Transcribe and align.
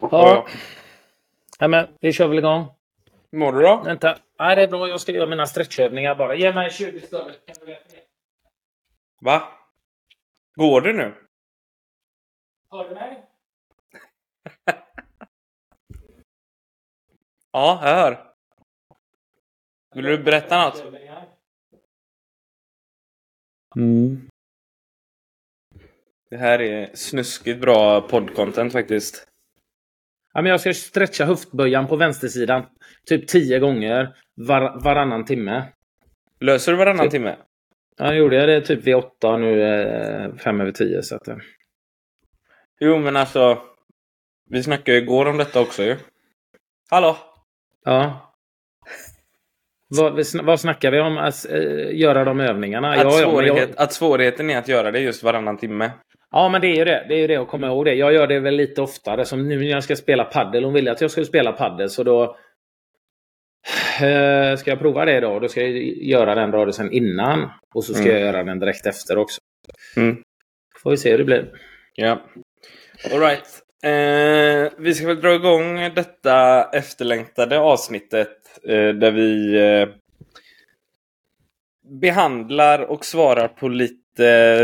Ja. 0.00 0.46
ja 1.58 1.68
men 1.68 1.88
vi 2.00 2.12
kör 2.12 2.28
väl 2.28 2.38
igång. 2.38 2.66
Mår 3.32 3.52
du 3.52 3.62
då? 3.62 3.82
Vänta. 3.84 4.18
Nej, 4.38 4.56
det 4.56 4.62
är 4.62 4.68
bra. 4.68 4.88
Jag 4.88 5.00
ska 5.00 5.12
göra 5.12 5.26
mina 5.26 5.46
stretchövningar 5.46 6.14
bara. 6.14 6.34
Ge 6.34 6.52
mig 6.52 6.70
20 6.70 7.00
större. 7.00 7.34
Va? 9.20 9.42
Går 10.54 10.80
du 10.80 10.92
nu? 10.92 11.14
Hör 12.70 12.88
du 12.88 12.94
mig? 12.94 13.24
Ja, 17.52 17.80
jag 17.82 17.94
hör. 17.94 18.32
Vill 19.94 20.04
du 20.04 20.22
berätta 20.22 20.64
något? 20.64 20.84
Mm. 23.76 24.28
Det 26.30 26.36
här 26.36 26.60
är 26.60 26.96
snuskigt 26.96 27.60
bra 27.60 28.00
poddcontent 28.00 28.72
faktiskt. 28.72 29.27
Ja, 30.32 30.42
men 30.42 30.50
jag 30.50 30.60
ska 30.60 30.74
stretcha 30.74 31.24
höftböjan 31.24 31.86
på 31.86 31.96
vänstersidan 31.96 32.66
typ 33.06 33.28
10 33.28 33.58
gånger 33.58 34.14
var, 34.34 34.80
varannan 34.84 35.24
timme. 35.24 35.64
Löser 36.40 36.72
du 36.72 36.78
varannan 36.78 37.04
Typ. 37.04 37.10
timme? 37.10 37.36
Ja, 37.96 38.14
gjorde 38.14 38.36
jag 38.36 38.48
det 38.48 38.60
typ 38.60 38.86
vid 38.86 38.94
8 38.96 39.36
nu 39.36 39.62
eh, 39.62 40.34
fem 40.36 40.60
över 40.60 40.72
10 40.72 41.02
så 41.02 41.16
att, 41.16 41.28
eh. 41.28 41.36
Jo, 42.80 42.98
men 42.98 43.16
alltså. 43.16 43.58
Vi 44.50 44.62
snackade 44.62 44.98
ju 44.98 45.02
igår 45.02 45.26
om 45.26 45.36
detta 45.36 45.60
också 45.60 45.82
ju. 45.82 45.96
Hallå? 46.90 47.16
Ja. 47.84 48.32
Vad, 49.88 50.24
vad 50.42 50.60
snackar 50.60 50.90
vi 50.90 51.00
om? 51.00 51.18
Att 51.18 51.46
eh, 51.50 51.96
göra 51.96 52.24
de 52.24 52.40
övningarna? 52.40 52.90
Att, 52.90 52.96
ja, 52.96 53.20
ja, 53.20 53.30
svårighet, 53.30 53.70
jag, 53.76 53.84
att 53.84 53.92
svårigheten 53.92 54.50
är 54.50 54.58
att 54.58 54.68
göra 54.68 54.90
det 54.90 55.00
just 55.00 55.22
varannan 55.22 55.56
timme. 55.56 55.90
Ja, 56.30 56.48
men 56.48 56.60
det 56.60 56.66
är 56.66 56.76
ju 56.76 56.84
det. 56.84 57.06
Det 57.08 57.14
är 57.14 57.18
ju 57.18 57.26
det 57.26 57.36
att 57.36 57.48
komma 57.48 57.66
ihåg 57.66 57.84
det. 57.84 57.94
Jag 57.94 58.12
gör 58.12 58.26
det 58.26 58.40
väl 58.40 58.54
lite 58.56 58.82
oftare. 58.82 59.24
Som 59.24 59.48
nu 59.48 59.58
när 59.58 59.66
jag 59.66 59.84
ska 59.84 59.96
spela 59.96 60.24
paddel. 60.24 60.64
Hon 60.64 60.74
ville 60.74 60.92
att 60.92 61.00
jag 61.00 61.10
skulle 61.10 61.26
spela 61.26 61.52
paddel 61.52 61.90
så 61.90 62.02
då 62.04 62.36
eh, 64.02 64.56
ska 64.56 64.70
jag 64.70 64.78
prova 64.78 65.04
det 65.04 65.20
då. 65.20 65.38
Då 65.38 65.48
ska 65.48 65.60
jag 65.62 65.70
göra 66.02 66.34
den 66.34 66.52
rörelsen 66.52 66.92
innan. 66.92 67.50
Och 67.74 67.84
så 67.84 67.94
ska 67.94 68.02
Mm. 68.02 68.14
jag 68.14 68.20
göra 68.20 68.44
den 68.44 68.58
direkt 68.58 68.86
efter 68.86 69.18
också. 69.18 69.40
Mm. 69.96 70.16
Får 70.82 70.90
vi 70.90 70.96
se 70.96 71.10
hur 71.10 71.18
det 71.18 71.24
blir. 71.24 71.52
Ja. 71.94 72.22
Alright. 73.12 73.62
Eh, 73.82 74.72
vi 74.78 74.94
ska 74.94 75.06
väl 75.06 75.20
dra 75.20 75.34
igång 75.34 75.76
detta 75.94 76.64
efterlängtade 76.72 77.58
avsnittet 77.58 78.36
eh, 78.68 78.88
där 78.88 79.10
vi 79.10 79.56
eh, 79.56 79.88
behandlar 82.00 82.78
och 82.82 83.04
svarar 83.04 83.48
på 83.48 83.68
lite 83.68 83.98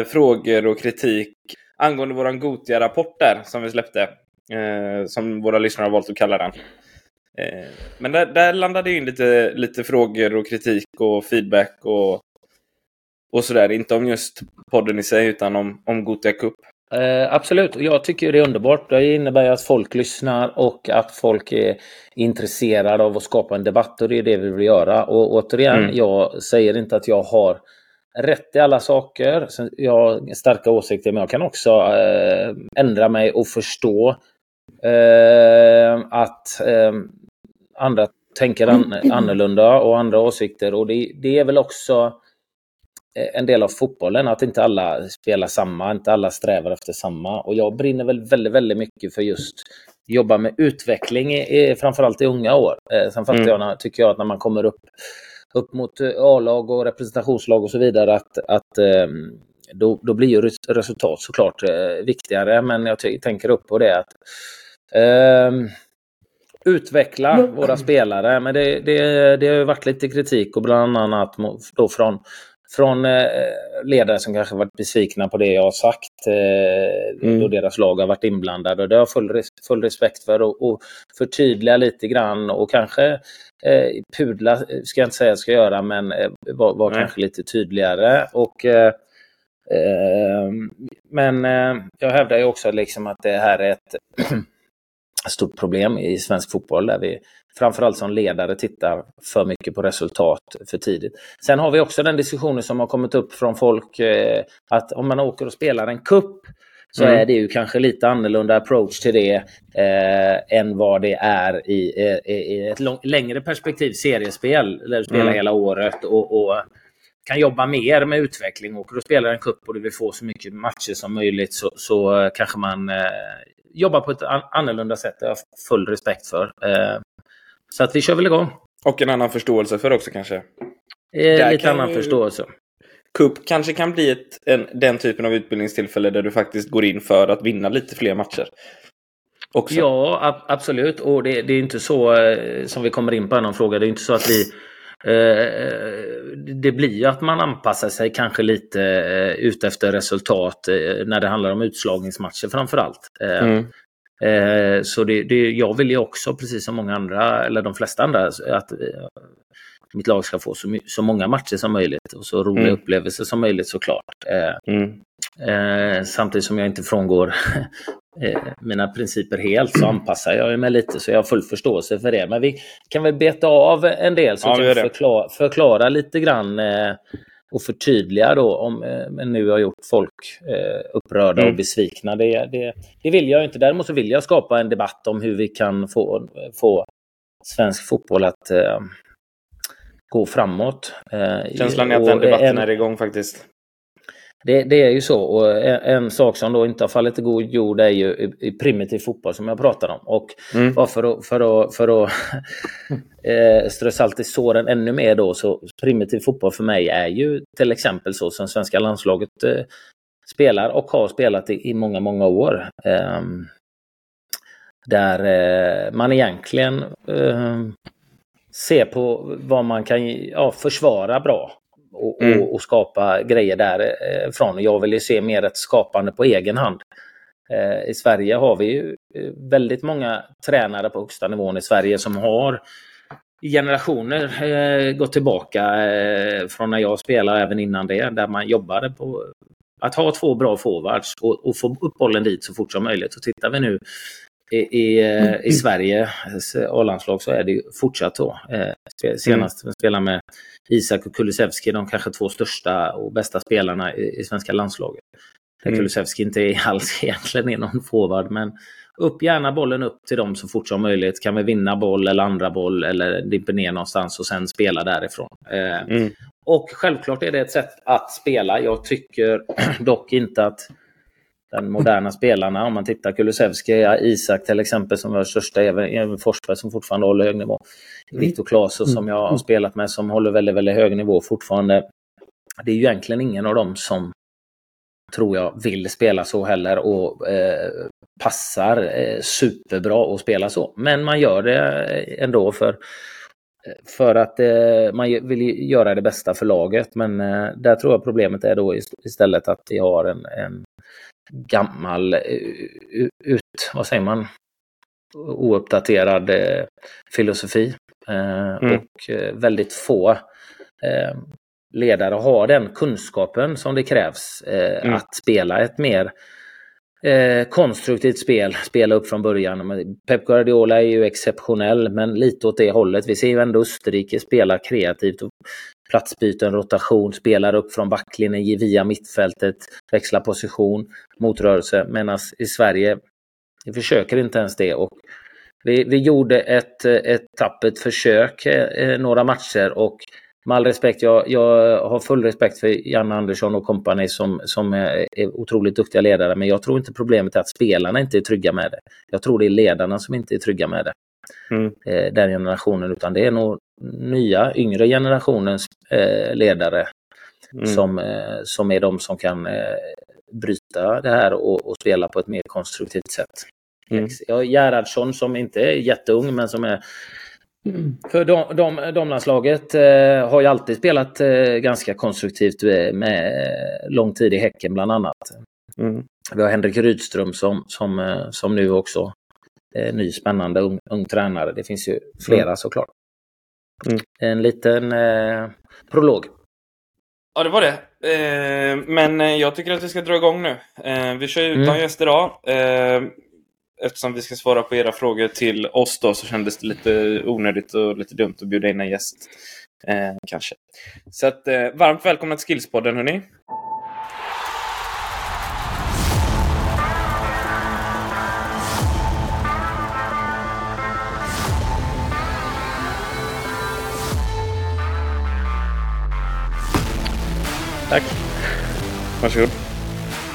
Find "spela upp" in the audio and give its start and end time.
318.55-319.07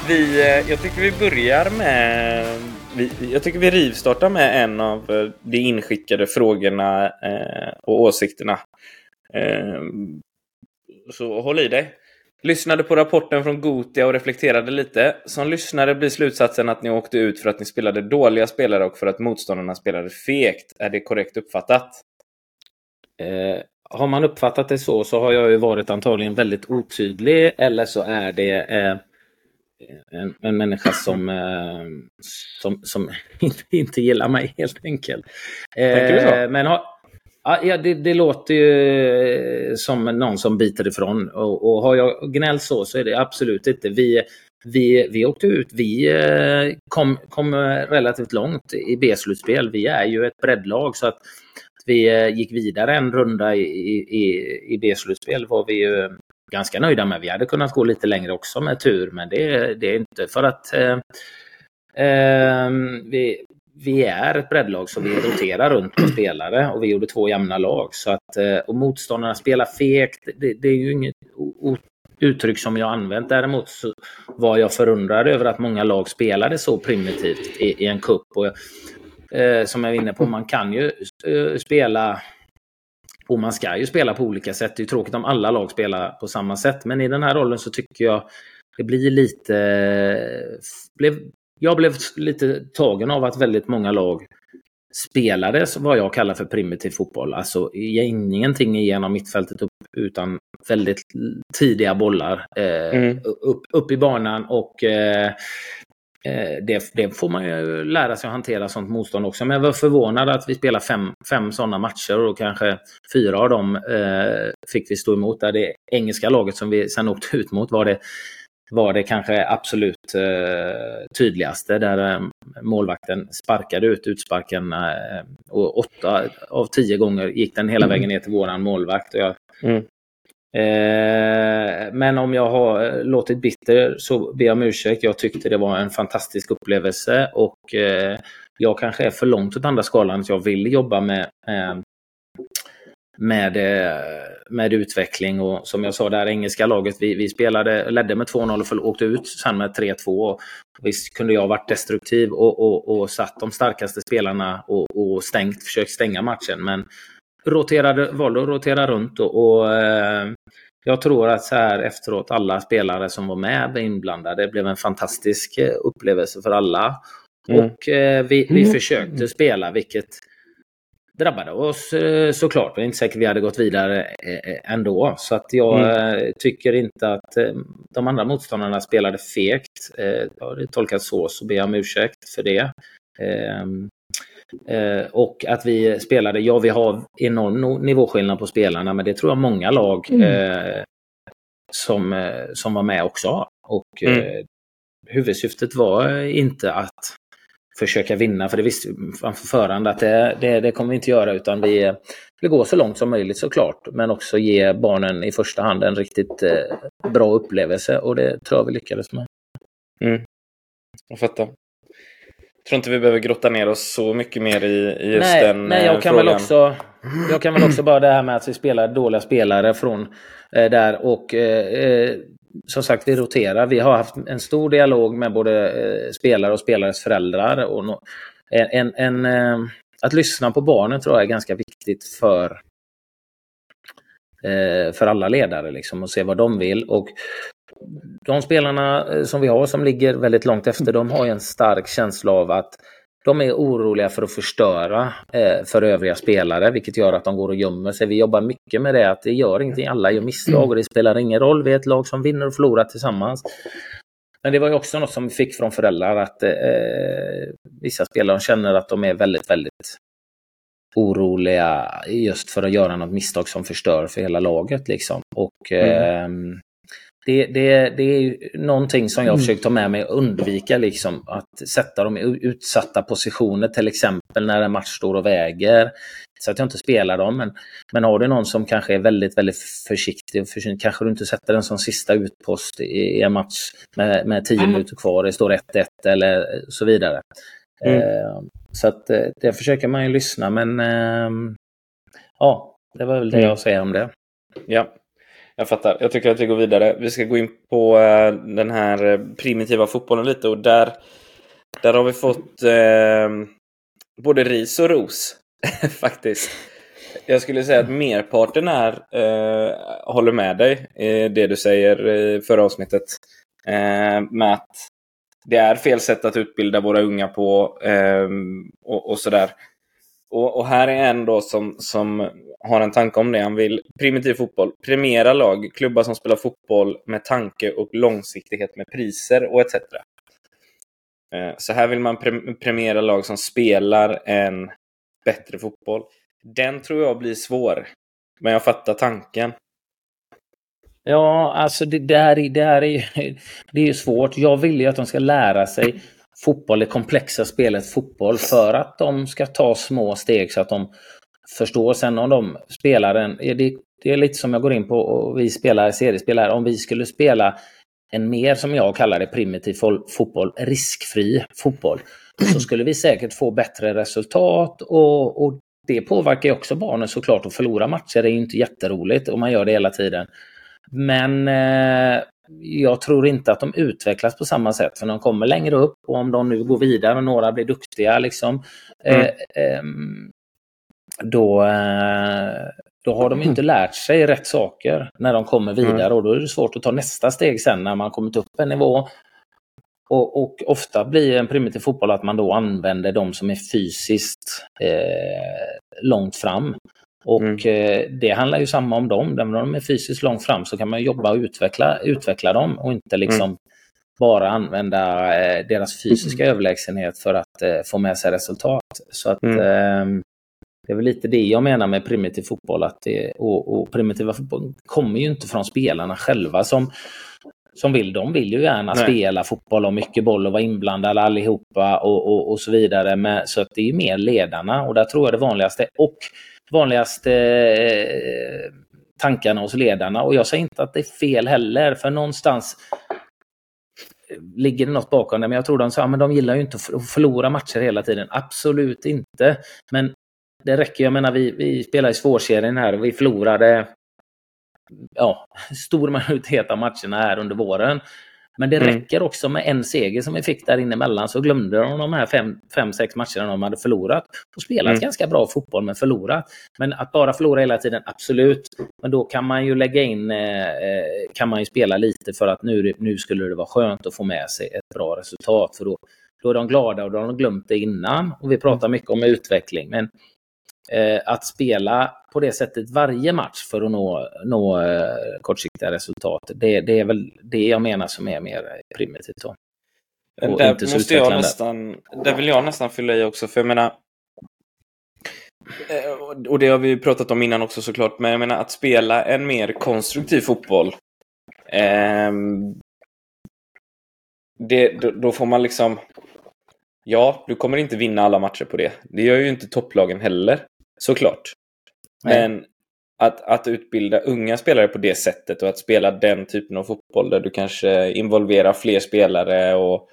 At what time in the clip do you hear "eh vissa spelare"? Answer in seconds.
256.50-258.40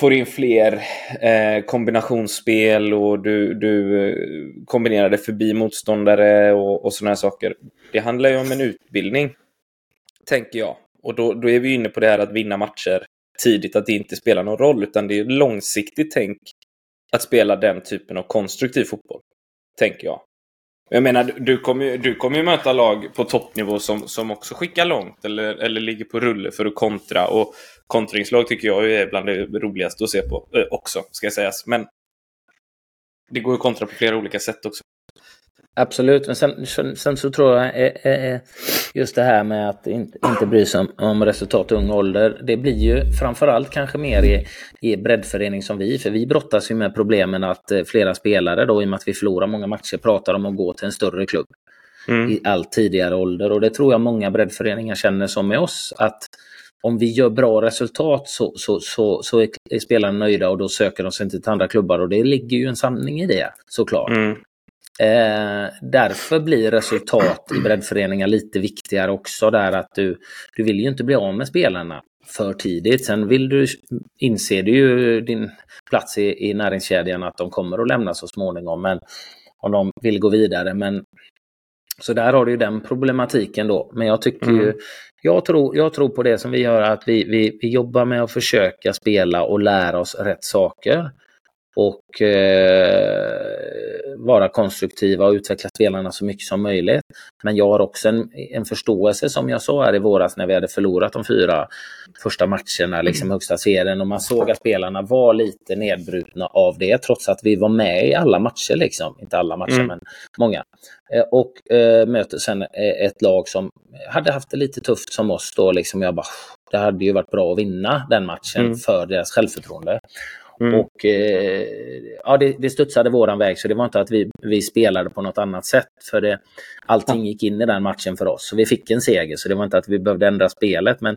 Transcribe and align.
får 0.00 0.12
in 0.12 0.26
fler 0.26 0.82
eh, 1.20 1.64
kombinationsspel 1.64 2.94
och 2.94 3.22
du, 3.22 3.54
du 3.54 4.08
eh, 4.08 4.16
kombinerar 4.64 5.10
det 5.10 5.18
förbi 5.18 5.54
motståndare 5.54 6.52
och, 6.52 6.84
och 6.84 6.92
sådana 6.92 7.10
här 7.10 7.16
saker. 7.16 7.54
Det 7.92 7.98
handlar 7.98 8.30
ju 8.30 8.36
om 8.36 8.52
en 8.52 8.60
utbildning, 8.60 9.34
tänker 10.26 10.58
jag. 10.58 10.76
Och 11.02 11.14
då, 11.14 11.34
då 11.34 11.50
är 11.50 11.60
vi 11.60 11.74
inne 11.74 11.88
på 11.88 12.00
det 12.00 12.08
här 12.08 12.18
att 12.18 12.32
vinna 12.32 12.56
matcher 12.56 13.06
tidigt, 13.44 13.76
att 13.76 13.86
det 13.86 13.92
inte 13.92 14.16
spelar 14.16 14.42
någon 14.42 14.58
roll, 14.58 14.82
utan 14.82 15.08
det 15.08 15.18
är 15.18 15.24
långsiktigt 15.24 16.10
tänk 16.10 16.38
att 17.12 17.22
spela 17.22 17.56
den 17.56 17.82
typen 17.82 18.16
av 18.16 18.22
konstruktiv 18.22 18.84
fotboll 18.84 19.20
tänker 19.78 20.04
jag. 20.04 20.20
Jag 20.90 21.02
menar, 21.02 21.24
du 21.24 21.58
kommer 21.58 21.84
ju, 21.84 21.96
du 21.96 22.14
kommer 22.14 22.36
ju 22.36 22.42
möta 22.42 22.72
lag 22.72 23.14
på 23.14 23.24
toppnivå 23.24 23.78
som, 23.78 24.08
som 24.08 24.30
också 24.30 24.54
skickar 24.54 24.84
långt 24.84 25.24
eller, 25.24 25.54
eller 25.54 25.80
ligger 25.80 26.04
på 26.04 26.20
rulle 26.20 26.50
för 26.50 26.66
att 26.66 26.74
kontra. 26.74 27.26
Och 27.26 27.54
kontringslag 27.86 28.46
tycker 28.46 28.68
jag 28.68 28.92
är 28.92 29.06
bland 29.06 29.26
det 29.26 29.44
roligaste 29.44 30.04
att 30.04 30.10
se 30.10 30.22
på 30.22 30.48
eh, 30.54 30.64
också, 30.70 31.02
ska 31.10 31.26
jag 31.26 31.32
sägas. 31.32 31.66
Men 31.66 31.86
det 33.30 33.40
går 33.40 33.54
att 33.54 33.60
kontra 33.60 33.86
på 33.86 33.94
flera 33.94 34.16
olika 34.16 34.40
sätt 34.40 34.66
också. 34.66 34.82
Absolut, 35.74 36.26
men 36.26 36.36
sen, 36.36 36.66
sen, 36.96 37.16
så 37.16 37.30
tror 37.30 37.56
jag 37.56 37.66
eh, 37.66 38.12
eh, 38.12 38.40
just 38.94 39.14
det 39.14 39.22
här 39.22 39.44
med 39.44 39.68
att 39.68 39.86
inte, 39.86 40.18
inte 40.26 40.46
bry 40.46 40.66
sig 40.66 40.80
om, 40.80 40.88
om 40.98 41.24
resultat 41.24 41.72
i 41.72 41.74
ung 41.74 41.90
ålder. 41.90 42.40
Det 42.46 42.56
blir 42.56 42.72
ju 42.72 43.12
framförallt 43.12 43.70
kanske 43.70 43.98
mer 43.98 44.22
i, 44.22 44.46
i 44.80 44.96
breddförening 44.96 45.62
som 45.62 45.78
vi, 45.78 45.98
för 45.98 46.10
vi 46.10 46.26
brottas 46.26 46.70
ju 46.70 46.74
med 46.74 46.94
problemen 46.94 47.44
att 47.44 47.70
eh, 47.70 47.84
flera 47.84 48.14
spelare 48.14 48.64
då 48.64 48.82
i 48.82 48.84
och 48.84 48.88
med 48.88 48.96
att 48.96 49.08
vi 49.08 49.14
förlorar 49.14 49.46
många 49.46 49.66
matcher 49.66 49.96
pratar 49.96 50.34
om 50.34 50.46
att 50.46 50.56
gå 50.56 50.72
till 50.72 50.86
en 50.86 50.92
större 50.92 51.26
klubb 51.26 51.46
mm. 52.08 52.30
i 52.30 52.40
allt 52.44 52.72
tidigare 52.72 53.14
ålder 53.14 53.52
och 53.52 53.60
det 53.60 53.70
tror 53.70 53.92
jag 53.92 54.00
många 54.00 54.30
breddföreningar 54.30 54.94
känner 54.94 55.26
som 55.26 55.48
med 55.48 55.58
oss 55.58 55.94
att 55.98 56.18
om 56.82 56.98
vi 56.98 57.06
gör 57.06 57.30
bra 57.30 57.62
resultat 57.62 58.28
så, 58.28 58.52
så, 58.56 58.80
så, 58.80 59.22
så 59.22 59.40
är 59.40 59.78
spelarna 59.78 60.18
nöjda 60.18 60.50
och 60.50 60.58
då 60.58 60.68
söker 60.68 61.02
de 61.02 61.12
sig 61.12 61.24
inte 61.24 61.40
till 61.40 61.50
andra 61.50 61.68
klubbar 61.68 61.98
och 61.98 62.08
det 62.08 62.24
ligger 62.24 62.56
ju 62.56 62.66
en 62.66 62.76
sanning 62.76 63.20
i 63.20 63.26
det 63.26 63.52
såklart. 63.66 64.10
Mm. 64.10 64.36
Eh, 65.02 65.68
därför 65.80 66.40
blir 66.40 66.70
resultat 66.70 67.52
i 67.58 67.60
breddföreningar 67.60 68.26
lite 68.26 68.58
viktigare 68.58 69.10
också 69.10 69.50
där 69.50 69.72
att 69.72 69.88
du, 69.94 70.18
du 70.56 70.62
vill 70.62 70.80
ju 70.80 70.88
inte 70.88 71.04
bli 71.04 71.14
av 71.14 71.34
med 71.34 71.48
spelarna 71.48 72.02
för 72.36 72.52
tidigt. 72.52 73.04
Sen 73.04 73.28
vill 73.28 73.48
du, 73.48 73.66
inser 74.18 74.62
du 74.62 74.72
ju 74.72 75.20
din 75.20 75.50
plats 75.90 76.18
i, 76.18 76.50
i 76.50 76.54
näringskedjan 76.54 77.22
att 77.22 77.36
de 77.36 77.50
kommer 77.50 77.78
att 77.78 77.88
lämna 77.88 78.14
så 78.14 78.26
småningom. 78.26 78.82
Men 78.82 79.00
om 79.58 79.72
de 79.72 79.90
vill 80.02 80.18
gå 80.18 80.28
vidare. 80.28 80.74
Men, 80.74 81.04
så 82.00 82.12
där 82.12 82.32
har 82.32 82.44
du 82.44 82.52
ju 82.52 82.58
den 82.58 82.80
problematiken 82.80 83.66
då. 83.66 83.92
Men 83.94 84.06
jag 84.06 84.22
tycker 84.22 84.46
mm. 84.46 84.60
ju, 84.60 84.72
jag 85.22 85.44
tror, 85.44 85.76
jag 85.76 85.94
tror 85.94 86.08
på 86.08 86.22
det 86.22 86.38
som 86.38 86.50
vi 86.50 86.60
gör, 86.60 86.82
att 86.82 87.02
vi, 87.06 87.24
vi, 87.24 87.58
vi 87.62 87.68
jobbar 87.68 88.04
med 88.04 88.22
att 88.22 88.32
försöka 88.32 88.92
spela 88.92 89.44
och 89.44 89.60
lära 89.60 90.00
oss 90.00 90.14
rätt 90.14 90.44
saker 90.44 91.10
och 91.76 92.22
eh, 92.22 93.62
vara 94.18 94.48
konstruktiva 94.48 95.26
och 95.26 95.32
utveckla 95.32 95.70
spelarna 95.76 96.12
så 96.12 96.24
mycket 96.24 96.46
som 96.46 96.62
möjligt. 96.62 97.02
Men 97.44 97.56
jag 97.56 97.68
har 97.68 97.80
också 97.80 98.08
en, 98.08 98.30
en 98.34 98.64
förståelse 98.64 99.28
som 99.28 99.48
jag 99.48 99.62
sa 99.62 99.84
här 99.84 99.94
i 99.94 99.98
våras 99.98 100.36
när 100.36 100.46
vi 100.46 100.54
hade 100.54 100.68
förlorat 100.68 101.12
de 101.12 101.24
fyra 101.24 101.68
första 102.22 102.46
matcherna, 102.46 103.02
liksom 103.02 103.26
mm. 103.26 103.32
högsta 103.32 103.58
serien 103.58 104.00
och 104.00 104.06
man 104.06 104.20
såg 104.20 104.50
att 104.50 104.56
spelarna 104.56 105.02
var 105.02 105.34
lite 105.34 105.76
nedbrutna 105.76 106.46
av 106.46 106.78
det 106.78 106.98
trots 106.98 107.28
att 107.28 107.40
vi 107.42 107.56
var 107.56 107.68
med 107.68 108.08
i 108.08 108.14
alla 108.14 108.38
matcher, 108.38 108.76
liksom. 108.76 109.16
inte 109.20 109.38
alla 109.38 109.56
matcher 109.56 109.74
mm. 109.74 109.86
men 109.86 110.00
många. 110.38 110.64
Eh, 111.14 111.24
och 111.30 111.72
eh, 111.76 112.06
möter 112.06 112.38
sen 112.38 112.62
eh, 112.62 113.06
ett 113.06 113.22
lag 113.22 113.48
som 113.48 113.70
hade 114.10 114.32
haft 114.32 114.50
det 114.50 114.56
lite 114.56 114.80
tufft 114.80 115.12
som 115.12 115.30
oss 115.30 115.52
då, 115.56 115.72
liksom 115.72 116.02
jag 116.02 116.14
bara, 116.14 116.26
det 116.70 116.78
hade 116.78 117.04
ju 117.04 117.12
varit 117.12 117.30
bra 117.30 117.52
att 117.52 117.58
vinna 117.58 118.06
den 118.10 118.26
matchen 118.26 118.64
mm. 118.64 118.74
för 118.76 119.06
deras 119.06 119.30
självförtroende. 119.30 120.00
Mm. 120.62 120.80
Och 120.80 121.04
eh, 121.04 121.66
ja, 122.24 122.36
det, 122.36 122.56
det 122.58 122.70
studsade 122.70 123.10
våran 123.10 123.38
väg 123.38 123.58
så 123.58 123.68
det 123.68 123.74
var 123.74 123.84
inte 123.84 124.00
att 124.00 124.10
vi, 124.10 124.30
vi 124.42 124.62
spelade 124.62 125.10
på 125.10 125.22
något 125.22 125.38
annat 125.38 125.66
sätt. 125.66 125.88
För 126.10 126.20
det, 126.20 126.38
allting 126.86 127.26
gick 127.26 127.42
in 127.42 127.60
i 127.60 127.66
den 127.66 127.82
matchen 127.82 128.16
för 128.16 128.26
oss. 128.26 128.48
Så 128.48 128.56
vi 128.56 128.66
fick 128.66 128.90
en 128.90 129.00
seger 129.00 129.36
så 129.36 129.48
det 129.48 129.54
var 129.54 129.64
inte 129.64 129.78
att 129.78 129.88
vi 129.88 129.98
behövde 129.98 130.26
ändra 130.26 130.48
spelet. 130.48 131.00
Men 131.00 131.16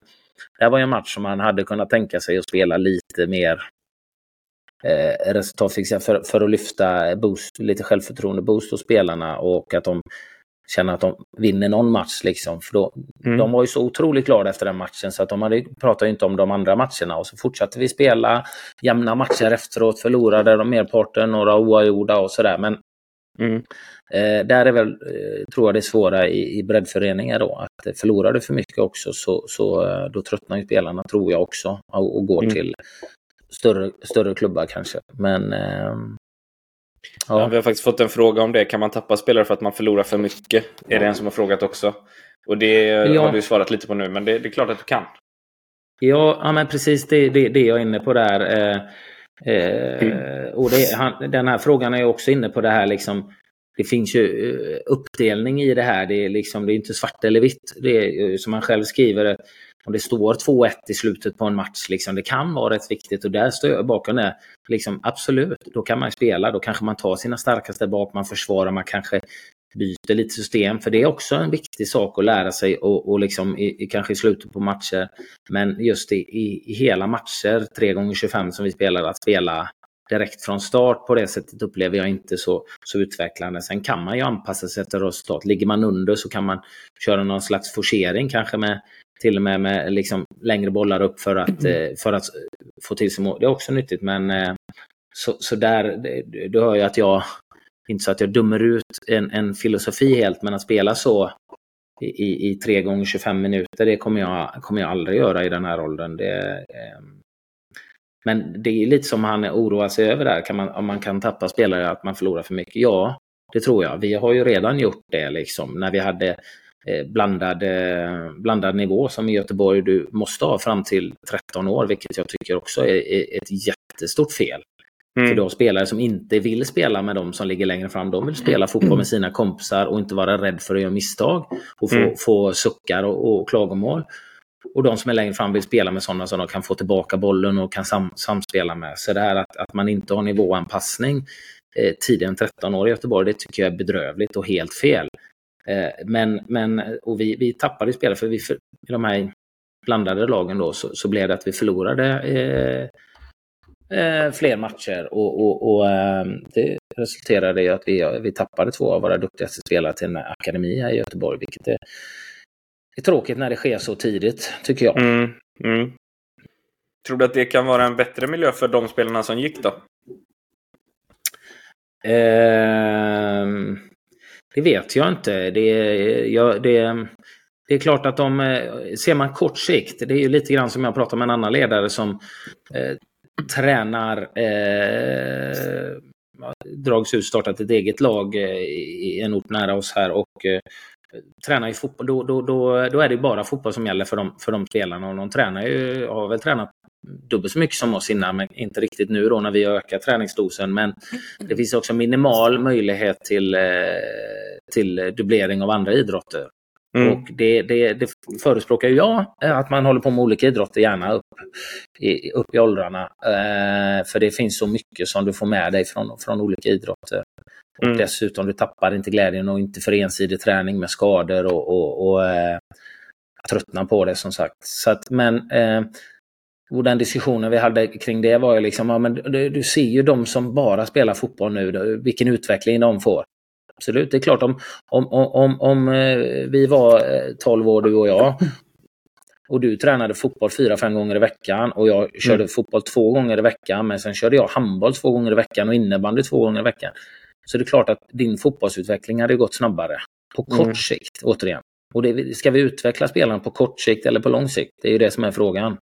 det 0.59 0.69
var 0.69 0.79
en 0.79 0.89
match 0.89 1.13
som 1.13 1.23
man 1.23 1.39
hade 1.39 1.63
kunnat 1.63 1.89
tänka 1.89 2.19
sig 2.19 2.37
att 2.37 2.47
spela 2.47 2.77
lite 2.77 3.27
mer 3.27 3.61
eh, 4.83 5.33
resultatfixat 5.33 6.03
för, 6.03 6.21
för 6.25 6.41
att 6.41 6.49
lyfta 6.49 7.15
boost, 7.15 7.59
lite 7.59 7.83
självförtroende 7.83 8.41
boost 8.41 8.71
hos 8.71 8.81
spelarna 8.81 9.37
och 9.37 9.73
att 9.73 9.83
de 9.83 10.01
känna 10.67 10.93
att 10.93 11.01
de 11.01 11.15
vinner 11.37 11.69
någon 11.69 11.91
match. 11.91 12.23
Liksom. 12.23 12.61
För 12.61 12.73
då, 12.73 12.93
mm. 13.25 13.37
De 13.37 13.51
var 13.51 13.63
ju 13.63 13.67
så 13.67 13.85
otroligt 13.85 14.25
glada 14.25 14.49
efter 14.49 14.65
den 14.65 14.75
matchen 14.75 15.11
så 15.11 15.23
att 15.23 15.29
de 15.29 15.41
hade, 15.41 15.63
pratade 15.81 16.11
inte 16.11 16.25
om 16.25 16.35
de 16.35 16.51
andra 16.51 16.75
matcherna. 16.75 17.17
Och 17.17 17.27
så 17.27 17.37
fortsatte 17.37 17.79
vi 17.79 17.87
spela 17.87 18.43
jämna 18.81 19.15
matcher 19.15 19.51
efteråt, 19.51 19.99
förlorade 19.99 20.57
de 20.57 20.69
merparten, 20.69 21.31
några 21.31 21.57
oavgjorda 21.57 22.19
och 22.19 22.31
sådär. 22.31 22.57
Men 22.57 22.77
mm. 23.39 23.55
eh, 24.11 24.47
där 24.47 24.65
är 24.65 24.71
väl, 24.71 24.87
eh, 24.87 25.45
tror 25.53 25.67
jag 25.67 25.75
det 25.75 25.81
svåra 25.81 26.27
i, 26.27 26.59
i 26.59 26.63
breddföreningar 26.63 27.39
då. 27.39 27.55
Att 27.55 27.87
eh, 27.87 27.93
förlorar 27.93 28.33
du 28.33 28.41
för 28.41 28.53
mycket 28.53 28.77
också 28.77 29.13
så, 29.13 29.43
så 29.47 29.87
eh, 29.87 30.05
då 30.05 30.21
tröttnar 30.21 30.57
ju 30.57 30.65
spelarna, 30.65 31.03
tror 31.03 31.31
jag 31.31 31.41
också, 31.41 31.79
och, 31.93 32.17
och 32.17 32.25
går 32.25 32.43
mm. 32.43 32.55
till 32.55 32.73
större, 33.49 33.91
större 34.03 34.35
klubbar 34.35 34.65
kanske. 34.65 34.99
Men 35.13 35.53
ehm, 35.53 36.17
Ja. 37.29 37.39
ja. 37.39 37.47
vi 37.47 37.55
har 37.55 37.63
faktiskt 37.63 37.83
fått 37.83 37.99
en 37.99 38.09
fråga 38.09 38.41
om 38.41 38.51
det. 38.51 38.65
Kan 38.65 38.79
man 38.79 38.89
tappa 38.89 39.17
spelare 39.17 39.45
för 39.45 39.53
att 39.53 39.61
man 39.61 39.73
förlorar 39.73 40.03
för 40.03 40.17
mycket? 40.17 40.65
Är 40.89 40.99
det 40.99 41.05
en 41.05 41.15
som 41.15 41.25
har 41.25 41.31
frågat 41.31 41.63
också. 41.63 41.93
Och 42.47 42.57
det 42.57 42.83
ja. 42.89 43.25
har 43.25 43.31
du 43.31 43.41
svarat 43.41 43.71
lite 43.71 43.87
på 43.87 43.93
nu, 43.93 44.09
men 44.09 44.25
det, 44.25 44.39
det 44.39 44.49
är 44.49 44.51
klart 44.51 44.69
att 44.69 44.77
du 44.77 44.83
kan. 44.83 45.03
Ja, 45.99 46.39
ja 46.43 46.51
men 46.51 46.67
precis 46.67 47.07
det, 47.07 47.29
det, 47.29 47.49
det 47.49 47.59
jag 47.59 47.77
är 47.77 47.81
inne 47.81 47.99
på 47.99 48.13
där. 48.13 48.39
Eh, 48.39 48.81
eh, 49.53 50.03
mm. 50.03 50.53
Och 50.53 50.69
det, 50.69 50.95
han, 50.95 51.31
den 51.31 51.47
här 51.47 51.57
frågan 51.57 51.93
är 51.93 52.05
också 52.05 52.31
inne 52.31 52.49
på 52.49 52.61
det 52.61 52.69
här 52.69 52.87
liksom. 52.87 53.33
Det 53.77 53.83
finns 53.83 54.15
ju 54.15 54.49
eh, 54.49 54.79
uppdelning 54.85 55.61
i 55.61 55.73
det 55.73 55.81
här. 55.81 56.05
Det 56.05 56.25
är, 56.25 56.29
liksom, 56.29 56.65
det 56.65 56.73
är 56.73 56.75
inte 56.75 56.93
svart 56.93 57.23
eller 57.23 57.39
vitt. 57.39 57.73
Det 57.81 57.89
är 57.89 58.37
som 58.37 58.53
han 58.53 58.61
själv 58.61 58.83
skriver. 58.83 59.37
Om 59.85 59.93
det 59.93 59.99
står 59.99 60.33
2-1 60.33 60.71
i 60.89 60.93
slutet 60.93 61.37
på 61.37 61.45
en 61.45 61.55
match, 61.55 61.89
liksom, 61.89 62.15
det 62.15 62.21
kan 62.21 62.53
vara 62.53 62.73
rätt 62.75 62.91
viktigt 62.91 63.25
och 63.25 63.31
där 63.31 63.49
står 63.49 63.69
jag 63.69 63.85
bakom 63.85 64.15
det. 64.15 64.35
Liksom, 64.69 64.99
absolut, 65.03 65.57
då 65.73 65.81
kan 65.81 65.99
man 65.99 66.11
spela. 66.11 66.51
Då 66.51 66.59
kanske 66.59 66.85
man 66.85 66.95
tar 66.95 67.15
sina 67.15 67.37
starkaste 67.37 67.87
bak, 67.87 68.13
man 68.13 68.25
försvarar, 68.25 68.71
man 68.71 68.83
kanske 68.83 69.19
byter 69.75 70.13
lite 70.13 70.29
system. 70.29 70.79
För 70.79 70.91
det 70.91 71.01
är 71.01 71.05
också 71.05 71.35
en 71.35 71.51
viktig 71.51 71.87
sak 71.87 72.19
att 72.19 72.25
lära 72.25 72.51
sig 72.51 72.77
och, 72.77 73.09
och 73.09 73.19
liksom 73.19 73.57
i, 73.57 73.83
i, 73.83 73.87
kanske 73.87 74.13
i 74.13 74.15
slutet 74.15 74.53
på 74.53 74.59
matcher. 74.59 75.09
Men 75.49 75.79
just 75.79 76.11
i, 76.11 76.15
i, 76.15 76.71
i 76.71 76.73
hela 76.73 77.07
matcher, 77.07 77.67
3 77.77 77.93
gånger 77.93 78.13
25 78.13 78.51
som 78.51 78.65
vi 78.65 78.71
spelar, 78.71 79.03
att 79.03 79.21
spela 79.21 79.69
direkt 80.09 80.41
från 80.41 80.59
start 80.59 81.07
på 81.07 81.15
det 81.15 81.27
sättet 81.27 81.61
upplever 81.61 81.97
jag 81.97 82.09
inte 82.09 82.37
så, 82.37 82.65
så 82.85 82.99
utvecklande. 82.99 83.61
Sen 83.61 83.81
kan 83.81 84.03
man 84.03 84.17
ju 84.17 84.21
anpassa 84.21 84.67
sig 84.67 84.81
efter 84.81 84.99
resultat. 84.99 85.45
Ligger 85.45 85.65
man 85.65 85.83
under 85.83 86.15
så 86.15 86.29
kan 86.29 86.43
man 86.43 86.61
köra 87.05 87.23
någon 87.23 87.41
slags 87.41 87.73
forcering 87.73 88.29
kanske 88.29 88.57
med 88.57 88.81
till 89.19 89.35
och 89.35 89.41
med 89.41 89.61
med 89.61 89.93
liksom 89.93 90.25
längre 90.41 90.71
bollar 90.71 91.01
upp 91.01 91.19
för 91.19 91.35
att, 91.35 91.63
mm. 91.63 91.95
för 91.95 92.13
att 92.13 92.23
få 92.83 92.95
till 92.95 93.15
sig 93.15 93.23
mål. 93.23 93.39
Det 93.39 93.45
är 93.45 93.49
också 93.49 93.71
nyttigt 93.71 94.01
men 94.01 94.29
eh, 94.31 94.53
så, 95.15 95.35
så 95.39 95.55
där, 95.55 95.97
du 96.49 96.59
hör 96.59 96.75
ju 96.75 96.81
att 96.81 96.97
jag 96.97 97.23
inte 97.87 98.03
så 98.03 98.11
att 98.11 98.21
jag 98.21 98.33
dömer 98.33 98.59
ut 98.59 98.83
en, 99.07 99.31
en 99.31 99.53
filosofi 99.53 100.15
helt, 100.15 100.41
men 100.41 100.53
att 100.53 100.61
spela 100.61 100.95
så 100.95 101.31
i, 102.01 102.49
i 102.49 102.55
3 102.55 102.81
gånger 102.81 103.05
25 103.05 103.41
minuter, 103.41 103.85
det 103.85 103.97
kommer 103.97 104.21
jag, 104.21 104.53
kommer 104.61 104.81
jag 104.81 104.91
aldrig 104.91 105.17
göra 105.17 105.45
i 105.45 105.49
den 105.49 105.65
här 105.65 105.79
åldern. 105.79 106.17
Det, 106.17 106.65
eh, 106.69 107.01
men 108.25 108.63
det 108.63 108.69
är 108.69 108.87
lite 108.87 109.03
som 109.03 109.23
han 109.23 109.45
oroar 109.45 109.87
sig 109.87 110.11
över 110.11 110.25
där, 110.25 110.45
kan 110.45 110.55
man, 110.55 110.69
om 110.69 110.85
man 110.85 110.99
kan 110.99 111.21
tappa 111.21 111.49
spelare, 111.49 111.89
att 111.89 112.03
man 112.03 112.15
förlorar 112.15 112.43
för 112.43 112.53
mycket. 112.53 112.75
Ja, 112.75 113.17
det 113.53 113.59
tror 113.59 113.83
jag. 113.83 113.97
Vi 113.97 114.13
har 114.13 114.33
ju 114.33 114.43
redan 114.43 114.79
gjort 114.79 115.03
det 115.11 115.29
liksom, 115.29 115.79
när 115.79 115.91
vi 115.91 115.99
hade 115.99 116.29
eh, 116.87 117.07
blandad, 117.07 117.63
eh, 117.63 118.31
blandad 118.37 118.75
nivå 118.75 119.09
som 119.09 119.29
i 119.29 119.33
Göteborg 119.33 119.81
du 119.81 120.09
måste 120.11 120.45
ha 120.45 120.59
fram 120.59 120.83
till 120.83 121.13
13 121.29 121.67
år, 121.67 121.87
vilket 121.87 122.17
jag 122.17 122.27
tycker 122.27 122.55
också 122.55 122.81
är, 122.81 123.07
är 123.07 123.37
ett 123.37 123.67
jättestort 123.67 124.31
fel. 124.31 124.61
Mm. 125.19 125.29
För 125.29 125.35
du 125.35 125.41
har 125.41 125.49
spelare 125.49 125.85
som 125.85 125.99
inte 125.99 126.39
vill 126.39 126.65
spela 126.65 127.01
med 127.01 127.15
de 127.15 127.33
som 127.33 127.47
ligger 127.47 127.65
längre 127.65 127.89
fram. 127.89 128.11
De 128.11 128.25
vill 128.25 128.35
spela 128.35 128.67
fotboll 128.67 128.97
med 128.97 129.07
sina 129.07 129.31
kompisar 129.31 129.85
och 129.85 129.99
inte 129.99 130.15
vara 130.15 130.37
rädd 130.37 130.61
för 130.61 130.75
att 130.75 130.81
göra 130.81 130.91
misstag 130.91 131.45
och 131.81 131.89
få, 131.89 131.95
mm. 131.95 132.15
få 132.25 132.53
suckar 132.53 133.03
och, 133.03 133.39
och 133.39 133.49
klagomål. 133.49 134.03
Och 134.75 134.83
de 134.83 134.97
som 134.97 135.09
är 135.09 135.13
längre 135.13 135.33
fram 135.33 135.53
vill 135.53 135.63
spela 135.63 135.91
med 135.91 136.03
sådana 136.03 136.27
som 136.27 136.39
de 136.39 136.47
kan 136.47 136.63
få 136.63 136.75
tillbaka 136.75 137.17
bollen 137.17 137.57
och 137.57 137.73
kan 137.73 137.85
sam, 137.85 138.11
samspela 138.15 138.75
med. 138.75 138.99
Så 138.99 139.13
det 139.13 139.19
här 139.19 139.35
att, 139.35 139.57
att 139.57 139.73
man 139.73 139.89
inte 139.89 140.13
har 140.13 140.21
nivåanpassning 140.21 141.17
eh, 141.75 141.93
tidigare 142.07 142.29
än 142.29 142.35
13 142.35 142.75
år 142.75 142.87
i 142.87 142.91
Göteborg, 142.91 143.25
det 143.25 143.39
tycker 143.39 143.63
jag 143.63 143.73
är 143.73 143.77
bedrövligt 143.77 144.35
och 144.35 144.47
helt 144.47 144.73
fel. 144.73 145.07
Eh, 145.67 145.89
men, 146.05 146.41
men 146.47 146.81
och 147.01 147.19
vi, 147.19 147.35
vi 147.35 147.53
tappade 147.53 147.93
spelare, 147.93 148.15
för 148.15 148.27
vi, 148.27 148.39
för, 148.39 148.53
i 148.87 148.91
de 148.91 149.03
här 149.03 149.31
blandade 149.85 150.27
lagen 150.27 150.57
då, 150.57 150.73
så, 150.73 150.95
så 150.95 151.07
blev 151.07 151.27
det 151.27 151.33
att 151.33 151.47
vi 151.47 151.51
förlorade 151.51 152.19
eh, 152.19 152.89
eh, 153.99 154.31
fler 154.31 154.57
matcher 154.57 155.07
och, 155.11 155.41
och, 155.41 155.75
och 155.75 155.89
eh, 155.89 156.25
det 156.53 156.77
resulterade 156.97 157.63
i 157.63 157.69
att 157.69 157.83
vi, 157.85 158.19
vi 158.21 158.31
tappade 158.31 158.71
två 158.71 158.93
av 158.93 159.01
våra 159.01 159.17
duktigaste 159.17 159.61
spelare 159.61 159.93
till 159.93 160.07
en 160.07 160.17
akademi 160.17 160.81
här 160.81 160.91
i 160.91 160.97
Göteborg, 160.97 161.39
vilket 161.39 161.67
är, 161.67 161.77
är 162.95 163.01
tråkigt 163.01 163.37
när 163.37 163.49
det 163.49 163.55
sker 163.55 163.77
så 163.77 163.95
tidigt, 163.95 164.53
tycker 164.63 164.85
jag. 164.85 164.97
Mm, 164.97 165.31
mm. 165.63 165.91
Tror 167.07 167.17
du 167.17 167.25
att 167.25 167.33
det 167.33 167.45
kan 167.45 167.65
vara 167.65 167.85
en 167.85 167.95
bättre 167.95 168.27
miljö 168.27 168.51
för 168.51 168.67
de 168.67 168.87
spelarna 168.87 169.23
som 169.23 169.39
gick 169.39 169.63
då? 169.63 169.69
Eh, 172.09 173.47
det 174.55 174.61
vet 174.61 174.95
jag 174.95 175.09
inte. 175.09 175.51
Det, 175.51 175.69
jag, 176.27 176.63
det, 176.63 177.07
det 177.67 177.73
är 177.73 177.79
klart 177.79 178.05
att 178.05 178.17
de, 178.17 178.39
eh, 178.39 178.93
ser 178.95 179.15
man 179.15 179.33
kort 179.33 179.57
sikt, 179.57 179.99
det 180.07 180.13
är 180.13 180.19
ju 180.19 180.29
lite 180.29 180.53
grann 180.53 180.69
som 180.69 180.83
jag 180.83 180.95
pratade 180.95 181.17
med 181.19 181.25
en 181.25 181.29
annan 181.29 181.53
ledare 181.53 181.89
som 181.89 182.19
eh, 182.73 182.97
tränar 183.55 184.39
eh, 184.39 185.97
Dragshus 186.65 187.27
startat 187.27 187.59
ett 187.59 187.71
eget 187.71 188.01
lag 188.01 188.35
eh, 188.35 188.59
i 188.59 189.21
en 189.21 189.33
ort 189.33 189.49
nära 189.49 189.75
oss 189.75 189.91
här 189.95 190.11
och 190.11 190.45
eh, 190.45 190.59
tränar 191.47 191.67
i 191.67 191.73
fotboll. 191.73 192.07
Då, 192.07 192.23
då, 192.23 192.41
då, 192.41 192.89
då 192.89 192.99
är 192.99 193.09
det 193.09 193.17
bara 193.17 193.43
fotboll 193.43 193.73
som 193.73 193.85
gäller 193.85 194.05
för 194.05 194.17
de, 194.17 194.35
för 194.39 194.51
de 194.51 194.67
spelarna 194.67 195.09
och 195.09 195.15
de 195.15 195.29
tränar 195.29 195.61
ju, 195.61 196.07
har 196.07 196.27
väl 196.27 196.39
tränat 196.39 196.71
dubbelt 197.29 197.53
så 197.53 197.59
mycket 197.59 197.75
som 197.75 197.95
oss 197.95 198.09
innan, 198.09 198.35
men 198.35 198.47
inte 198.53 198.81
riktigt 198.81 199.09
nu 199.09 199.29
då 199.29 199.39
när 199.39 199.51
vi 199.51 199.65
ökar 199.65 199.97
träningsdosen. 199.97 200.73
Men 200.73 200.93
det 201.39 201.55
finns 201.55 201.73
också 201.73 201.93
minimal 201.93 202.59
möjlighet 202.59 203.19
till, 203.19 203.53
eh, 203.53 203.61
till 204.73 205.13
dubblering 205.17 205.61
av 205.61 205.69
andra 205.69 205.93
idrotter. 205.93 206.47
Mm. 206.97 207.13
Och 207.13 207.29
det, 207.37 207.61
det, 207.61 207.93
det 207.93 208.07
förespråkar 208.43 208.87
jag, 208.87 209.25
eh, 209.43 209.57
att 209.57 209.69
man 209.69 209.85
håller 209.85 210.01
på 210.01 210.09
med 210.09 210.19
olika 210.19 210.47
idrotter, 210.47 210.81
gärna 210.81 211.13
upp 211.13 211.25
i, 211.99 212.31
upp 212.31 212.55
i 212.55 212.59
åldrarna. 212.59 213.01
Eh, 213.03 214.05
för 214.05 214.19
det 214.19 214.31
finns 214.31 214.57
så 214.57 214.67
mycket 214.67 215.07
som 215.07 215.25
du 215.25 215.33
får 215.33 215.45
med 215.45 215.73
dig 215.73 215.85
från, 215.85 216.17
från 216.19 216.41
olika 216.41 216.69
idrotter. 216.69 217.23
Och 217.77 217.85
mm. 217.85 217.97
dessutom, 217.97 218.45
du 218.45 218.53
tappar 218.53 218.95
inte 218.95 219.09
glädjen 219.09 219.49
och 219.49 219.59
inte 219.59 219.81
för 219.81 219.91
ensidig 219.91 220.39
träning 220.39 220.79
med 220.79 220.89
skador 220.89 221.45
och, 221.45 221.67
och, 221.67 222.07
och 222.07 222.25
eh, 222.25 222.57
tröttnar 223.49 223.85
på 223.85 224.05
det 224.05 224.15
som 224.15 224.31
sagt. 224.31 224.55
Så 224.59 224.91
att, 224.91 225.09
men 225.09 225.51
eh, 225.51 225.81
och 226.71 226.83
den 226.83 226.97
diskussionen 226.97 227.51
vi 227.51 227.57
hade 227.57 227.87
kring 227.87 228.21
det 228.21 228.37
var 228.37 228.55
ju 228.55 228.61
liksom, 228.61 228.89
ja, 228.89 228.97
men 228.97 229.13
du, 229.13 229.49
du 229.49 229.63
ser 229.63 229.81
ju 229.81 230.01
de 230.01 230.25
som 230.25 230.53
bara 230.53 230.85
spelar 230.85 231.13
fotboll 231.13 231.53
nu, 231.53 231.97
vilken 232.03 232.27
utveckling 232.27 232.79
de 232.79 232.99
får. 232.99 233.23
Absolut, 233.75 234.11
det 234.11 234.17
är 234.17 234.21
klart 234.21 234.43
om, 234.43 234.59
om, 234.91 235.07
om, 235.07 235.61
om 235.61 235.87
eh, 235.87 236.17
vi 236.49 236.67
var 236.69 237.01
12 237.39 237.61
eh, 237.61 237.67
år 237.67 237.81
du 237.81 237.95
och 237.95 238.07
jag 238.07 238.37
och 239.49 239.59
du 239.59 239.77
tränade 239.77 240.13
fotboll 240.13 240.49
fyra, 240.49 240.77
fem 240.77 240.93
gånger 240.93 241.15
i 241.15 241.19
veckan 241.19 241.71
och 241.71 241.87
jag 241.87 242.21
körde 242.21 242.35
mm. 242.35 242.47
fotboll 242.47 242.81
två 242.81 243.11
gånger 243.11 243.37
i 243.37 243.41
veckan 243.41 243.87
men 243.87 243.99
sen 243.99 244.13
körde 244.13 244.35
jag 244.35 244.47
handboll 244.47 244.95
två 244.95 245.11
gånger 245.11 245.31
i 245.31 245.35
veckan 245.35 245.67
och 245.67 245.75
innebandy 245.75 246.23
två 246.23 246.39
gånger 246.39 246.59
i 246.59 246.63
veckan. 246.63 246.91
Så 247.45 247.57
det 247.57 247.63
är 247.63 247.65
klart 247.65 247.89
att 247.89 247.99
din 248.13 248.37
fotbollsutveckling 248.37 249.21
hade 249.21 249.35
gått 249.35 249.55
snabbare. 249.55 249.97
På 250.35 250.43
kort 250.43 250.59
mm. 250.59 250.75
sikt, 250.75 251.23
återigen. 251.23 251.61
Och 251.93 252.01
det, 252.01 252.37
ska 252.37 252.51
vi 252.51 252.59
utveckla 252.59 253.07
spelarna 253.07 253.39
på 253.39 253.51
kort 253.51 253.79
sikt 253.79 254.05
eller 254.05 254.19
på 254.19 254.29
lång 254.29 254.49
sikt? 254.49 254.71
Det 254.81 254.87
är 254.87 254.91
ju 254.91 254.97
det 254.97 255.11
som 255.11 255.23
är 255.23 255.31
frågan. 255.31 255.77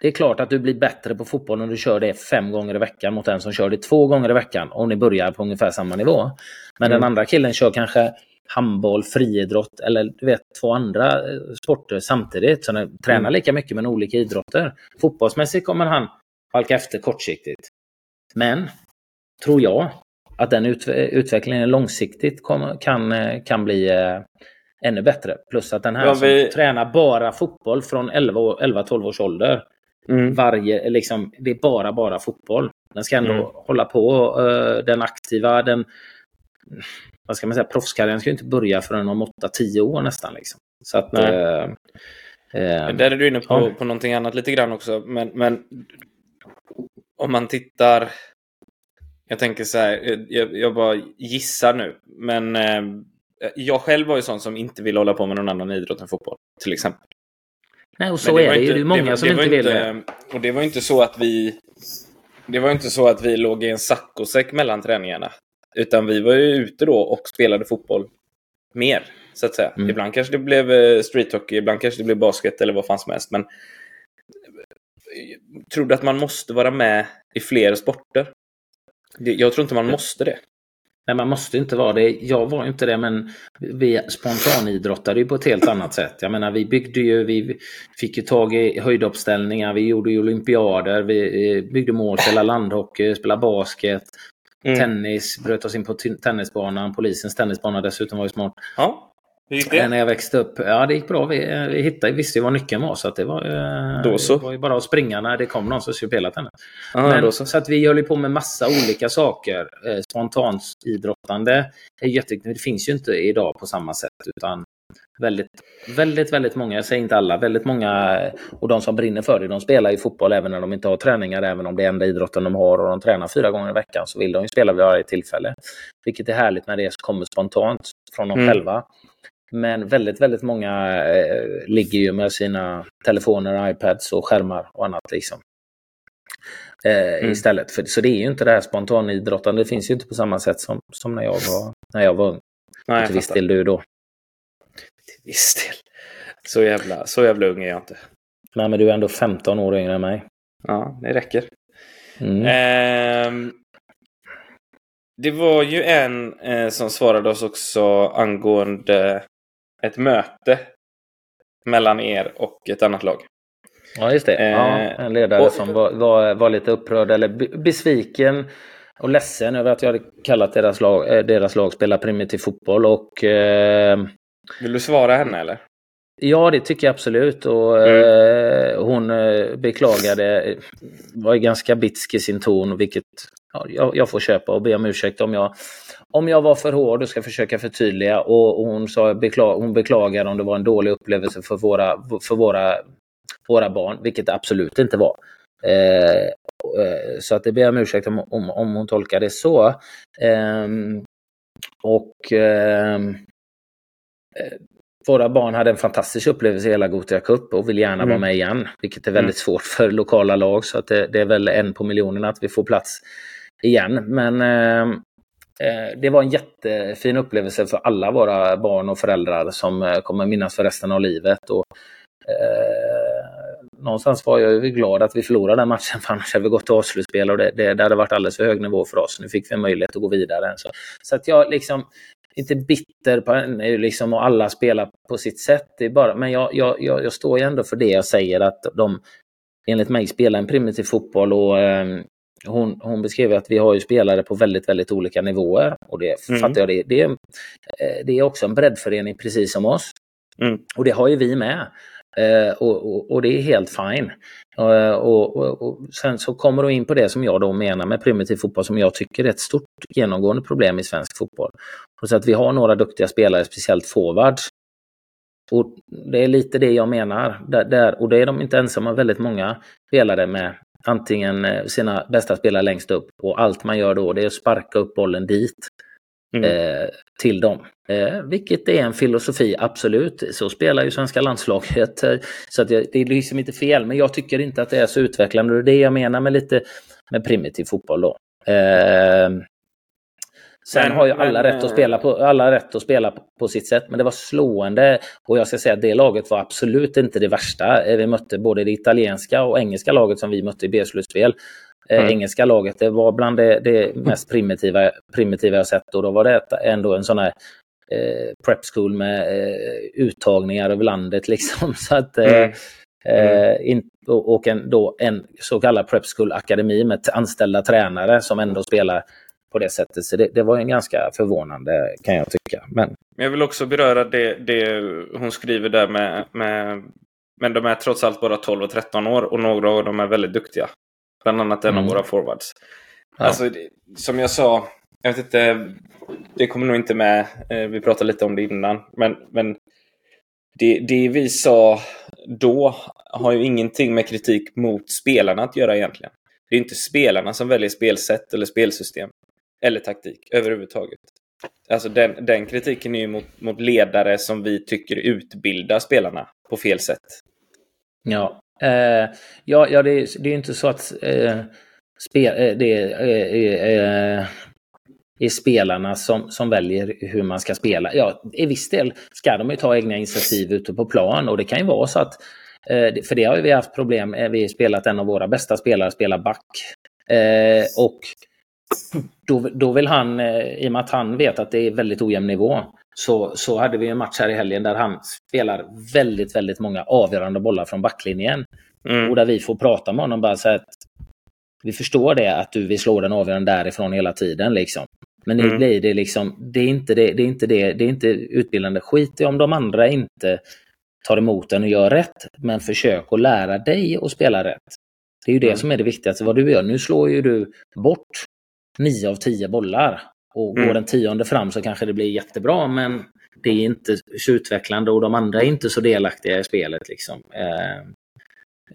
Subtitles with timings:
[0.00, 2.74] Det är klart att du blir bättre på fotboll om du kör det fem gånger
[2.74, 5.42] i veckan mot en som kör det två gånger i veckan om ni börjar på
[5.42, 6.30] ungefär samma nivå.
[6.78, 7.00] Men mm.
[7.00, 8.14] den andra killen kör kanske
[8.46, 12.64] handboll, friidrott eller du vet två andra eh, sporter samtidigt.
[12.64, 13.32] Så han tränar mm.
[13.32, 14.74] lika mycket men olika idrotter.
[15.00, 16.08] Fotbollsmässigt kommer han
[16.52, 17.68] halka efter kortsiktigt.
[18.34, 18.68] Men,
[19.44, 19.90] tror jag,
[20.38, 24.20] att den ut utvecklingen långsiktigt kom, kan, eh, kan bli eh,
[24.84, 25.36] ännu bättre.
[25.50, 26.42] Plus att den här ja, vi...
[26.42, 29.62] som tränar bara fotboll från 11-12 års ålder
[30.08, 30.34] Mm.
[30.34, 32.70] Varje, liksom, det är bara, bara fotboll.
[32.94, 33.44] Den ska ändå mm.
[33.44, 34.36] hålla på.
[34.40, 35.84] Uh, den aktiva, den
[37.26, 40.34] vad ska man säga, proffskarriären ska ju inte börja förrän om 8-10 år nästan.
[40.34, 40.60] Liksom.
[40.84, 43.70] Så att, uh, uh, Där är du inne på, ja.
[43.78, 45.02] på någonting annat lite grann också.
[45.06, 45.64] Men, men
[47.16, 48.08] om man tittar...
[49.28, 51.96] Jag tänker så här, jag, jag bara gissar nu.
[52.06, 52.82] Men eh,
[53.56, 56.08] jag själv var ju sån som inte ville hålla på med någon annan idrott än
[56.08, 56.36] fotboll.
[56.60, 57.08] Till exempel.
[57.98, 58.72] Nej, och så det är det ju.
[58.72, 60.02] Det är många det, som det inte vill det.
[60.32, 61.60] Och det var inte så att vi...
[62.46, 65.32] Det var inte så att vi låg i en saccosäck mellan träningarna.
[65.74, 68.08] Utan vi var ju ute då och spelade fotboll
[68.74, 69.72] mer, så att säga.
[69.76, 69.90] Mm.
[69.90, 73.12] Ibland kanske det blev eh, streethockey, ibland kanske det blev basket eller vad fan som
[73.12, 73.30] helst.
[73.30, 73.46] Men eh,
[75.74, 78.32] tror du att man måste vara med i fler sporter?
[79.18, 80.38] Jag tror inte man måste det.
[81.06, 82.10] Nej, man måste inte vara det.
[82.10, 86.16] Jag var inte det, men vi spontanidrottade ju på ett helt annat sätt.
[86.20, 87.58] Jag menar, vi byggde ju, vi
[87.98, 93.40] fick ju tag i höjduppställningar, vi gjorde ju olympiader, vi byggde mål, spelade landhockey, spelade
[93.40, 94.02] basket,
[94.64, 94.78] mm.
[94.78, 96.94] tennis, bröt oss in på tennisbanan.
[96.94, 98.54] Polisens tennisbana dessutom var ju smart.
[98.76, 99.07] Ja.
[99.48, 99.88] Hur gick det?
[99.88, 101.26] När jag växte upp, ja det gick bra.
[101.26, 101.38] Vi,
[101.72, 104.36] vi hittade, visste ju vad nyckeln var så att det var, eh, Då så.
[104.36, 106.32] det var ju bara att springa när det kom någon som skulle spela.
[106.94, 107.46] Men, så.
[107.46, 107.58] så.
[107.58, 109.60] att vi höll på med massa olika saker.
[109.60, 112.54] Eh, spontant idrottande är jätteviktigt.
[112.54, 114.64] Det finns ju inte idag på samma sätt utan
[115.18, 115.46] väldigt,
[115.96, 118.20] väldigt, väldigt många, jag säger inte alla, väldigt många
[118.60, 120.96] och de som brinner för det, de spelar ju fotboll även när de inte har
[120.96, 123.72] träningar, även om det är enda idrotten de har och de tränar fyra gånger i
[123.72, 125.54] veckan så vill de ju spela vid varje tillfälle.
[126.04, 128.48] Vilket är härligt när det kommer spontant från dem mm.
[128.48, 128.84] själva.
[129.50, 135.12] Men väldigt, väldigt många eh, ligger ju med sina telefoner, iPads och skärmar och annat
[135.12, 135.40] liksom.
[136.84, 137.30] Eh, mm.
[137.30, 137.70] Istället.
[137.70, 139.62] För, så det är ju inte det här spontanidrottande.
[139.62, 142.28] Det finns ju inte på samma sätt som, som när jag var, när jag var
[142.28, 142.40] ung.
[142.86, 143.76] Nej, till viss del du då.
[145.06, 145.74] Till viss del.
[146.46, 147.96] Så jävla, så jävla ung är jag inte.
[148.54, 150.24] Nej, men du är ändå 15 år yngre än mig.
[150.62, 151.48] Ja, det räcker.
[152.18, 152.42] Mm.
[152.42, 153.52] Eh,
[155.22, 159.22] det var ju en eh, som svarade oss också angående
[159.82, 160.58] ett möte
[161.64, 163.22] mellan er och ett annat lag.
[163.96, 164.50] Ja, just det.
[164.50, 168.44] Ja, eh, en ledare och, som var, var, var, lite upprörd eller besviken
[168.98, 172.86] och ledsen över att jag hade kallat deras lag, eh, deras lag spela primitiv fotboll.
[172.86, 173.98] Och, eh,
[174.60, 175.58] Vill du svara henne eller?
[176.20, 177.46] Ja, det tycker jag absolut.
[177.46, 178.70] Och, mm.
[178.70, 180.56] eh, hon eh, beklagade,
[181.14, 183.04] var ganska bitsk i sin ton, vilket
[183.68, 185.54] jag, jag, får köpa och be om ursäkt om jag,
[186.12, 188.20] om jag var för hård och ska försöka förtydliga.
[188.20, 192.02] Och, och hon, sa, beklag, hon beklagar om det var en dålig upplevelse för våra,
[192.28, 192.74] för våra,
[193.48, 195.16] våra barn, vilket det absolut inte var.
[195.64, 199.30] Eh, eh så att det ber jag om ursäkt om, om, om hon tolkar det
[199.30, 199.68] så.
[200.20, 200.68] Eh,
[201.82, 202.98] och eh,
[205.08, 208.08] våra barn hade en fantastisk upplevelse i hela Gothia Cup och vill gärna mm.
[208.08, 208.68] vara med igen.
[208.80, 209.44] Vilket är väldigt mm.
[209.44, 212.48] svårt för lokala lag så att det, det, är väl en på miljonen att vi
[212.48, 213.00] får plats
[213.62, 213.94] igen.
[213.94, 214.92] Men ehm,
[215.60, 220.26] eh, det var en jättefin upplevelse för alla våra barn och föräldrar som eh, kommer
[220.26, 221.50] minnas för resten av livet.
[221.50, 221.64] Och,
[222.28, 223.38] eh,
[223.82, 226.66] någonstans var jag ju glad att vi förlorade den matchen för annars hade vi gått
[226.66, 229.18] till avslutsspel och det, det, det hade varit alldeles för hög nivå för oss.
[229.20, 230.54] Nu fick vi en möjlighet att gå vidare.
[230.56, 230.70] Så,
[231.02, 231.84] så att jag liksom
[232.38, 235.66] inte bitter på henne eh, liksom, och alla spelar på sitt sätt.
[235.78, 238.40] Det är bara, men jag, jag, jag, jag står ju ändå för det jag säger
[238.40, 239.00] att de
[239.66, 242.00] enligt mig spelar en primitiv fotboll och eh,
[242.46, 245.76] hon, hon beskrev att vi har ju spelare på väldigt, väldigt olika nivåer.
[245.88, 246.40] Och det mm.
[246.40, 249.90] fattar jag, det, det, eh, det är också en breddförening precis som oss.
[250.42, 250.58] Mm.
[250.76, 251.66] Och det har ju vi med.
[252.16, 254.10] Eh, och, och, och, det är helt fine.
[254.58, 258.02] Eh, och, och, sen så kommer du in på det som jag då menar med
[258.02, 261.50] primitiv fotboll som jag tycker är ett stort genomgående problem i svensk fotboll.
[262.02, 264.48] Och så att vi har några duktiga spelare, speciellt forwards.
[265.50, 265.74] Och
[266.12, 267.40] det är lite det jag menar.
[267.48, 270.54] Där, där, och det är de inte ensamma, väldigt många spelare med
[270.88, 274.32] antingen eh, sina bästa spelare längst upp och allt man gör då det är att
[274.32, 275.68] sparka upp bollen dit.
[276.36, 276.50] Mm.
[276.50, 276.88] Eh,
[277.20, 277.58] till dem.
[277.88, 280.22] Eh, vilket är en filosofi, absolut.
[280.32, 282.02] Så spelar ju svenska landslaget.
[282.02, 282.16] Eh,
[282.48, 284.86] så att jag, det är liksom inte fel, men jag tycker inte att det är
[284.86, 285.54] så utvecklande.
[285.54, 286.62] Det är det jag menar med lite
[287.10, 288.16] med primitiv fotboll då.
[288.46, 289.30] Eh,
[290.72, 293.10] sen men, har ju alla, men, rätt att eh, spela på, alla rätt att spela
[293.10, 294.98] på, på, sitt sätt, men det var slående.
[295.28, 297.82] Och jag ska säga att det laget var absolut inte det värsta.
[297.96, 301.34] Vi mötte både det italienska och engelska laget som vi mötte i B-slutspel.
[301.88, 302.10] Eh, mm.
[302.10, 302.78] engelska laget.
[302.78, 306.94] Det var bland det, det, mest primitiva, primitiva jag sett och då var det ändå
[306.94, 307.32] en sån här
[307.92, 311.74] eh, prep school med eh, uttagningar över landet liksom.
[311.74, 312.52] Så att, eh, mm.
[313.04, 313.56] Mm.
[313.62, 318.62] In, och en, då en så kallad prep school akademi med anställda tränare som ändå
[318.62, 319.04] spelar
[319.52, 320.04] på det sättet.
[320.04, 322.64] Så det, det, var en ganska förvånande kan jag tycka.
[322.68, 324.80] Men jag vill också beröra det, det
[325.18, 326.82] hon skriver där med, med
[327.40, 330.06] men de är trots allt bara 12 och 13 år och några av dem är
[330.06, 330.68] väldigt duktiga.
[331.22, 331.84] Bland annat en mm.
[331.84, 332.52] av våra forwards.
[333.18, 333.24] Ja.
[333.24, 333.50] Alltså,
[333.96, 334.68] som jag sa,
[335.02, 335.68] jag vet inte,
[336.34, 337.26] det kommer nog inte med.
[337.50, 338.80] Eh, vi pratade lite om det innan.
[338.96, 339.56] Men, men
[340.58, 341.80] det, det vi sa
[342.40, 342.76] då
[343.12, 346.12] har ju ingenting med kritik mot spelarna att göra egentligen.
[346.50, 349.10] Det är inte spelarna som väljer spelsätt eller spelsystem.
[349.60, 351.00] Eller taktik överhuvudtaget.
[351.68, 356.56] Alltså den, den kritiken är ju mot, mot ledare som vi tycker utbildar spelarna på
[356.56, 357.06] fel sätt.
[358.02, 359.08] Ja, Eh,
[359.44, 361.40] ja, ja det, är, det är inte så att eh,
[362.08, 364.26] spel, eh, det är, eh, eh, eh,
[365.20, 367.94] är spelarna som, som väljer hur man ska spela.
[367.94, 371.44] Ja, i viss del ska de ju ta egna initiativ ute på plan och det
[371.44, 372.14] kan ju vara så att
[373.08, 374.10] för det har vi haft problem.
[374.10, 376.46] Vi har spelat en av våra bästa spelare spelar back.
[377.78, 378.00] och
[379.26, 382.02] då, då vill han, eh, i och med att han vet att det är väldigt
[382.02, 382.60] ojämn nivå,
[382.94, 386.82] så, så hade vi en match här i helgen där han spelar väldigt, väldigt många
[386.82, 388.44] avgörande bollar från backlinjen.
[388.88, 389.10] Mm.
[389.10, 390.66] Och där vi får prata med honom bara så att
[391.62, 394.86] vi förstår det att du vill slå den avgörande därifrån hela tiden liksom.
[395.26, 395.56] Men nu mm.
[395.56, 398.80] blir det liksom, det är inte det, det är inte det, det är inte utbildande.
[398.80, 400.38] Skit i om de andra inte
[401.08, 402.26] tar emot den och gör rätt.
[402.38, 404.62] Men försök att lära dig att spela rätt.
[405.26, 405.58] Det är ju det mm.
[405.58, 406.24] som är det viktigaste.
[406.24, 408.24] Vad du gör, nu slår ju du bort
[408.78, 410.02] nio av tio bollar.
[410.34, 410.74] Och går mm.
[410.74, 413.04] den tionde fram så kanske det blir jättebra, men
[413.42, 416.88] det är inte så utvecklande och de andra är inte så delaktiga i spelet.
[416.88, 417.22] Liksom.
[417.34, 417.78] Eh,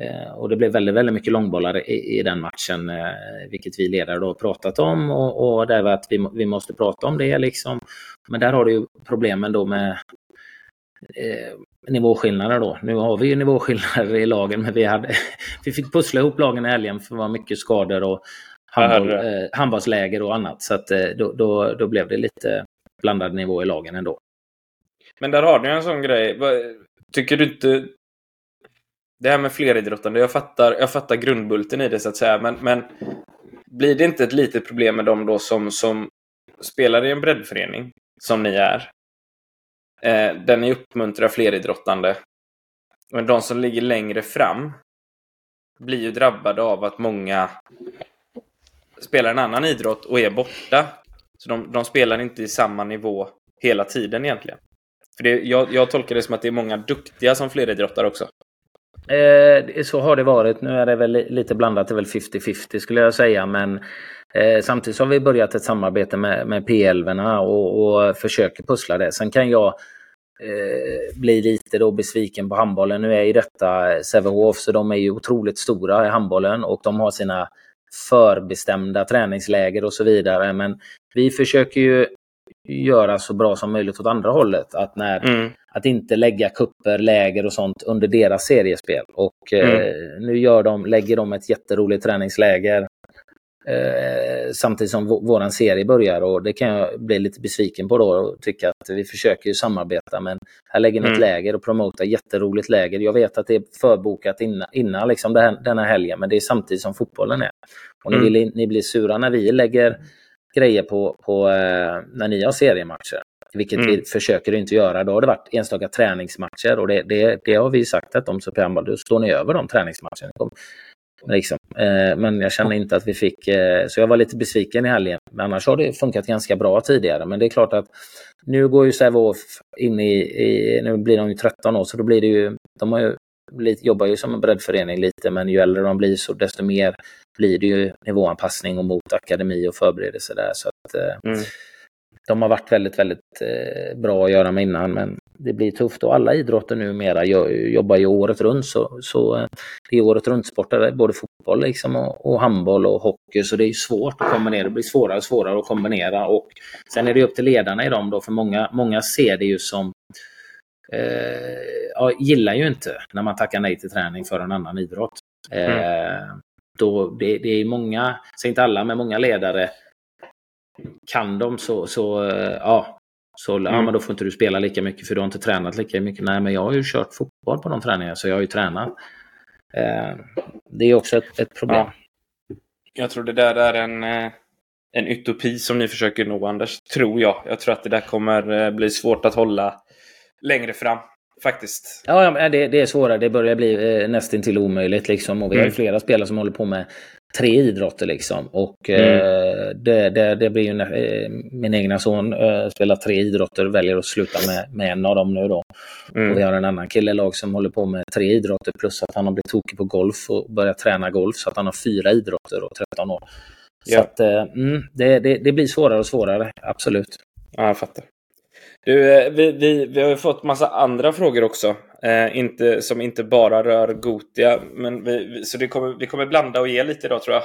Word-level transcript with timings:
eh, 0.08 0.32
och 0.32 0.50
det 0.50 0.56
blev 0.56 0.72
väldigt, 0.72 0.96
väldigt 0.96 1.14
mycket 1.14 1.34
långbollar 1.34 1.90
i, 1.90 2.20
i 2.20 2.24
den 2.24 2.40
matchen, 2.40 2.90
eh, 2.90 3.50
vilket 3.50 3.80
vi 3.80 3.88
ledare 3.88 4.20
då 4.20 4.34
pratat 4.34 4.80
om. 4.80 5.12
Och, 5.12 5.58
och 5.58 5.68
det 5.68 5.82
var 5.82 5.92
att 5.92 6.08
vi, 6.10 6.28
vi 6.34 6.46
måste 6.46 6.74
prata 6.74 7.08
om 7.08 7.18
det. 7.18 7.38
Liksom. 7.38 7.80
Men 8.30 8.40
där 8.40 8.54
har 8.54 8.66
du 8.66 8.72
ju 8.72 8.86
problemen 9.08 9.52
då 9.52 9.66
med 9.66 9.98
eh, 11.16 11.58
nivåskillnader 11.88 12.60
då. 12.60 12.78
Nu 12.84 12.96
har 12.96 13.18
vi 13.18 13.28
ju 13.28 13.36
nivåskillnader 13.36 14.16
i 14.16 14.26
lagen, 14.26 14.62
men 14.62 14.74
vi, 14.74 14.84
hade, 14.84 15.10
vi 15.66 15.72
fick 15.72 15.94
pussla 15.94 16.22
ihop 16.22 16.40
lagen 16.40 16.66
i 16.66 16.70
helgen 16.70 17.00
för 17.00 17.16
det 17.16 17.20
var 17.20 17.30
mycket 17.30 17.58
skador 17.58 18.04
och 18.04 18.22
handboll, 18.74 19.12
eh, 19.12 19.50
handbollsläger 19.52 20.22
och 20.22 20.36
annat. 20.36 20.62
Så 20.62 20.74
att, 20.74 20.92
eh, 20.92 21.08
då, 21.18 21.34
då, 21.34 21.74
då 21.74 21.88
blev 21.88 22.08
det 22.08 22.18
lite 22.18 22.66
blandad 23.02 23.34
nivå 23.34 23.62
i 23.62 23.66
lagen 23.66 23.96
ändå. 23.96 24.20
Men 25.20 25.32
där 25.32 25.44
har 25.44 25.60
du 25.60 25.70
en 25.70 25.84
sån 25.84 26.02
grej. 26.02 26.40
Tycker 27.14 27.38
du 27.38 27.44
inte... 27.54 27.86
Det 29.20 29.30
här 29.30 29.38
med 29.38 29.52
fleridrottande, 29.52 30.20
jag 30.20 30.32
fattar, 30.32 30.76
jag 30.80 30.92
fattar 30.92 31.16
grundbulten 31.16 31.82
i 31.82 31.90
det 31.90 32.00
så 32.00 32.10
att 32.10 32.18
säga, 32.18 32.40
men, 32.42 32.56
men 32.62 32.84
blir 33.66 33.96
det 33.96 34.04
inte 34.04 34.24
ett 34.24 34.34
litet 34.34 34.68
problem 34.68 34.96
med 34.96 35.06
dem 35.06 35.26
då 35.26 35.40
som, 35.40 35.72
som 35.72 36.10
spelar 36.62 37.06
i 37.06 37.12
en 37.12 37.22
breddförening, 37.22 37.92
som 38.22 38.44
ni 38.44 38.50
är, 38.50 38.90
eh, 40.02 40.36
där 40.36 40.58
ni 40.58 40.72
uppmuntrar 40.72 41.28
fleridrottande, 41.28 42.18
men 43.12 43.26
de 43.26 43.42
som 43.42 43.60
ligger 43.60 43.82
längre 43.82 44.22
fram 44.22 44.72
blir 45.80 46.02
ju 46.02 46.12
drabbade 46.12 46.62
av 46.62 46.84
att 46.84 47.00
många 47.00 47.50
spelar 49.04 49.32
en 49.32 49.40
annan 49.40 49.66
idrott 49.66 50.06
och 50.06 50.20
är 50.20 50.30
borta. 50.30 50.86
Så 51.38 51.50
de, 51.50 51.72
de 51.72 51.86
spelar 51.86 52.22
inte 52.22 52.44
i 52.44 52.48
samma 52.48 52.84
nivå 52.84 53.28
hela 53.62 53.84
tiden 53.84 54.26
egentligen. 54.26 54.58
För 55.18 55.24
det, 55.24 55.42
jag, 55.42 55.74
jag 55.74 55.92
tolkar 55.92 56.16
det 56.16 56.22
som 56.22 56.36
att 56.36 56.42
det 56.42 56.48
är 56.48 56.52
många 56.52 56.78
duktiga 56.78 57.36
som 57.36 57.50
fleridrottare 57.50 58.08
också. 58.08 58.28
Eh, 59.08 59.84
så 59.84 60.00
har 60.00 60.16
det 60.16 60.24
varit. 60.24 60.62
Nu 60.62 60.70
är 60.70 60.86
det 60.86 60.96
väl 60.96 61.12
lite 61.12 61.56
blandat, 61.56 61.88
det 61.88 61.94
är 61.94 61.96
väl 61.96 62.06
50-50 62.06 62.80
skulle 62.80 63.02
jag 63.02 63.14
säga. 63.14 63.46
Men 63.46 63.80
eh, 64.34 64.62
samtidigt 64.62 65.00
har 65.00 65.06
vi 65.06 65.20
börjat 65.20 65.56
ett 65.56 65.64
samarbete 65.64 66.18
med, 66.18 66.48
med 66.48 66.68
P11 66.68 67.38
och, 67.38 67.84
och 67.84 68.18
försöker 68.18 68.64
pussla 68.64 68.98
det. 68.98 69.12
Sen 69.12 69.32
kan 69.32 69.50
jag 69.50 69.68
eh, 70.44 71.20
bli 71.20 71.42
lite 71.42 71.78
då 71.78 71.92
besviken 71.92 72.50
på 72.50 72.56
handbollen. 72.56 73.02
Nu 73.02 73.14
är 73.14 73.24
ju 73.24 73.34
detta 73.34 74.04
Sävehof, 74.04 74.58
så 74.58 74.72
de 74.72 74.92
är 74.92 74.96
ju 74.96 75.12
otroligt 75.12 75.58
stora 75.58 76.06
i 76.08 76.10
handbollen 76.10 76.64
och 76.64 76.82
de 76.84 77.00
har 77.00 77.12
sina 77.12 77.50
förbestämda 78.10 79.06
träningsläger 79.06 79.84
och 79.84 79.94
så 79.94 80.04
vidare. 80.04 80.54
Men 80.54 80.80
vi 81.14 81.30
försöker 81.30 81.82
ju 81.82 82.08
göra 82.68 83.20
så 83.20 83.34
bra 83.34 83.56
som 83.56 83.72
möjligt 83.72 84.00
åt 84.00 84.08
andra 84.08 84.32
hållet. 84.32 84.76
Att, 84.76 84.96
när, 84.96 85.30
mm. 85.30 85.52
att 85.72 85.86
inte 85.86 86.16
lägga 86.16 86.50
kupper, 86.50 86.98
läger 86.98 87.46
och 87.46 87.54
sånt 87.54 87.84
under 87.84 88.08
deras 88.08 88.46
seriespel. 88.46 89.06
Och 89.14 89.54
mm. 89.54 89.82
eh, 89.82 89.94
nu 90.20 90.38
gör 90.38 90.64
de, 90.64 90.86
lägger 90.86 91.18
de 91.18 91.34
ett 91.34 91.50
jätteroligt 91.50 92.04
träningsläger 92.04 92.88
eh, 93.68 94.52
samtidigt 94.54 94.92
som 94.92 95.08
våran 95.08 95.52
serie 95.52 95.86
börjar 95.86 96.22
och 96.22 96.44
det 96.44 96.54
kan 96.54 96.68
jag 96.68 97.02
bli 97.02 97.20
lite 97.20 97.42
besviken 97.42 97.88
på 97.88 97.98
då 97.98 98.06
och 98.06 98.42
tycka 98.42 98.70
att 98.70 98.90
vi 98.90 99.04
försöker 99.04 99.48
ju 99.48 99.54
samarbeta 99.54 100.20
men 100.20 100.38
här 100.70 100.80
lägger 100.80 101.02
ni 101.02 101.08
mm. 101.08 101.14
ett 101.14 101.20
läger 101.20 101.56
och 101.56 101.64
promotar 101.64 102.06
jätteroligt 102.06 102.70
läger. 102.70 103.00
Jag 103.00 103.14
vet 103.14 103.38
att 103.38 103.48
det 103.48 103.56
är 103.56 103.64
förbokat 103.82 104.42
innan, 104.42 104.68
innan 104.72 105.08
liksom 105.08 105.36
här, 105.36 105.64
denna 105.64 105.84
helgen 105.84 106.20
men 106.20 106.30
det 106.30 106.36
är 106.36 106.40
samtidigt 106.40 106.82
som 106.82 106.94
fotbollen 106.94 107.42
är. 107.42 107.52
Och 108.04 108.12
ni, 108.12 108.18
mm. 108.18 108.34
vill, 108.34 108.52
ni 108.56 108.68
blir 108.68 108.82
sura 108.82 109.18
när 109.18 109.30
vi 109.30 109.52
lägger 109.52 109.98
grejer 110.56 110.84
på, 110.84 111.16
på 111.26 111.50
eh, 111.50 112.02
när 112.14 112.28
ni 112.28 112.44
har 112.44 112.52
seriematcher. 112.52 113.22
Vilket 113.54 113.80
mm. 113.80 113.92
vi 113.92 114.02
försöker 114.02 114.54
inte 114.54 114.76
göra. 114.76 115.04
Då 115.04 115.14
har 115.14 115.22
det 115.22 115.28
varit 115.28 115.50
enstaka 115.52 115.88
träningsmatcher 115.88 116.80
och 116.80 116.88
det, 116.88 117.02
det, 117.02 117.40
det 117.46 117.54
har 117.54 117.70
vi 117.70 117.86
sagt 117.86 118.16
att 118.16 118.30
om 118.30 118.42
så 118.42 118.52
då 118.86 118.98
slår 118.98 119.20
ni 119.20 119.32
över 119.32 119.54
de 119.54 119.68
träningsmatcherna. 119.68 120.32
Liksom. 121.28 121.58
Eh, 121.78 122.18
men 122.18 122.42
jag 122.42 122.52
känner 122.52 122.76
inte 122.76 122.96
att 122.96 123.08
vi 123.08 123.14
fick, 123.14 123.48
eh, 123.48 123.88
så 123.88 124.00
jag 124.00 124.08
var 124.08 124.18
lite 124.18 124.38
besviken 124.38 124.86
i 124.86 124.90
helgen. 124.90 125.20
Men 125.32 125.46
annars 125.46 125.68
har 125.68 125.78
det 125.78 125.94
funkat 125.94 126.28
ganska 126.28 126.56
bra 126.56 126.82
tidigare. 126.82 127.26
Men 127.26 127.40
det 127.40 127.46
är 127.46 127.50
klart 127.50 127.74
att 127.74 127.86
nu 128.46 128.68
går 128.68 128.86
ju 128.86 128.92
Sävehof 128.92 129.38
in 129.78 130.00
i, 130.00 130.20
i, 130.22 130.82
nu 130.84 130.98
blir 130.98 131.18
de 131.18 131.30
ju 131.30 131.36
13 131.36 131.76
år, 131.76 131.84
så 131.84 131.98
då 131.98 132.04
blir 132.04 132.22
det 132.22 132.28
ju, 132.28 132.58
de 132.80 132.92
har 132.92 133.00
ju, 133.00 133.16
jobbar 133.82 134.06
ju 134.06 134.18
som 134.18 134.34
en 134.34 134.42
breddförening 134.42 135.00
lite, 135.00 135.32
men 135.32 135.50
ju 135.50 135.60
äldre 135.60 135.84
de 135.84 135.98
blir 135.98 136.16
så 136.16 136.34
desto 136.34 136.64
mer 136.64 136.96
blir 137.38 137.60
det 137.60 137.68
ju 137.68 137.92
nivåanpassning 138.06 138.78
och 138.78 138.86
mot 138.86 139.14
akademi 139.14 139.68
och 139.68 139.76
förberedelse 139.76 140.34
där. 140.34 140.52
Så 140.54 140.70
att, 140.70 140.96
eh, 140.96 141.32
mm. 141.32 141.44
De 142.28 142.42
har 142.42 142.50
varit 142.50 142.72
väldigt, 142.72 143.00
väldigt 143.00 143.20
bra 143.96 144.26
att 144.26 144.32
göra 144.32 144.52
med 144.52 144.64
innan, 144.64 144.92
men 144.92 145.18
det 145.38 145.54
blir 145.54 145.72
tufft 145.72 146.04
och 146.04 146.16
alla 146.16 146.34
idrotter 146.34 146.76
numera 146.76 147.26
jobbar 147.26 147.98
ju 147.98 148.06
året 148.06 148.42
runt. 148.42 148.66
Så, 148.66 149.00
så 149.02 149.38
eh, 149.38 149.48
det 149.90 149.98
är 149.98 150.02
året 150.02 150.28
runt-sportare, 150.28 150.92
både 150.92 151.14
fotboll 151.14 151.62
liksom 151.62 151.96
och, 151.96 152.26
och, 152.26 152.42
handboll 152.42 152.86
och 152.86 153.02
hockey. 153.02 153.44
Så 153.44 153.56
det 153.56 153.66
är 153.66 153.74
svårt 153.74 154.22
att 154.22 154.32
kombinera. 154.32 154.64
Det 154.64 154.70
blir 154.70 154.84
svårare 154.84 155.18
och 155.18 155.24
svårare 155.24 155.60
att 155.60 155.68
kombinera. 155.68 156.28
Och 156.28 156.48
sen 156.94 157.08
är 157.08 157.14
det 157.14 157.24
upp 157.24 157.36
till 157.36 157.46
ledarna 157.46 157.86
i 157.86 157.90
dem 157.90 158.10
då, 158.10 158.22
för 158.22 158.32
många, 158.32 158.70
många 158.74 159.02
ser 159.02 159.38
det 159.38 159.46
ju 159.46 159.60
som 159.60 159.92
eh, 160.94 161.00
ja, 161.96 162.12
gillar 162.20 162.54
ju 162.54 162.68
inte 162.68 162.98
när 163.14 163.22
man 163.22 163.36
tackar 163.36 163.60
nej 163.60 163.80
till 163.80 163.90
träning 163.90 164.26
för 164.26 164.40
en 164.40 164.52
annan 164.52 164.78
idrott. 164.78 165.20
Eh, 165.52 166.24
mm. 166.24 166.42
då, 166.80 167.10
det, 167.10 167.38
det 167.38 167.50
är 167.50 167.66
många, 167.66 168.20
säg 168.42 168.50
inte 168.50 168.64
alla, 168.64 168.84
men 168.84 168.98
många 168.98 169.18
ledare 169.18 169.70
kan 171.12 171.40
de 171.40 171.58
så, 171.58 171.88
så 171.88 172.24
eh, 172.24 172.58
ja, 172.60 173.00
så 173.36 173.58
mm. 173.58 173.74
ja, 173.74 173.82
men 173.82 173.94
då 173.94 174.00
får 174.00 174.14
inte 174.14 174.24
du 174.24 174.32
spela 174.32 174.60
lika 174.60 174.82
mycket 174.82 175.08
för 175.08 175.16
du 175.16 175.22
har 175.22 175.26
inte 175.26 175.40
tränat 175.40 175.78
lika 175.78 176.02
mycket. 176.02 176.26
Nej, 176.26 176.42
men 176.42 176.54
jag 176.54 176.64
har 176.64 176.74
ju 176.74 176.84
kört 176.86 177.14
fotboll 177.14 177.60
på 177.60 177.70
de 177.70 177.82
träningarna 177.82 178.16
så 178.16 178.28
jag 178.28 178.36
har 178.36 178.42
ju 178.42 178.48
tränat. 178.48 178.90
Eh, 179.74 180.16
det 180.70 180.86
är 180.86 180.94
också 180.94 181.18
ett, 181.18 181.40
ett 181.40 181.60
problem. 181.60 181.86
Ja. 181.86 181.94
Jag 182.94 183.10
tror 183.10 183.24
det 183.24 183.34
där 183.34 183.56
är 183.56 183.74
en, 183.74 184.04
eh, 184.04 184.32
en 184.92 185.08
utopi 185.08 185.60
som 185.60 185.80
ni 185.80 185.88
försöker 185.88 186.26
nå, 186.26 186.48
Anders. 186.48 186.82
Tror 186.82 187.22
jag. 187.22 187.44
Jag 187.46 187.60
tror 187.60 187.74
att 187.74 187.84
det 187.84 187.90
där 187.90 188.02
kommer 188.02 188.52
eh, 188.52 188.72
bli 188.72 188.90
svårt 188.90 189.26
att 189.26 189.36
hålla 189.36 189.82
längre 190.42 190.74
fram. 190.74 190.98
Faktiskt. 191.44 192.04
Ja, 192.08 192.40
ja 192.40 192.50
det, 192.50 192.68
det 192.68 192.82
är 192.82 192.86
svårare. 192.86 193.18
Det 193.18 193.30
börjar 193.30 193.56
bli 193.56 194.02
eh, 194.02 194.10
nästintill 194.10 194.58
omöjligt. 194.58 195.08
Liksom. 195.08 195.44
Och 195.44 195.52
vi 195.52 195.56
mm. 195.56 195.66
har 195.66 195.72
flera 195.72 196.00
spelare 196.00 196.28
som 196.28 196.38
håller 196.38 196.52
på 196.52 196.66
med 196.66 196.86
tre 197.38 197.48
idrotter 197.48 198.06
liksom. 198.06 198.48
Och 198.48 198.90
mm. 198.90 199.02
eh, 199.02 199.70
det, 199.76 200.10
det, 200.10 200.36
det, 200.36 200.50
blir 200.50 200.64
ju 200.64 200.82
eh, 200.82 201.30
min 201.52 201.74
egna 201.74 202.00
son 202.00 202.34
eh, 202.34 202.70
spelar 202.70 202.96
tre 202.96 203.16
idrotter 203.16 203.66
väljer 203.66 203.98
att 203.98 204.06
sluta 204.06 204.40
med, 204.48 204.74
med 204.74 204.92
en 204.92 205.06
av 205.06 205.16
dem 205.16 205.34
nu 205.34 205.48
då. 205.48 205.64
Mm. 206.16 206.32
Och 206.32 206.38
vi 206.38 206.42
har 206.42 206.54
en 206.54 206.66
annan 206.66 206.88
kille 206.88 207.12
i 207.12 207.14
lag 207.14 207.36
som 207.36 207.56
håller 207.56 207.70
på 207.70 207.86
med 207.86 208.04
tre 208.14 208.26
idrotter 208.32 208.72
plus 208.80 209.04
att 209.04 209.16
han 209.16 209.26
har 209.26 209.34
blivit 209.34 209.50
tokig 209.50 209.78
på 209.78 209.84
golf 209.84 210.30
och 210.30 210.52
börjat 210.52 210.78
träna 210.78 211.10
golf 211.10 211.36
så 211.36 211.50
att 211.50 211.58
han 211.58 211.66
har 211.66 211.74
fyra 211.84 212.12
idrotter 212.12 212.64
och 212.64 212.76
13 212.76 213.12
år. 213.12 213.20
Så 213.90 214.00
att 214.00 214.20
eh, 214.20 214.42
mm, 214.42 214.84
det, 214.94 215.20
det, 215.20 215.38
det, 215.38 215.52
blir 215.52 215.68
svårare 215.68 216.00
och 216.00 216.06
svårare, 216.06 216.52
absolut. 216.62 217.18
Ja, 217.52 217.68
jag 217.68 217.78
fattar. 217.78 218.04
Du, 218.86 219.14
eh, 219.14 219.32
vi, 219.32 219.52
vi, 219.52 219.86
vi 219.86 220.02
har 220.02 220.10
ju 220.10 220.18
fått 220.18 220.44
massa 220.44 220.68
andra 220.68 221.14
frågor 221.14 221.44
också. 221.44 221.76
Eh, 222.02 222.38
inte, 222.38 222.82
som 222.82 223.02
inte 223.02 223.24
bara 223.24 223.64
rör 223.64 223.94
Gotia. 223.94 224.62
Men 224.74 225.04
vi, 225.04 225.46
så 225.46 225.58
det 225.58 225.68
kommer, 225.68 226.00
vi 226.00 226.08
kommer 226.08 226.26
blanda 226.26 226.60
och 226.60 226.68
ge 226.68 226.84
lite 226.84 227.08
idag 227.08 227.24
tror 227.24 227.36
jag. 227.36 227.44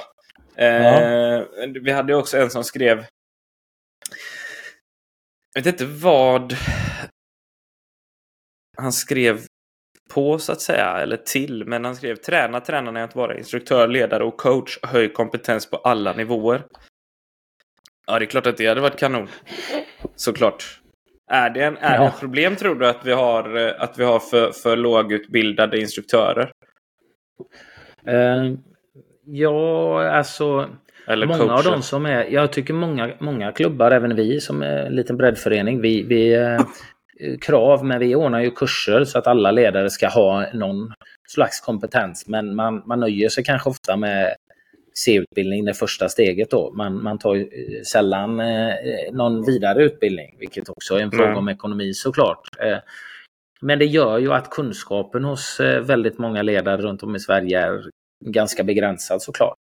Eh, 0.55 0.85
ja. 0.85 1.45
Vi 1.83 1.91
hade 1.91 2.15
också 2.15 2.37
en 2.37 2.49
som 2.49 2.63
skrev... 2.63 3.05
Jag 5.53 5.63
vet 5.63 5.73
inte 5.73 5.85
vad 5.85 6.55
han 8.77 8.91
skrev 8.91 9.39
på 10.13 10.39
så 10.39 10.51
att 10.51 10.61
säga, 10.61 10.97
eller 10.97 11.17
till, 11.17 11.65
men 11.65 11.85
han 11.85 11.95
skrev 11.95 12.15
träna 12.15 12.59
tränarna 12.59 13.03
att 13.03 13.15
vara 13.15 13.37
instruktör, 13.37 13.87
ledare 13.87 14.23
och 14.23 14.37
coach, 14.37 14.79
höj 14.83 15.13
kompetens 15.13 15.69
på 15.69 15.77
alla 15.77 16.13
nivåer. 16.13 16.65
Ja, 18.07 18.19
det 18.19 18.25
är 18.25 18.27
klart 18.27 18.47
att 18.47 18.57
det 18.57 18.67
hade 18.67 18.81
varit 18.81 18.99
kanon. 18.99 19.27
Såklart. 20.15 20.81
Är 21.29 21.49
det, 21.49 21.63
en, 21.63 21.77
är 21.77 21.95
ja. 21.95 22.01
det 22.01 22.07
ett 22.07 22.19
problem 22.19 22.55
tror 22.55 22.75
du 22.75 22.87
att 22.87 23.05
vi 23.05 23.11
har, 23.11 23.57
eh, 23.57 23.73
att 23.77 23.99
vi 23.99 24.03
har 24.03 24.19
för, 24.19 24.51
för 24.51 24.75
lågutbildade 24.75 25.79
instruktörer? 25.79 26.51
Uh, 28.09 28.53
ja, 29.25 30.09
alltså 30.09 30.69
Eller 31.07 31.27
många 31.27 31.39
coacher. 31.39 31.53
av 31.53 31.63
dem 31.63 31.81
som 31.81 32.05
är, 32.05 32.25
jag 32.29 32.51
tycker 32.51 32.73
många, 32.73 33.11
många 33.19 33.51
klubbar, 33.51 33.91
även 33.91 34.15
vi 34.15 34.39
som 34.39 34.63
är 34.63 34.77
en 34.77 34.95
liten 34.95 35.17
breddförening, 35.17 35.81
vi, 35.81 36.03
vi 36.03 36.33
eh, 36.33 36.59
krav, 37.41 37.85
men 37.85 37.99
vi 37.99 38.15
ordnar 38.15 38.39
ju 38.39 38.51
kurser 38.51 39.03
så 39.03 39.17
att 39.17 39.27
alla 39.27 39.51
ledare 39.51 39.89
ska 39.89 40.07
ha 40.07 40.45
någon 40.53 40.93
slags 41.27 41.61
kompetens. 41.61 42.27
Men 42.27 42.55
man, 42.55 42.83
man 42.85 42.99
nöjer 42.99 43.29
sig 43.29 43.43
kanske 43.43 43.69
ofta 43.69 43.97
med 43.97 44.35
C-utbildning, 45.05 45.65
det 45.65 45.73
första 45.73 46.09
steget 46.09 46.51
då. 46.51 46.73
Man, 46.73 47.03
man 47.03 47.19
tar 47.19 47.35
eh, 47.35 47.45
sällan 47.91 48.39
eh, 48.39 48.73
någon 49.11 49.45
vidare 49.45 49.83
utbildning, 49.83 50.35
vilket 50.39 50.69
också 50.69 50.95
är 50.95 50.99
en 50.99 51.11
fråga 51.11 51.35
om 51.35 51.49
ekonomi 51.49 51.93
såklart. 51.93 52.47
Eh, 52.59 52.77
men 53.61 53.79
det 53.79 53.85
gör 53.85 54.17
ju 54.17 54.33
att 54.33 54.49
kunskapen 54.49 55.23
hos 55.23 55.59
eh, 55.59 55.81
väldigt 55.81 56.17
många 56.17 56.41
ledare 56.41 56.81
runt 56.81 57.03
om 57.03 57.15
i 57.15 57.19
Sverige 57.19 57.59
är 57.59 57.89
ganska 58.25 58.63
begränsad 58.63 59.21
såklart. 59.21 59.55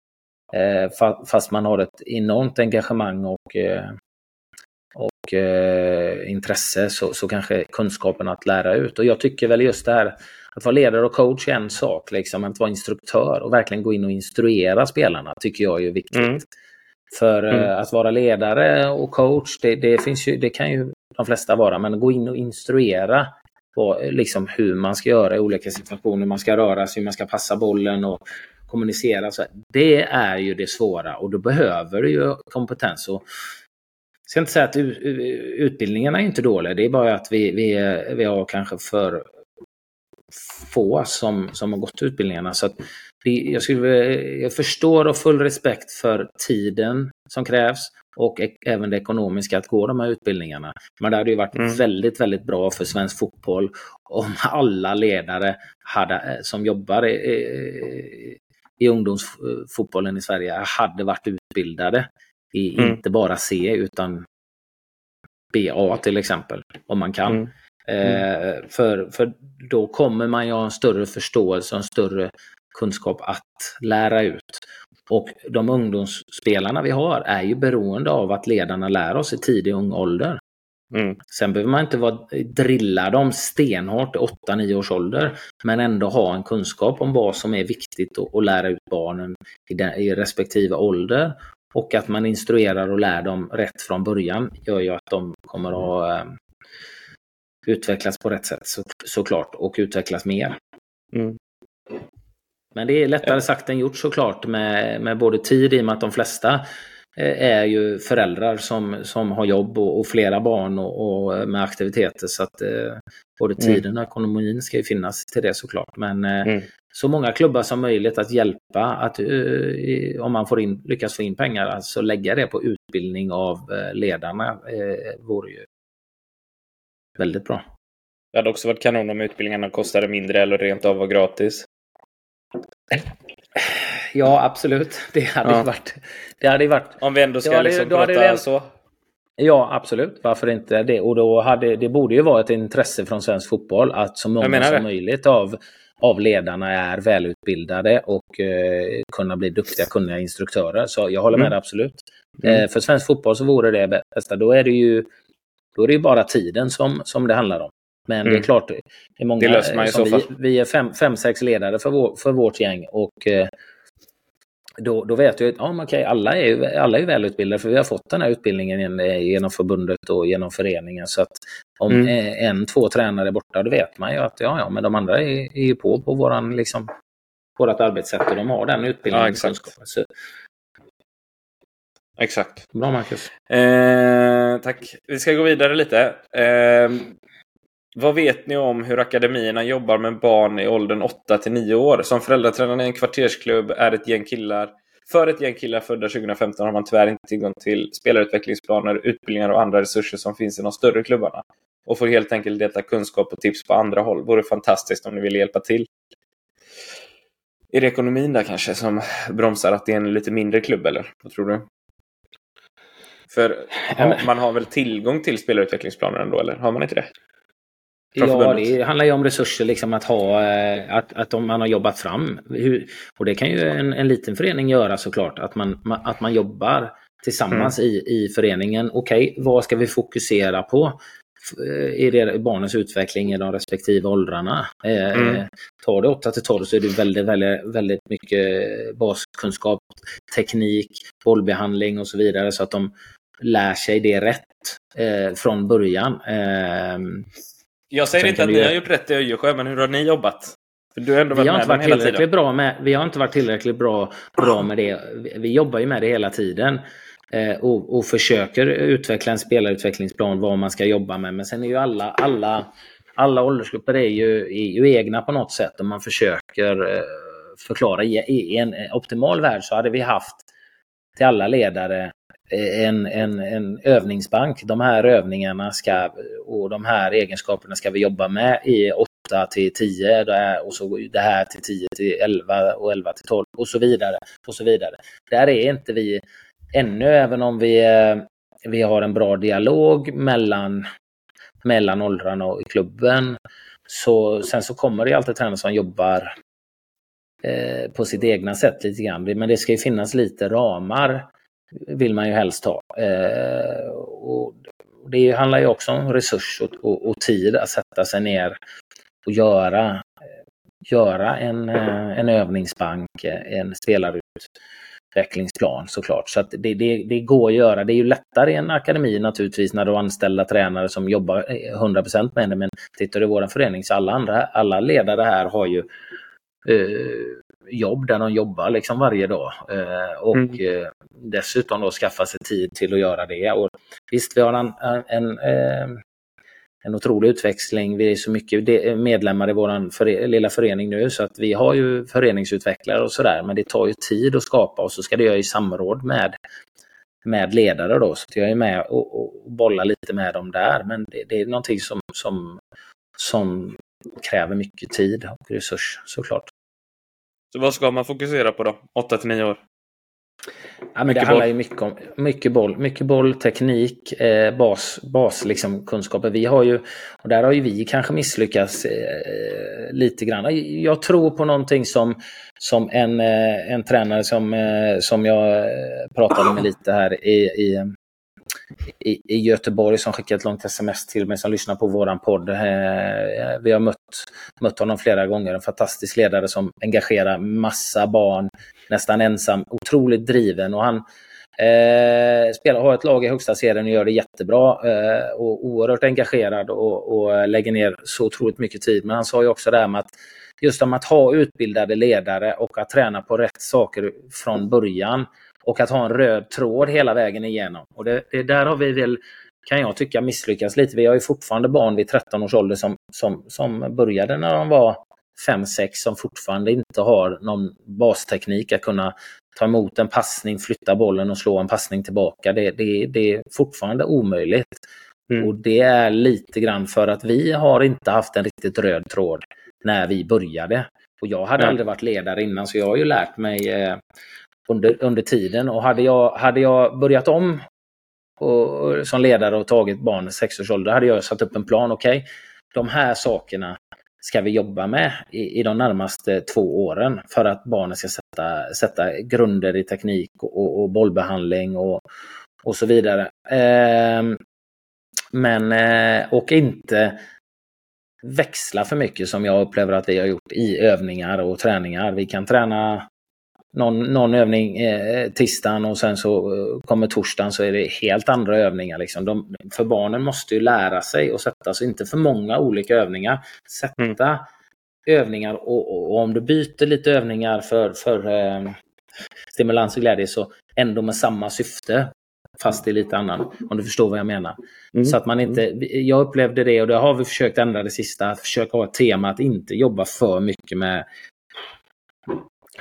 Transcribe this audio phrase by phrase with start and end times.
[0.53, 3.89] Eh, fa- fast man har ett enormt engagemang och, eh,
[4.95, 8.99] och eh, intresse så, så kanske kunskapen att lära ut.
[8.99, 10.15] Och jag tycker väl just det här
[10.57, 13.93] att vara ledare och coach är en sak, liksom, att vara instruktör och verkligen gå
[13.93, 16.17] in och instruera spelarna tycker jag är viktigt.
[16.17, 16.39] Mm.
[17.19, 17.79] För eh, Mm.
[17.79, 21.79] att vara ledare och coach, det, det, finns ju, det kan ju de flesta vara,
[21.79, 23.27] men gå in och instruera
[23.75, 27.05] vad, liksom hur man ska göra i olika situationer, hur man ska röra sig, hur
[27.05, 28.19] man ska passa bollen och
[28.67, 29.31] kommunicera.
[29.31, 29.43] Så
[29.73, 33.07] det är ju det svåra och då behöver du ju kompetens.
[33.07, 33.23] Och
[34.23, 34.75] jag ska inte säga att
[35.57, 37.75] utbildningarna är inte dåliga, det är bara att vi, vi,
[38.15, 39.23] vi har kanske för
[40.73, 42.53] få som, som har gått utbildningarna.
[42.53, 42.67] Så
[43.23, 43.87] det, jag, skulle,
[44.41, 47.79] jag förstår och full respekt för tiden som krävs
[48.17, 50.73] och ek, även det ekonomiska att gå de här utbildningarna.
[51.01, 51.75] Men det hade ju varit Mm.
[51.75, 53.69] väldigt, väldigt bra för svensk fotboll
[54.09, 58.37] om alla ledare hade, eh, som jobbar i, i,
[58.79, 62.09] i ungdomsfotbollen i Sverige hade varit utbildade
[62.53, 62.91] i Mm.
[62.91, 64.25] inte bara C utan
[65.53, 67.35] BA till exempel, om man kan.
[67.35, 67.49] Mm.
[67.87, 69.33] Eh, för, för
[69.69, 72.29] då kommer man ju ha en större förståelse och en större
[72.79, 73.43] kunskap att
[73.81, 74.59] lära ut.
[75.09, 79.73] Och de ungdomsspelarna vi har är ju beroende av att ledarna lär oss i tidig
[79.73, 80.39] ung ålder.
[80.95, 81.15] Mm.
[81.39, 86.35] Sen behöver man inte vara, drilla dem stenhårt i 8-9 års ålder, men ändå ha
[86.35, 89.35] en kunskap om vad som är viktigt att, att lära ut barnen
[89.69, 91.33] i, den, i respektive ålder.
[91.73, 95.69] Och att man instruerar och lär dem rätt från början gör ju att de kommer
[95.69, 96.25] att ha, eh,
[97.67, 100.57] utvecklas på rätt sätt så, såklart och utvecklas mer.
[101.15, 101.35] Mm.
[102.75, 105.93] Men det är lättare sagt än gjort såklart med, med både tid i och med
[105.93, 106.53] att de flesta
[107.17, 111.63] eh, är ju föräldrar som, som har jobb och, och flera barn och, och med
[111.63, 112.93] aktiviteter så att eh,
[113.39, 113.75] både Mm.
[113.75, 115.97] tiden och ekonomin ska ju finnas till det såklart.
[115.97, 116.61] Men eh, Mm.
[116.93, 121.23] så många klubbar som möjligt att hjälpa att eh, om man får in, lyckas få
[121.23, 125.65] in pengar, alltså lägga det på utbildning av eh, ledarna eh, vore ju
[127.19, 127.61] väldigt bra.
[128.33, 131.65] Det hade också varit kanon om utbildningarna kostade mindre eller rent av var gratis.
[134.13, 134.99] Ja, absolut.
[135.13, 135.63] Det hade Ja.
[135.63, 135.95] varit...
[136.41, 138.61] Det hade ju varit Om vi ändå ska Då hade- liksom prata det- så.
[139.35, 140.19] Ja, absolut.
[140.23, 141.01] Varför inte det?
[141.01, 144.63] Och då hade, det borde ju vara ett intresse från svensk fotboll att så många
[144.63, 144.81] som det.
[144.81, 145.55] möjligt av,
[146.01, 150.85] av ledarna är välutbildade och eh, kunna bli duktiga, kunniga instruktörer.
[150.87, 151.57] Så jag håller med Mm.
[151.57, 151.93] absolut.
[152.43, 152.55] Mm.
[152.63, 154.35] Eh, för svensk fotboll så vore det bästa.
[154.35, 155.03] Då är det ju
[155.77, 157.69] då är det ju bara tiden som, som det handlar om.
[158.07, 158.39] Men det Mm.
[158.39, 158.81] är klart, det
[159.17, 160.21] är många, Det löser man i så vi, fall.
[160.39, 163.47] vi är fem, fem, sex ledare för, vår, för vårt gäng och eh,
[164.77, 167.75] då, då vet jag att ja, okej, alla, är ju, alla är välutbildade för vi
[167.77, 171.07] har fått den här utbildningen gen- genom förbundet och genom föreningen.
[171.07, 171.31] Så att
[171.79, 172.07] om Mm.
[172.07, 174.95] eh, en, två tränare är borta, då vet man ju att ja, ja, men de
[174.95, 176.87] andra är, är ju på på våran, liksom,
[177.59, 179.25] vårat arbetssätt och de har den utbildningen.
[179.25, 179.87] Ja, exakt.
[179.87, 180.05] Så,
[182.19, 182.71] Exakt.
[182.71, 183.31] bra Marcus.
[183.49, 184.95] Eh, tack.
[185.07, 186.15] Vi ska gå vidare lite.
[186.31, 186.91] Eh,
[187.95, 192.01] vad vet ni om hur akademierna jobbar med barn i åldern 8 till 9 år?
[192.03, 194.69] Som föräldratränare i en kvartersklubb är ett gäng killar.
[195.11, 199.61] För ett gäng killar födda 2015 har man tyvärr inte tillgång till spelarutvecklingsplaner, utbildningar och
[199.61, 201.41] andra resurser som finns i de större klubbarna.
[201.85, 204.25] Och får helt enkelt dela kunskap och tips på andra håll.
[204.25, 205.85] Vore fantastiskt om ni vill hjälpa till.
[207.71, 209.01] Är det ekonomin där kanske som
[209.31, 211.13] bromsar att det är en lite mindre klubb eller?
[211.23, 211.67] Vad tror du?
[213.29, 213.65] För
[213.97, 217.05] har, man har väl tillgång till spelarutvecklingsplaner ändå, eller har man inte det?
[218.17, 218.77] Från Ja, förbundet.
[218.77, 221.99] det handlar ju om resurser, liksom att ha, eh, att, att om man har jobbat
[221.99, 222.39] fram.
[222.49, 222.85] Hur,
[223.19, 226.33] och det kan ju en, en liten förening göra såklart, att man, ma- att man
[226.33, 228.89] jobbar tillsammans i, i föreningen.
[228.93, 230.99] Okej, vad ska vi fokusera på?
[231.67, 234.65] Eh, I det, barnens utveckling i de respektive åldrarna.
[234.85, 235.47] Eh, Mm.
[235.85, 238.41] Tar det 8 till 12 så är det väldigt, väldigt, väldigt mycket
[238.97, 239.79] baskunskap,
[240.35, 240.91] teknik,
[241.25, 242.91] bollbehandling och så vidare så att de
[243.41, 244.45] lär sig det rätt
[244.95, 246.21] eh, från början.
[246.27, 246.99] Eh,
[247.89, 250.53] Jag säger inte att ni har gjort rätt i Öjersjö, men hur har ni jobbat?
[250.95, 254.77] Vi har, inte varit tillräckligt bra med, vi har inte varit tillräckligt bra, bra med
[254.77, 254.99] det.
[255.15, 256.79] Vi, vi jobbar ju med det hela tiden.
[257.31, 261.33] Eh, och, och försöker utveckla en spelarutvecklingsplan vad man ska jobba med.
[261.33, 262.73] Men sen är ju alla, alla,
[263.15, 265.79] alla åldersgrupper är ju, är ju egna på något sätt.
[265.79, 267.01] Och man försöker eh,
[267.67, 268.03] förklara.
[268.03, 270.35] I, I en optimal värld så hade vi haft
[271.17, 272.11] till alla ledare
[272.51, 274.63] en, en, en övningsbank.
[274.63, 276.09] De här övningarna ska,
[276.45, 281.19] och de här egenskaperna ska vi jobba med i 8 till 10 och så det
[281.19, 284.17] här till 10 till 11 och 11 till 12 och så vidare.
[284.47, 284.95] och så vidare.
[285.29, 286.19] Där är inte vi
[286.73, 287.83] ännu, även om vi,
[288.65, 290.85] vi har en bra dialog mellan,
[291.63, 293.37] mellan åldrarna och i klubben.
[293.87, 296.33] Så, sen så kommer det alltid tränare som jobbar
[297.43, 299.23] eh, på sitt egna sätt lite grann.
[299.23, 301.27] Men det ska ju finnas lite ramar
[301.71, 302.81] vill man ju helst ha.
[302.97, 304.53] Eh, och
[305.07, 308.57] det handlar ju också om resurs och, och, och, tid att sätta sig ner
[309.25, 310.03] och göra,
[310.89, 313.09] göra en, eh, en övningsbank,
[313.45, 316.29] en spelarutvecklingsplan såklart.
[316.29, 317.83] Så att det, det, det går att göra.
[317.83, 321.37] Det är ju lättare i en akademi naturligtvis när du har anställda tränare som jobbar
[321.37, 322.55] eh, 100% med det.
[322.55, 325.79] Men tittar du i vår förening så alla, andra, alla ledare här har ju
[326.69, 329.53] eh, jobb där de jobbar liksom varje dag.
[329.69, 330.81] Eh, och mm.
[330.81, 333.51] eh, dessutom då skaffa sig tid till att göra det.
[333.51, 333.69] Och
[334.11, 334.73] visst, vi har en,
[335.07, 336.01] en, en,
[336.83, 337.97] en otrolig utväxling.
[337.97, 338.63] Vi är så mycket
[338.97, 343.43] medlemmar i vår före, lilla förening nu så att vi har ju föreningsutvecklare och sådär.
[343.43, 346.35] Men det tar ju tid att skapa och så ska det göra i samråd med
[347.27, 350.83] med ledare då, så jag är med och, och bollar lite med dem där.
[350.83, 352.59] Men det, det är någonting som, som,
[353.17, 353.75] som
[354.29, 356.49] kräver mycket tid och resurs såklart.
[357.53, 358.75] Så vad ska man fokusera på då?
[358.99, 359.57] 8 till 9 år?
[360.95, 365.85] Ja, det handlar ju mycket om mycket boll, mycket boll, teknik, eh, bas, bas liksom,
[365.85, 366.29] kunskaper.
[366.29, 366.79] Vi har ju,
[367.23, 370.45] och där har ju vi kanske misslyckats eh, lite grann.
[370.81, 372.15] Jag tror på någonting som,
[372.59, 377.45] som en, eh, en tränare som, eh, som jag eh, pratade med lite här i,
[377.45, 377.93] i
[378.99, 382.49] i, i Göteborg som skickade ett långt sms till mig som lyssnar på våran podd.
[382.49, 382.55] Eh,
[383.61, 383.95] vi har mött,
[384.61, 385.53] mött honom flera gånger.
[385.53, 388.49] En fantastisk ledare som engagerar massa barn,
[388.89, 390.73] nästan ensam, otroligt driven.
[390.73, 390.95] Och han
[391.59, 394.89] eh, spelar, har ett lag i högsta serien och gör det jättebra.
[394.89, 399.05] Eh, och oerhört engagerad och, och lägger ner så otroligt mycket tid.
[399.05, 400.09] Men han sa ju också det här med att
[400.61, 404.11] just om att ha utbildade ledare och att träna på rätt saker
[404.43, 405.25] från början
[405.67, 407.85] och att ha en röd tråd hela vägen igenom.
[407.95, 409.17] Och det, det där har vi väl,
[409.69, 410.95] kan jag tycka, misslyckats lite.
[410.95, 414.69] Vi har ju fortfarande barn vid 13 års ålder som, som, som började när de
[414.69, 414.97] var
[415.49, 419.13] 5-6 som fortfarande inte har någon basteknik att kunna
[419.59, 422.53] ta emot en passning, flytta bollen och slå en passning tillbaka.
[422.53, 424.77] Det, det, det är fortfarande omöjligt.
[425.33, 425.47] Mm.
[425.47, 429.43] Och det är lite grann för att vi har inte haft en riktigt röd tråd
[429.83, 430.85] när vi började.
[431.21, 431.69] Och jag hade mm.
[431.69, 433.97] aldrig varit ledare innan så jag har ju lärt mig eh,
[434.67, 435.69] under, under tiden.
[435.69, 437.59] Och hade jag, hade jag börjat om
[438.39, 441.91] och, som ledare och tagit barn i sexårsåldern, hade jag satt upp en plan.
[441.91, 442.29] Okej, okay,
[442.73, 443.77] de här sakerna
[444.21, 448.73] ska vi jobba med i, i de närmaste två åren för att barnen ska sätta,
[448.73, 452.01] sätta grunder i teknik och, och bollbehandling och,
[452.63, 453.21] och så vidare.
[453.49, 454.23] Eh,
[455.31, 457.19] men, eh, och inte
[458.23, 462.11] växla för mycket som jag upplever att vi har gjort i övningar och träningar.
[462.11, 463.09] Vi kan träna
[463.73, 468.29] någon, någon övning eh, tisdagen och sen så eh, kommer torsdagen så är det helt
[468.29, 468.97] andra övningar.
[468.97, 469.25] Liksom.
[469.25, 473.39] De, för barnen måste ju lära sig och sätta sig, inte för många olika övningar.
[473.79, 474.37] Sätta mm.
[475.07, 478.71] övningar och, och, och, om du byter lite övningar för, för eh,
[479.53, 482.07] stimulans och glädje så ändå med samma syfte
[482.61, 484.55] fast i lite annan, om du förstår vad jag menar.
[484.93, 485.05] Mm.
[485.05, 485.61] Så att man inte,
[485.91, 488.93] jag upplevde det och det har vi försökt ändra det sista, att försöka ha ett
[488.93, 491.05] tema att inte jobba för mycket med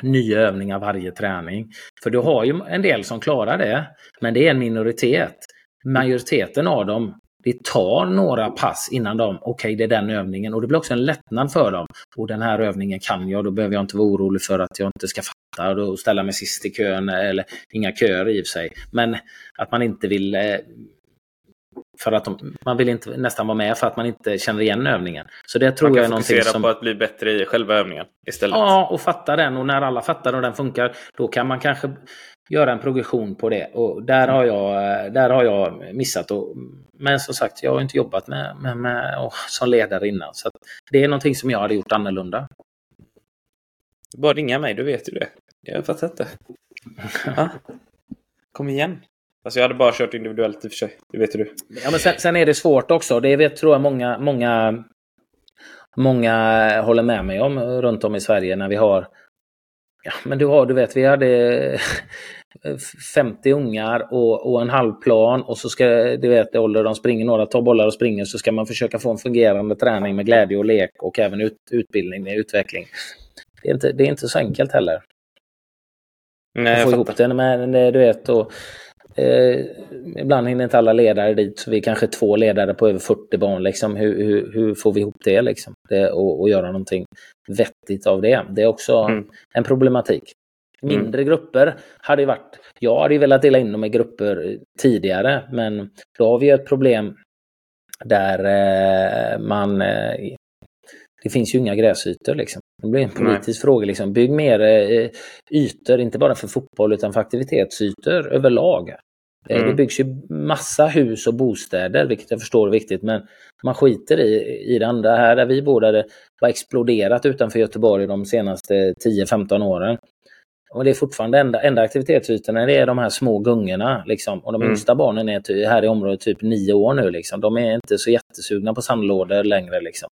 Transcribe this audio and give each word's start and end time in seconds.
nya 0.03 0.40
övningar 0.40 0.78
varje 0.78 1.12
träning. 1.12 1.70
För 2.03 2.11
du 2.11 2.18
har 2.18 2.44
ju 2.44 2.61
en 2.68 2.82
del 2.82 3.05
som 3.05 3.20
klarar 3.20 3.59
det, 3.59 3.86
men 4.20 4.34
det 4.34 4.47
är 4.47 4.51
en 4.51 4.59
minoritet. 4.59 5.36
Majoriteten 5.84 6.66
av 6.66 6.86
dem, 6.86 7.14
det 7.44 7.64
tar 7.64 8.07
några 8.07 8.51
pass 8.51 8.88
innan 8.92 9.16
de, 9.16 9.38
okej 9.40 9.51
okay, 9.51 9.76
det 9.76 9.84
är 9.84 10.01
den 10.01 10.11
övningen 10.11 10.55
och 10.55 10.61
det 10.61 10.66
blir 10.66 10.78
också 10.78 10.92
en 10.92 11.05
lättnad 11.05 11.53
för 11.53 11.72
dem. 11.72 11.86
Och 12.16 12.26
den 12.26 12.42
här 12.42 12.59
övningen 12.59 12.99
kan 13.01 13.28
jag, 13.28 13.44
då 13.44 13.51
behöver 13.51 13.74
jag 13.74 13.82
inte 13.82 13.97
vara 13.97 14.09
orolig 14.09 14.42
för 14.42 14.59
att 14.59 14.78
jag 14.78 14.88
inte 14.97 15.09
ska 15.09 15.22
fatta 15.22 15.82
och 15.82 15.99
ställa 15.99 16.22
mig 16.22 16.32
sist 16.32 16.66
i 16.66 16.70
kön 16.70 17.09
eller 17.09 17.44
inga 17.72 17.92
köer 17.92 18.28
i 18.28 18.42
och 18.42 18.47
för 18.47 18.51
sig. 18.51 18.72
Men 18.92 19.16
att 19.59 19.70
man 19.70 19.82
inte 19.82 20.09
vill 20.09 20.34
eh, 20.34 20.40
för 22.00 22.12
att 22.12 22.24
de, 22.24 22.56
man 22.64 22.76
vill 22.76 22.88
inte 22.88 23.16
nästan 23.16 23.46
vara 23.46 23.56
med 23.56 23.78
för 23.78 23.86
att 23.86 23.96
man 23.96 24.06
inte 24.06 24.38
känner 24.38 24.60
igen 24.60 24.86
övningen. 24.86 25.26
Så 25.46 25.58
det 25.58 25.72
tror 25.72 25.96
jag 25.96 26.04
är 26.04 26.08
någonting 26.08 26.42
som... 26.42 26.62
på 26.62 26.68
att 26.68 26.80
bli 26.80 26.94
bättre 26.94 27.32
i 27.32 27.44
själva 27.44 27.74
övningen 27.74 28.06
istället. 28.26 28.56
Ja, 28.56 28.86
och 28.86 29.00
fatta 29.00 29.36
den. 29.36 29.56
Och 29.56 29.66
när 29.66 29.82
alla 29.82 30.02
fattar 30.02 30.32
och 30.32 30.42
den 30.42 30.54
funkar, 30.54 30.96
då 31.16 31.28
kan 31.28 31.46
man 31.46 31.60
kanske 31.60 31.90
göra 32.48 32.72
en 32.72 32.78
progression 32.78 33.34
på 33.34 33.48
det. 33.48 33.70
Och 33.74 34.02
där 34.02 34.28
har 34.28 34.44
jag, 34.44 34.72
där 35.12 35.30
har 35.30 35.44
jag 35.44 35.94
missat. 35.94 36.30
Och, 36.30 36.56
men 36.98 37.20
som 37.20 37.34
sagt, 37.34 37.62
jag 37.62 37.72
har 37.72 37.80
inte 37.80 37.96
jobbat 37.96 38.28
med, 38.28 38.56
med, 38.56 38.76
med 38.76 39.18
och, 39.18 39.32
som 39.48 39.68
ledare 39.68 40.08
innan. 40.08 40.34
Så 40.34 40.50
det 40.90 41.04
är 41.04 41.08
någonting 41.08 41.34
som 41.34 41.50
jag 41.50 41.58
hade 41.58 41.74
gjort 41.74 41.92
annorlunda. 41.92 42.48
Bara 44.16 44.32
ringa 44.32 44.58
mig, 44.58 44.74
du 44.74 44.82
vet 44.82 45.08
ju 45.08 45.12
det. 45.12 45.28
Jag 45.62 45.86
fattar 45.86 46.06
inte. 46.06 46.26
Ja. 47.36 47.48
Kom 48.52 48.68
igen. 48.68 49.00
Alltså 49.47 49.61
jag 49.61 49.64
hade 49.64 49.74
bara 49.74 49.92
kört 49.92 50.14
individuellt 50.14 50.64
i 50.64 50.68
och 50.68 50.72
för 50.72 50.76
sig. 50.76 50.90
Det 51.12 51.18
vet 51.18 51.32
du. 51.32 51.55
Ja, 51.84 51.90
men 51.90 52.01
sen, 52.01 52.14
sen, 52.18 52.36
är 52.36 52.47
det 52.47 52.55
svårt 52.55 52.90
också. 52.90 53.20
Det 53.20 53.36
vet, 53.36 53.57
tror 53.57 53.72
jag 53.72 53.80
många, 53.80 54.18
många, 54.18 54.84
många 55.97 56.82
håller 56.82 57.03
med 57.03 57.24
mig 57.24 57.40
om 57.40 57.59
runt 57.59 58.05
om 58.05 58.14
i 58.14 58.20
Sverige 58.20 58.57
när 58.57 58.68
vi 58.68 58.76
har 58.76 59.09
Ja, 60.07 60.12
men 60.24 60.38
du 60.38 60.47
har, 60.47 60.66
du 60.66 60.74
vet, 60.74 60.97
vi 60.97 61.05
hade 61.05 61.78
50 63.14 63.53
ungar 63.53 64.09
och, 64.12 64.53
och 64.53 64.62
en 64.62 64.70
halv 64.70 64.92
plan 64.92 65.42
och 65.42 65.59
så 65.59 65.68
ska, 65.68 65.86
du 66.16 66.28
vet, 66.28 66.57
ålder 66.57 66.84
de 66.84 66.94
springer, 66.94 67.24
några 67.24 67.47
tar 67.47 67.62
bollar 67.62 67.86
och 67.86 67.94
springer, 67.94 68.24
så 68.24 68.38
ska 68.38 68.53
man 68.53 68.66
försöka 68.66 68.99
få 68.99 69.11
en 69.11 69.18
fungerande 69.18 69.76
träning 69.76 70.16
med 70.16 70.26
glädje 70.26 70.59
och 70.59 70.64
lek 70.64 70.90
och 70.99 71.18
även 71.18 71.40
ut, 71.40 71.57
utbildning, 71.70 72.28
utveckling. 72.28 72.86
Det 73.62 73.68
är, 73.68 73.74
inte, 73.74 73.92
det 73.92 74.05
är 74.05 74.09
inte 74.09 74.28
så 74.28 74.38
enkelt 74.38 74.72
heller. 74.72 75.03
Nej, 76.55 76.84
få 76.84 76.90
ihop 76.90 77.16
det. 77.16 77.34
Men 77.34 77.72
du 77.72 77.99
vet, 77.99 78.28
och, 78.28 78.53
eh, 79.16 79.60
ibland 80.16 80.48
hinner 80.48 80.64
inte 80.64 80.78
alla 80.78 80.92
ledare 80.92 81.34
dit, 81.34 81.58
så 81.58 81.70
vi 81.70 81.76
är 81.76 81.82
kanske 81.82 82.06
två 82.06 82.36
ledare 82.36 82.74
på 82.74 82.88
över 82.88 82.98
40 82.98 83.38
barn. 83.38 83.62
Liksom. 83.62 83.96
Hur, 83.96 84.24
hur, 84.24 84.52
hur 84.52 84.74
får 84.74 84.92
vi 84.92 85.00
ihop 85.00 85.16
det, 85.24 85.42
liksom? 85.42 85.74
det 85.88 86.10
och, 86.10 86.40
och, 86.40 86.48
göra 86.48 86.66
någonting 86.66 87.04
vettigt 87.48 88.06
av 88.06 88.22
det? 88.22 88.46
Det 88.50 88.62
är 88.62 88.66
också 88.66 88.96
mm. 88.96 89.24
en 89.54 89.64
problematik. 89.64 90.32
Mm. 90.82 90.94
Mindre 90.94 91.22
mm. 91.22 91.28
grupper 91.28 91.76
hade 91.98 92.22
ju 92.22 92.26
varit... 92.26 92.58
Jag 92.80 93.00
hade 93.00 93.14
ju 93.14 93.20
velat 93.20 93.42
dela 93.42 93.58
in 93.58 93.72
dem 93.72 93.84
i 93.84 93.88
grupper 93.88 94.58
tidigare, 94.78 95.42
men 95.52 95.90
då 96.18 96.30
har 96.30 96.38
vi 96.38 96.50
ett 96.50 96.66
problem 96.66 97.16
där 98.04 98.38
eh, 98.38 99.38
man... 99.38 99.82
Eh, 99.82 100.34
det 101.22 101.30
finns 101.30 101.54
ju 101.54 101.58
inga 101.58 101.74
gräsytor 101.74 102.34
liksom. 102.34 102.60
Det 102.82 102.88
blir 102.88 103.02
en 103.02 103.10
politisk 103.10 103.58
Nej. 103.58 103.62
fråga. 103.62 103.86
Liksom. 103.86 104.12
Bygg 104.12 104.30
mer 104.30 104.60
eh, 104.60 105.10
ytor, 105.50 106.00
inte 106.00 106.18
bara 106.18 106.34
för 106.34 106.48
fotboll 106.48 106.92
utan 106.92 107.12
för 107.12 107.20
aktivitetsytor 107.20 108.32
överlag. 108.32 108.90
Eh, 109.49 109.57
mm. 109.57 109.68
Det 109.68 109.74
byggs 109.74 110.01
ju 110.01 110.05
massa 110.28 110.86
hus 110.86 111.26
och 111.26 111.34
bostäder, 111.34 112.07
vilket 112.07 112.30
jag 112.30 112.40
förstår 112.40 112.66
är 112.66 112.72
viktigt, 112.72 113.03
men 113.03 113.22
man 113.64 113.74
skiter 113.74 114.20
i, 114.20 114.64
i 114.74 114.78
det 114.78 114.86
andra. 114.86 115.16
Här 115.16 115.36
där 115.36 115.47
vi 115.47 115.62
bor, 115.62 115.80
där 115.80 115.92
det 115.92 116.05
har 116.40 116.49
exploderat 116.49 117.26
utanför 117.26 117.59
Göteborg 117.59 118.07
de 118.07 118.24
senaste 118.24 118.74
10-15 118.74 119.62
åren. 119.62 119.99
Och 120.70 120.84
det 120.84 120.90
är 120.90 120.94
fortfarande 120.94 121.38
enda, 121.38 121.62
enda 121.62 121.82
aktivitetsytorna, 121.82 122.66
det 122.66 122.76
är 122.76 122.86
de 122.86 122.99
här 122.99 123.09
små 123.09 123.38
gungorna. 123.38 124.05
Liksom. 124.07 124.38
Och 124.38 124.53
de 124.53 124.62
mm. 124.62 124.70
yngsta 124.70 124.94
barnen 124.94 125.28
är 125.28 125.66
här 125.68 125.84
i 125.84 125.88
området 125.88 126.20
typ 126.20 126.42
nio 126.42 126.72
år 126.72 126.94
nu. 126.94 127.11
Liksom. 127.11 127.40
De 127.40 127.57
är 127.57 127.74
inte 127.74 127.99
så 127.99 128.11
jättesugna 128.11 128.74
på 128.74 128.82
sandlådor 128.82 129.44
längre. 129.44 129.80
Liksom. 129.80 130.09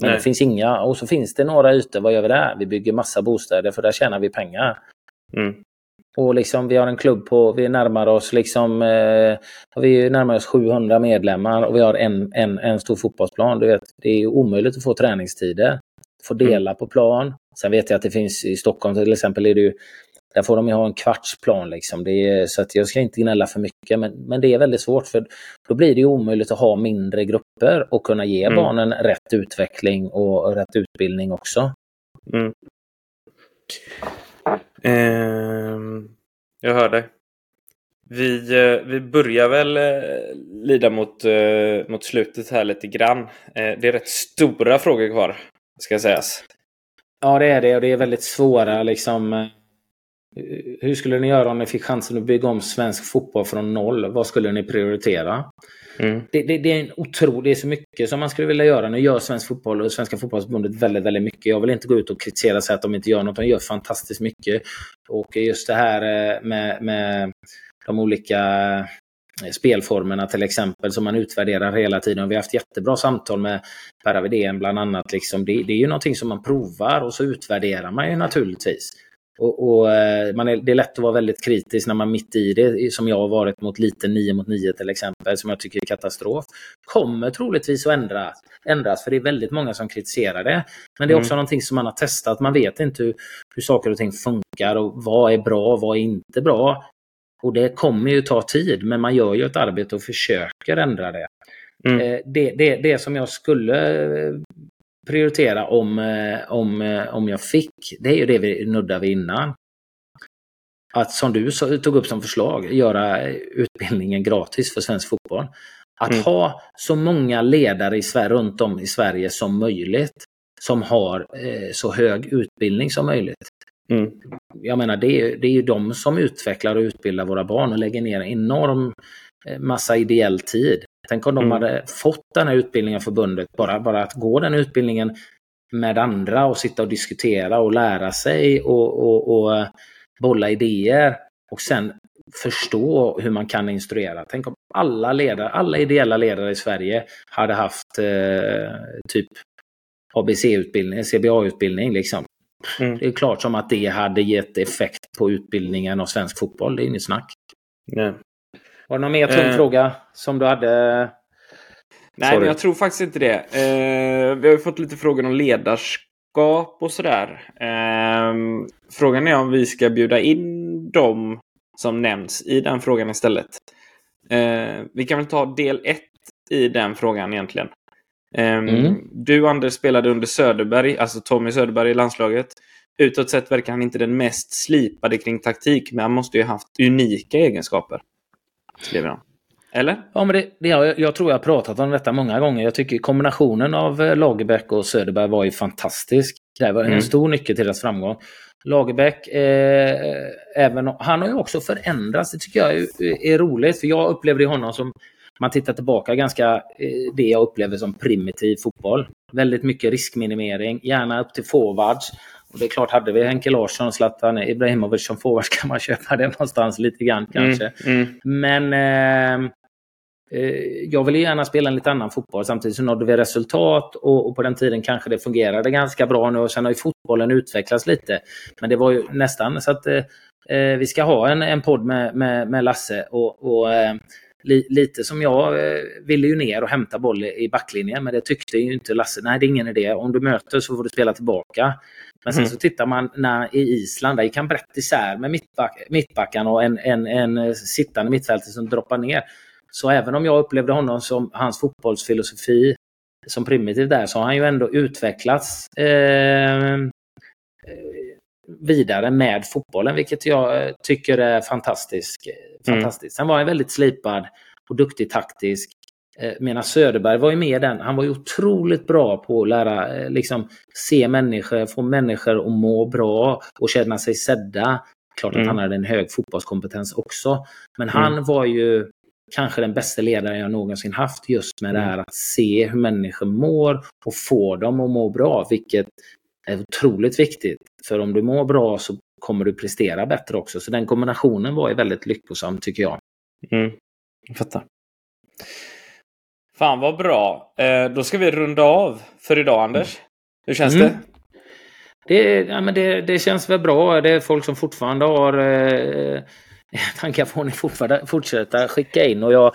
Men 0.00 0.10
Nej. 0.10 0.16
det 0.16 0.22
finns 0.22 0.42
inga, 0.42 0.80
och 0.80 0.96
så 0.96 1.06
finns 1.06 1.34
det 1.34 1.44
några 1.44 1.74
ytor, 1.74 2.00
vad 2.00 2.12
gör 2.12 2.22
vi 2.22 2.28
där? 2.28 2.56
Vi 2.58 2.66
bygger 2.66 2.92
massa 2.92 3.22
bostäder 3.22 3.70
för 3.70 3.82
där 3.82 3.92
tjänar 3.92 4.18
vi 4.18 4.30
pengar. 4.30 4.78
Mm. 5.32 5.54
Och 6.18 6.34
liksom 6.34 6.68
vi 6.68 6.76
har 6.76 6.86
en 6.86 6.96
klubb 6.96 7.26
på, 7.26 7.52
vi 7.52 7.68
närmar 7.68 8.06
oss 8.06 8.32
liksom, 8.32 8.82
eh, 8.82 9.38
vi 9.76 10.10
närmar 10.10 10.34
oss 10.34 10.46
700 10.46 10.98
medlemmar 10.98 11.62
och 11.62 11.76
vi 11.76 11.80
har 11.80 11.94
en, 11.94 12.32
en, 12.34 12.58
en 12.58 12.80
stor 12.80 12.96
fotbollsplan. 12.96 13.58
Du 13.58 13.66
vet, 13.66 13.80
det 14.02 14.22
är 14.22 14.26
omöjligt 14.26 14.76
att 14.76 14.82
få 14.82 14.94
träningstider. 14.94 15.80
Få 16.24 16.34
mm. 16.34 16.46
dela 16.46 16.74
på 16.74 16.86
plan. 16.86 17.34
Sen 17.60 17.70
vet 17.70 17.90
jag 17.90 17.96
att 17.96 18.02
det 18.02 18.10
finns 18.10 18.44
i 18.44 18.56
Stockholm 18.56 18.94
till 18.94 19.12
exempel, 19.12 19.46
är 19.46 19.54
det 19.54 19.60
ju, 19.60 19.72
där 20.34 20.42
får 20.42 20.56
de 20.56 20.68
ju 20.68 20.74
ha 20.74 20.86
en 20.86 20.94
kvartsplan 20.94 21.70
liksom. 21.70 22.04
Det 22.04 22.28
är, 22.28 22.46
så 22.46 22.62
att 22.62 22.74
jag 22.74 22.86
ska 22.86 23.00
inte 23.00 23.20
gnälla 23.20 23.46
för 23.46 23.60
mycket, 23.60 23.98
men, 23.98 24.12
men 24.12 24.40
det 24.40 24.54
är 24.54 24.58
väldigt 24.58 24.80
svårt 24.80 25.06
för 25.06 25.26
då 25.68 25.74
blir 25.74 25.94
det 25.94 26.04
omöjligt 26.04 26.50
att 26.50 26.58
ha 26.58 26.76
mindre 26.76 27.24
grupper 27.24 27.88
och 27.90 28.04
kunna 28.04 28.24
ge 28.24 28.44
mm. 28.44 28.56
barnen 28.56 28.92
rätt 28.92 29.32
utveckling 29.32 30.08
och 30.08 30.54
rätt 30.54 30.76
utbildning 30.76 31.32
också. 31.32 31.72
Mm. 32.32 32.52
Eh, 34.82 35.78
jag 36.60 36.74
hör 36.74 36.88
dig. 36.88 37.04
Vi, 38.10 38.54
eh, 38.56 38.86
vi 38.86 39.00
börjar 39.00 39.48
väl 39.48 39.76
eh, 39.76 40.34
lida 40.62 40.90
mot, 40.90 41.24
eh, 41.24 41.88
mot 41.88 42.04
slutet 42.04 42.50
här 42.50 42.64
lite 42.64 42.86
grann. 42.86 43.18
Eh, 43.54 43.78
det 43.80 43.84
är 43.84 43.92
rätt 43.92 44.08
stora 44.08 44.78
frågor 44.78 45.08
kvar, 45.08 45.36
ska 45.80 45.98
sägas. 45.98 46.44
Ja, 47.20 47.38
det 47.38 47.46
är 47.46 47.60
det 47.60 47.74
och 47.74 47.80
det 47.80 47.92
är 47.92 47.96
väldigt 47.96 48.22
svåra 48.22 48.82
liksom. 48.82 49.32
Eh, 49.32 49.46
hur 50.80 50.94
skulle 50.94 51.18
ni 51.18 51.28
göra 51.28 51.50
om 51.50 51.58
ni 51.58 51.66
fick 51.66 51.82
chansen 51.82 52.16
att 52.16 52.22
bygga 52.22 52.48
om 52.48 52.60
svensk 52.60 53.04
fotboll 53.04 53.44
från 53.44 53.74
noll? 53.74 54.12
Vad 54.12 54.26
skulle 54.26 54.52
ni 54.52 54.62
prioritera? 54.62 55.44
Mm. 55.98 56.20
Det, 56.32 56.42
det, 56.42 56.58
det, 56.58 56.72
är 56.72 56.80
en 56.80 56.92
otrolig, 56.96 57.44
det 57.44 57.50
är 57.50 57.60
så 57.60 57.66
mycket 57.66 58.08
som 58.08 58.20
man 58.20 58.30
skulle 58.30 58.48
vilja 58.48 58.64
göra. 58.64 58.88
Nu 58.88 58.98
gör 58.98 59.18
svensk 59.18 59.48
fotboll 59.48 59.82
och 59.82 59.92
Svenska 59.92 60.16
fotbollsförbundet 60.16 60.82
väldigt, 60.82 61.04
väldigt 61.04 61.22
mycket. 61.22 61.46
Jag 61.46 61.60
vill 61.60 61.70
inte 61.70 61.88
gå 61.88 61.98
ut 61.98 62.10
och 62.10 62.20
kritisera 62.20 62.56
och 62.56 62.64
säga 62.64 62.74
att 62.74 62.82
de 62.82 62.94
inte 62.94 63.10
gör 63.10 63.22
något. 63.22 63.36
De 63.36 63.46
gör 63.46 63.58
fantastiskt 63.58 64.20
mycket. 64.20 64.62
Och 65.08 65.36
just 65.36 65.66
det 65.66 65.74
här 65.74 66.02
eh, 66.02 66.42
med, 66.42 66.82
med 66.82 67.32
de 67.86 67.98
olika 67.98 68.40
eh, 69.44 69.50
spelformerna 69.50 70.26
till 70.26 70.42
exempel 70.42 70.92
som 70.92 71.04
man 71.04 71.16
utvärderar 71.16 71.72
hela 71.72 72.00
tiden. 72.00 72.28
Vi 72.28 72.34
har 72.34 72.42
haft 72.42 72.54
jättebra 72.54 72.96
samtal 72.96 73.40
med 73.40 73.60
Per 74.04 74.14
Avidén 74.14 74.58
bland 74.58 74.78
annat. 74.78 75.12
Liksom. 75.12 75.44
Det, 75.44 75.62
det, 75.62 75.72
är 75.72 75.78
ju 75.78 75.86
någonting 75.86 76.16
som 76.16 76.28
man 76.28 76.42
provar 76.42 77.00
och 77.00 77.14
så 77.14 77.24
utvärderar 77.24 77.90
man 77.90 78.10
ju 78.10 78.16
naturligtvis. 78.16 78.90
Och, 79.38 79.68
och 79.68 79.92
eh, 79.92 80.34
man 80.34 80.48
är, 80.48 80.56
det 80.56 80.72
är 80.72 80.76
lätt 80.76 80.92
att 80.92 80.98
vara 80.98 81.12
väldigt 81.12 81.44
kritisk 81.44 81.86
när 81.86 81.94
man 81.94 82.10
mitt 82.10 82.36
i 82.36 82.52
det, 82.52 82.92
som 82.92 83.08
jag 83.08 83.16
har 83.16 83.28
varit 83.28 83.60
mot 83.60 83.78
lite 83.78 84.08
9 84.08 84.34
mot 84.34 84.46
9 84.46 84.72
till 84.72 84.90
exempel, 84.90 85.36
som 85.36 85.50
jag 85.50 85.60
tycker 85.60 85.80
är 85.82 85.86
katastrof. 85.86 86.44
Kommer 86.84 87.30
troligtvis 87.30 87.86
att 87.86 87.92
ändras, 87.92 88.34
ändras 88.66 89.04
för 89.04 89.10
det 89.10 89.16
är 89.16 89.20
väldigt 89.20 89.50
många 89.50 89.74
som 89.74 89.88
kritiserar 89.88 90.44
det. 90.44 90.64
Men 90.98 91.08
det 91.08 91.14
är 91.14 91.18
också 91.18 91.32
mm. 91.32 91.36
någonting 91.36 91.62
som 91.62 91.74
man 91.74 91.86
har 91.86 91.92
testat. 91.92 92.40
Man 92.40 92.52
vet 92.52 92.80
inte 92.80 93.02
hur, 93.02 93.14
hur 93.54 93.62
saker 93.62 93.90
och 93.90 93.96
ting 93.96 94.12
funkar 94.12 94.76
och 94.76 94.92
vad 95.04 95.32
är 95.32 95.38
bra 95.38 95.72
och 95.72 95.80
vad 95.80 95.96
är 95.96 96.00
inte 96.00 96.40
bra. 96.42 96.84
Och 97.42 97.52
det 97.52 97.76
kommer 97.76 98.10
ju 98.10 98.22
ta 98.22 98.42
tid, 98.42 98.84
men 98.84 99.00
man 99.00 99.14
gör 99.14 99.34
ju 99.34 99.44
ett 99.44 99.56
arbete 99.56 99.94
och 99.94 100.02
försöker 100.02 100.76
ändra 100.76 101.12
det. 101.12 101.26
Mm. 101.84 102.00
Eh, 102.00 102.20
det, 102.24 102.50
det, 102.50 102.76
det 102.76 102.98
som 102.98 103.16
jag 103.16 103.28
skulle 103.28 103.74
prioritera 105.08 105.66
om, 105.66 105.98
eh, 105.98 106.52
om, 106.52 106.82
eh, 106.82 107.14
om 107.14 107.28
jag 107.28 107.40
fick, 107.40 107.70
det 108.00 108.08
är 108.08 108.16
ju 108.16 108.26
det 108.26 108.38
vi 108.38 108.66
nuddade 108.66 109.00
vid 109.00 109.10
innan. 109.10 109.54
Att 110.94 111.10
som 111.10 111.32
du 111.32 111.50
tog 111.78 111.96
upp 111.96 112.06
som 112.06 112.22
förslag, 112.22 112.72
göra 112.72 113.28
utbildningen 113.32 114.22
gratis 114.22 114.74
för 114.74 114.80
svensk 114.80 115.08
fotboll. 115.08 115.46
Att 116.00 116.12
mm. 116.12 116.22
ha 116.22 116.60
så 116.76 116.96
många 116.96 117.42
ledare 117.42 117.96
i 117.96 118.02
Sverige, 118.02 118.28
runt 118.28 118.60
om 118.60 118.80
i 118.80 118.86
Sverige 118.86 119.30
som 119.30 119.58
möjligt 119.58 120.24
som 120.60 120.82
har 120.82 121.20
eh, 121.20 121.72
så 121.72 121.92
hög 121.92 122.26
utbildning 122.26 122.90
som 122.90 123.06
möjligt. 123.06 123.48
Mm. 123.92 124.10
Jag 124.62 124.78
menar, 124.78 124.96
det 124.96 125.20
är, 125.20 125.36
det 125.36 125.46
är 125.46 125.52
ju 125.52 125.62
de 125.62 125.94
som 125.94 126.18
utvecklar 126.18 126.76
och 126.76 126.80
utbildar 126.80 127.24
våra 127.24 127.44
barn 127.44 127.72
och 127.72 127.78
lägger 127.78 128.02
ner 128.02 128.20
enorm 128.20 128.86
eh, 128.86 128.92
massa 129.58 129.96
ideell 129.96 130.40
tid. 130.40 130.84
Tänk 131.08 131.26
om 131.26 131.34
de 131.34 131.44
mm. 131.44 131.52
hade 131.52 131.82
fått 131.86 132.24
den 132.34 132.48
här 132.48 132.54
utbildningen 132.54 133.00
förbundet, 133.00 133.48
bara, 133.56 133.80
bara 133.80 134.02
att 134.02 134.14
gå 134.14 134.40
den 134.40 134.54
utbildningen 134.54 135.16
med 135.72 135.98
andra 135.98 136.46
och 136.46 136.56
sitta 136.56 136.82
och 136.82 136.88
diskutera 136.88 137.60
och 137.60 137.72
lära 137.72 138.12
sig 138.12 138.60
och, 138.60 138.98
och, 138.98 139.38
och 139.38 139.66
bolla 140.20 140.50
idéer 140.50 141.16
och 141.50 141.60
sen 141.60 141.92
förstå 142.42 143.18
hur 143.20 143.30
man 143.30 143.46
kan 143.46 143.68
instruera. 143.68 144.24
Tänk 144.28 144.46
om 144.46 144.54
alla 144.74 145.12
ledare, 145.12 145.48
alla 145.48 145.78
ideella 145.78 146.16
ledare 146.16 146.50
i 146.50 146.54
Sverige 146.54 147.04
hade 147.30 147.54
haft 147.54 147.98
eh, 147.98 148.72
typ 149.08 149.28
ABC-utbildning, 150.14 151.02
CBA-utbildning 151.04 151.92
liksom. 151.92 152.24
Mm. 152.80 152.98
Det 152.98 153.06
är 153.06 153.12
klart 153.12 153.42
som 153.42 153.54
att 153.54 153.70
det 153.70 153.86
hade 153.86 154.22
gett 154.22 154.58
effekt 154.58 155.18
på 155.18 155.30
utbildningen 155.30 156.00
av 156.00 156.06
svensk 156.06 156.38
fotboll, 156.38 156.76
det 156.76 156.82
är 156.82 156.86
inget 156.86 157.04
snack. 157.04 157.32
Nej. 157.92 158.14
Var 158.88 158.98
det 158.98 159.02
någon 159.02 159.12
mer 159.12 159.26
tung 159.26 159.46
eh. 159.46 159.56
fråga 159.56 159.92
som 160.12 160.38
du 160.38 160.46
hade? 160.46 161.00
Nej, 162.16 162.28
Sorry. 162.28 162.38
men 162.38 162.48
jag 162.48 162.58
tror 162.58 162.74
faktiskt 162.74 163.00
inte 163.00 163.18
det. 163.18 163.34
Eh, 163.34 164.34
vi 164.34 164.48
har 164.48 164.52
ju 164.52 164.58
fått 164.58 164.78
lite 164.78 164.96
frågor 164.96 165.26
om 165.26 165.32
ledarskap 165.32 166.78
och 166.80 166.92
sådär. 166.92 167.50
Eh, 167.60 168.34
frågan 168.92 169.28
är 169.28 169.36
om 169.36 169.50
vi 169.50 169.66
ska 169.66 169.90
bjuda 169.90 170.20
in 170.20 170.90
dem 170.90 171.40
som 171.76 172.02
nämns 172.02 172.46
i 172.46 172.60
den 172.60 172.80
frågan 172.80 173.10
istället. 173.10 173.48
Eh, 174.30 174.84
vi 174.94 175.04
kan 175.04 175.18
väl 175.18 175.26
ta 175.26 175.46
del 175.46 175.80
ett 175.84 176.02
i 176.50 176.68
den 176.68 176.94
frågan 176.94 177.32
egentligen. 177.32 177.68
Ehm, 178.34 178.68
mm. 178.68 178.94
Du 179.12 179.48
Anders 179.48 179.72
spelade 179.72 180.10
under 180.10 180.26
Söderberg, 180.26 180.98
alltså 180.98 181.20
Tommy 181.20 181.52
Söderberg 181.52 181.90
i 181.90 181.94
landslaget. 181.94 182.46
Utåt 182.98 183.30
sett 183.30 183.52
verkar 183.52 183.72
han 183.72 183.82
inte 183.82 183.98
den 183.98 184.16
mest 184.16 184.64
slipade 184.64 185.18
kring 185.18 185.38
taktik, 185.40 185.92
men 185.92 186.02
han 186.02 186.12
måste 186.12 186.38
ju 186.38 186.44
ha 186.44 186.52
haft 186.52 186.80
unika 186.80 187.38
egenskaper 187.38 188.00
skriver 188.80 189.08
han. 189.08 189.20
Eller? 189.72 190.02
Ja, 190.14 190.24
men 190.24 190.36
det, 190.36 190.46
det, 190.60 190.68
jag, 190.68 190.98
jag 190.98 191.14
tror 191.14 191.30
jag 191.30 191.38
har 191.38 191.44
pratat 191.44 191.78
om 191.78 191.90
detta 191.90 192.12
många 192.12 192.40
gånger. 192.40 192.64
Jag 192.64 192.74
tycker 192.74 192.98
kombinationen 192.98 193.74
av 193.74 194.02
eh, 194.02 194.16
Lagerbäck 194.16 194.72
och 194.72 194.86
Söderberg 194.86 195.28
var 195.28 195.44
ju 195.44 195.50
fantastisk. 195.50 196.36
Det 196.58 196.72
var 196.72 196.84
en 196.84 196.90
mm. 196.90 197.02
stor 197.02 197.28
nyckel 197.28 197.56
till 197.56 197.64
deras 197.64 197.80
framgång. 197.80 198.16
Lagerbäck, 198.64 199.28
eh, 199.28 199.96
även, 200.56 200.86
han 200.98 201.20
har 201.20 201.28
ju 201.28 201.34
också 201.34 201.60
förändrats. 201.60 202.32
Det 202.32 202.38
tycker 202.38 202.60
jag 202.60 202.74
är, 202.74 202.86
är 203.26 203.38
roligt, 203.38 203.80
för 203.80 203.86
jag 203.86 204.10
upplevde 204.10 204.46
honom 204.46 204.72
som 204.72 204.92
man 205.40 205.50
tittar 205.50 205.72
tillbaka 205.72 206.14
ganska 206.14 206.54
eh, 206.54 207.14
det 207.16 207.22
jag 207.22 207.42
upplever 207.42 207.76
som 207.76 207.94
primitiv 207.94 208.56
fotboll. 208.62 209.08
Väldigt 209.32 209.62
mycket 209.62 209.90
riskminimering, 209.90 210.80
gärna 210.82 211.20
upp 211.20 211.34
till 211.34 211.44
forwards. 211.44 212.12
Och 212.52 212.58
det 212.58 212.64
är 212.64 212.68
klart, 212.68 212.90
hade 212.90 213.12
vi 213.12 213.24
Henke 213.24 213.50
Larsson 213.50 213.86
och 213.86 213.94
Zlatan 213.94 214.38
Ibrahimovic 214.38 215.06
som 215.06 215.16
forwards 215.16 215.48
kan 215.48 215.68
man 215.68 215.78
köpa 215.80 216.16
det 216.16 216.28
någonstans 216.28 216.78
lite 216.78 217.04
grann 217.04 217.26
kanske. 217.32 217.72
Mm, 217.86 218.02
mm. 218.02 218.14
Men 218.24 218.72
eh, 218.72 219.50
eh, 220.30 220.54
jag 220.90 221.04
ville 221.04 221.18
gärna 221.18 221.44
spela 221.44 221.68
en 221.68 221.74
lite 221.74 221.90
annan 221.90 222.10
fotboll. 222.10 222.44
Samtidigt 222.44 222.76
så 222.76 222.82
nådde 222.82 223.04
vi 223.04 223.16
resultat 223.16 223.94
och, 223.94 224.26
och, 224.28 224.36
på 224.36 224.42
den 224.42 224.54
tiden 224.54 224.82
kanske 224.82 225.10
det 225.10 225.18
fungerade 225.18 225.70
ganska 225.70 226.06
bra 226.06 226.30
nu. 226.30 226.38
Och 226.38 226.50
sen 226.50 226.64
har 226.64 226.72
ju 226.72 226.74
fotbollen 226.74 227.30
utvecklats 227.30 227.86
lite. 227.86 228.20
Men 228.60 228.70
det 228.70 228.76
var 228.76 228.90
ju 228.90 229.02
nästan 229.12 229.60
så 229.60 229.70
att 229.70 229.86
eh, 229.86 230.04
eh 230.48 230.76
vi 230.78 230.86
ska 230.86 231.02
ha 231.02 231.28
en, 231.28 231.42
en 231.42 231.62
podd 231.62 231.84
med, 231.84 232.16
med, 232.16 232.50
med 232.50 232.64
Lasse. 232.64 233.06
och, 233.10 233.44
och 233.44 233.72
eh, 233.74 233.94
li, 234.42 234.66
lite 234.70 235.04
som 235.04 235.22
jag 235.22 235.58
eh, 235.58 235.82
ville 236.04 236.26
ju 236.26 236.36
ner 236.36 236.62
och 236.62 236.68
hämta 236.68 236.98
boll 236.98 237.24
i 237.24 237.48
backlinjen, 237.52 238.04
men 238.04 238.14
det 238.14 238.20
tyckte 238.20 238.58
ju 238.58 238.72
inte 238.72 238.94
Lasse. 238.94 239.20
Nej, 239.22 239.38
det 239.38 239.46
är 239.46 239.48
ingen 239.48 239.68
idé. 239.68 239.92
Om 239.92 240.12
du 240.12 240.20
möter 240.20 240.60
så 240.60 240.76
får 240.76 240.82
du 240.82 240.88
spela 240.88 241.12
tillbaka. 241.12 241.74
Men 242.28 242.32
sen 242.32 242.42
mm. 242.42 242.50
så 242.50 242.56
tittar 242.56 242.86
man 242.86 243.10
när, 243.16 243.56
i 243.56 243.60
Island, 243.60 244.18
där 244.18 244.24
gick 244.24 244.36
han 244.36 244.48
brett 244.48 244.76
isär 244.76 245.16
med 245.16 245.30
mittback, 245.30 245.86
mittbackarna 245.90 246.50
och 246.50 246.64
en, 246.64 246.78
en, 246.78 247.06
en 247.06 247.54
sittande 247.54 248.10
mittfältare 248.10 248.50
som 248.50 248.68
droppar 248.68 248.98
ner. 248.98 249.22
Så 249.70 249.90
även 249.90 250.14
om 250.14 250.24
jag 250.24 250.38
upplevde 250.38 250.72
honom 250.72 251.00
som 251.00 251.30
hans 251.32 251.60
fotbollsfilosofi 251.60 252.76
som 253.26 253.44
primitiv 253.44 253.88
där 253.88 254.06
så 254.06 254.18
har 254.18 254.24
han 254.24 254.36
ju 254.36 254.44
ändå 254.44 254.70
utvecklats 254.70 255.66
eh, 255.76 256.76
vidare 258.60 259.10
med 259.10 259.46
fotbollen, 259.46 259.94
vilket 259.94 260.26
jag 260.26 260.74
tycker 260.82 261.18
är 261.18 261.40
fantastiskt. 261.40 262.16
Mm. 262.68 262.80
fantastiskt. 262.80 263.16
Sen 263.16 263.26
var 263.26 263.36
han 263.36 263.46
väldigt 263.46 263.70
slipad 263.70 264.26
och 264.70 264.76
duktig 264.76 265.10
taktisk. 265.10 265.70
Eh, 266.20 266.32
medan 266.40 266.62
Söderberg 266.62 267.18
var 267.18 267.30
ju 267.30 267.36
med 267.36 267.60
den. 267.60 267.80
Han 267.80 267.96
var 267.96 268.04
ju 268.04 268.10
otroligt 268.10 268.86
bra 268.86 269.16
på 269.16 269.42
att 269.42 269.48
lära, 269.48 269.96
eh, 269.96 270.10
liksom 270.10 270.48
se 270.74 271.08
människor, 271.08 271.66
få 271.66 271.82
människor 271.82 272.46
att 272.46 272.52
må 272.52 272.86
bra 272.86 273.42
och 273.60 273.70
känna 273.70 273.98
sig 273.98 274.14
sedda. 274.14 274.84
Klart 275.20 275.32
att 275.32 275.36
mm. 275.36 275.48
han 275.48 275.58
hade 275.58 275.74
en 275.74 275.84
hög 275.84 276.12
fotbollskompetens 276.12 276.92
också. 276.92 277.44
Men 277.78 277.88
mm. 277.88 278.02
han 278.02 278.24
var 278.24 278.44
ju 278.44 278.90
kanske 279.36 279.60
den 279.60 279.74
bästa 279.74 280.02
ledaren 280.02 280.38
jag 280.38 280.50
någonsin 280.50 280.92
haft 280.92 281.28
just 281.28 281.60
med 281.62 281.70
mm. 281.70 281.82
det 281.82 281.88
här 281.88 281.98
att 281.98 282.14
se 282.14 282.68
hur 282.68 282.78
människor 282.78 283.26
mår 283.26 283.84
och 284.04 284.14
få 284.14 284.56
dem 284.56 284.80
att 284.80 284.90
må 284.90 285.10
bra, 285.10 285.46
vilket 285.50 285.86
är 286.46 286.60
otroligt 286.60 287.18
viktigt. 287.18 287.58
För 287.88 287.98
om 287.98 288.12
du 288.12 288.22
mår 288.22 288.44
bra 288.44 288.78
så 288.78 288.96
kommer 289.20 289.44
du 289.44 289.52
prestera 289.52 290.06
bättre 290.06 290.36
också. 290.36 290.60
Så 290.60 290.70
den 290.70 290.86
kombinationen 290.86 291.54
var 291.54 291.68
ju 291.68 291.74
väldigt 291.74 292.06
lyckosam 292.06 292.58
tycker 292.58 292.82
jag. 292.82 292.98
Mm. 293.50 293.70
Jag 294.28 294.36
fattar. 294.36 294.64
Fan 296.58 296.80
vad 296.80 296.96
bra. 296.96 297.52
Eh, 297.58 297.90
då 297.90 298.02
ska 298.04 298.18
vi 298.18 298.30
runda 298.30 298.62
av 298.62 299.02
för 299.20 299.38
idag 299.38 299.62
Anders. 299.62 299.98
Hur 300.46 300.54
känns 300.54 300.74
mm. 300.74 300.88
det? 300.88 300.98
Det, 302.08 302.40
ja, 302.40 302.60
men 302.60 302.74
det, 302.74 303.00
det, 303.00 303.18
känns 303.18 303.50
väl 303.50 303.58
bra. 303.58 304.00
Det 304.00 304.10
är 304.10 304.20
folk 304.20 304.44
som 304.44 304.56
fortfarande 304.56 305.04
har 305.04 305.38
eh, 305.38 306.20
tankar 307.00 307.24
får 307.24 307.44
ni 307.44 307.50
fortfarande 307.50 308.06
fortsätta 308.06 308.68
skicka 308.68 309.04
in. 309.04 309.22
Och 309.22 309.32
jag, 309.32 309.54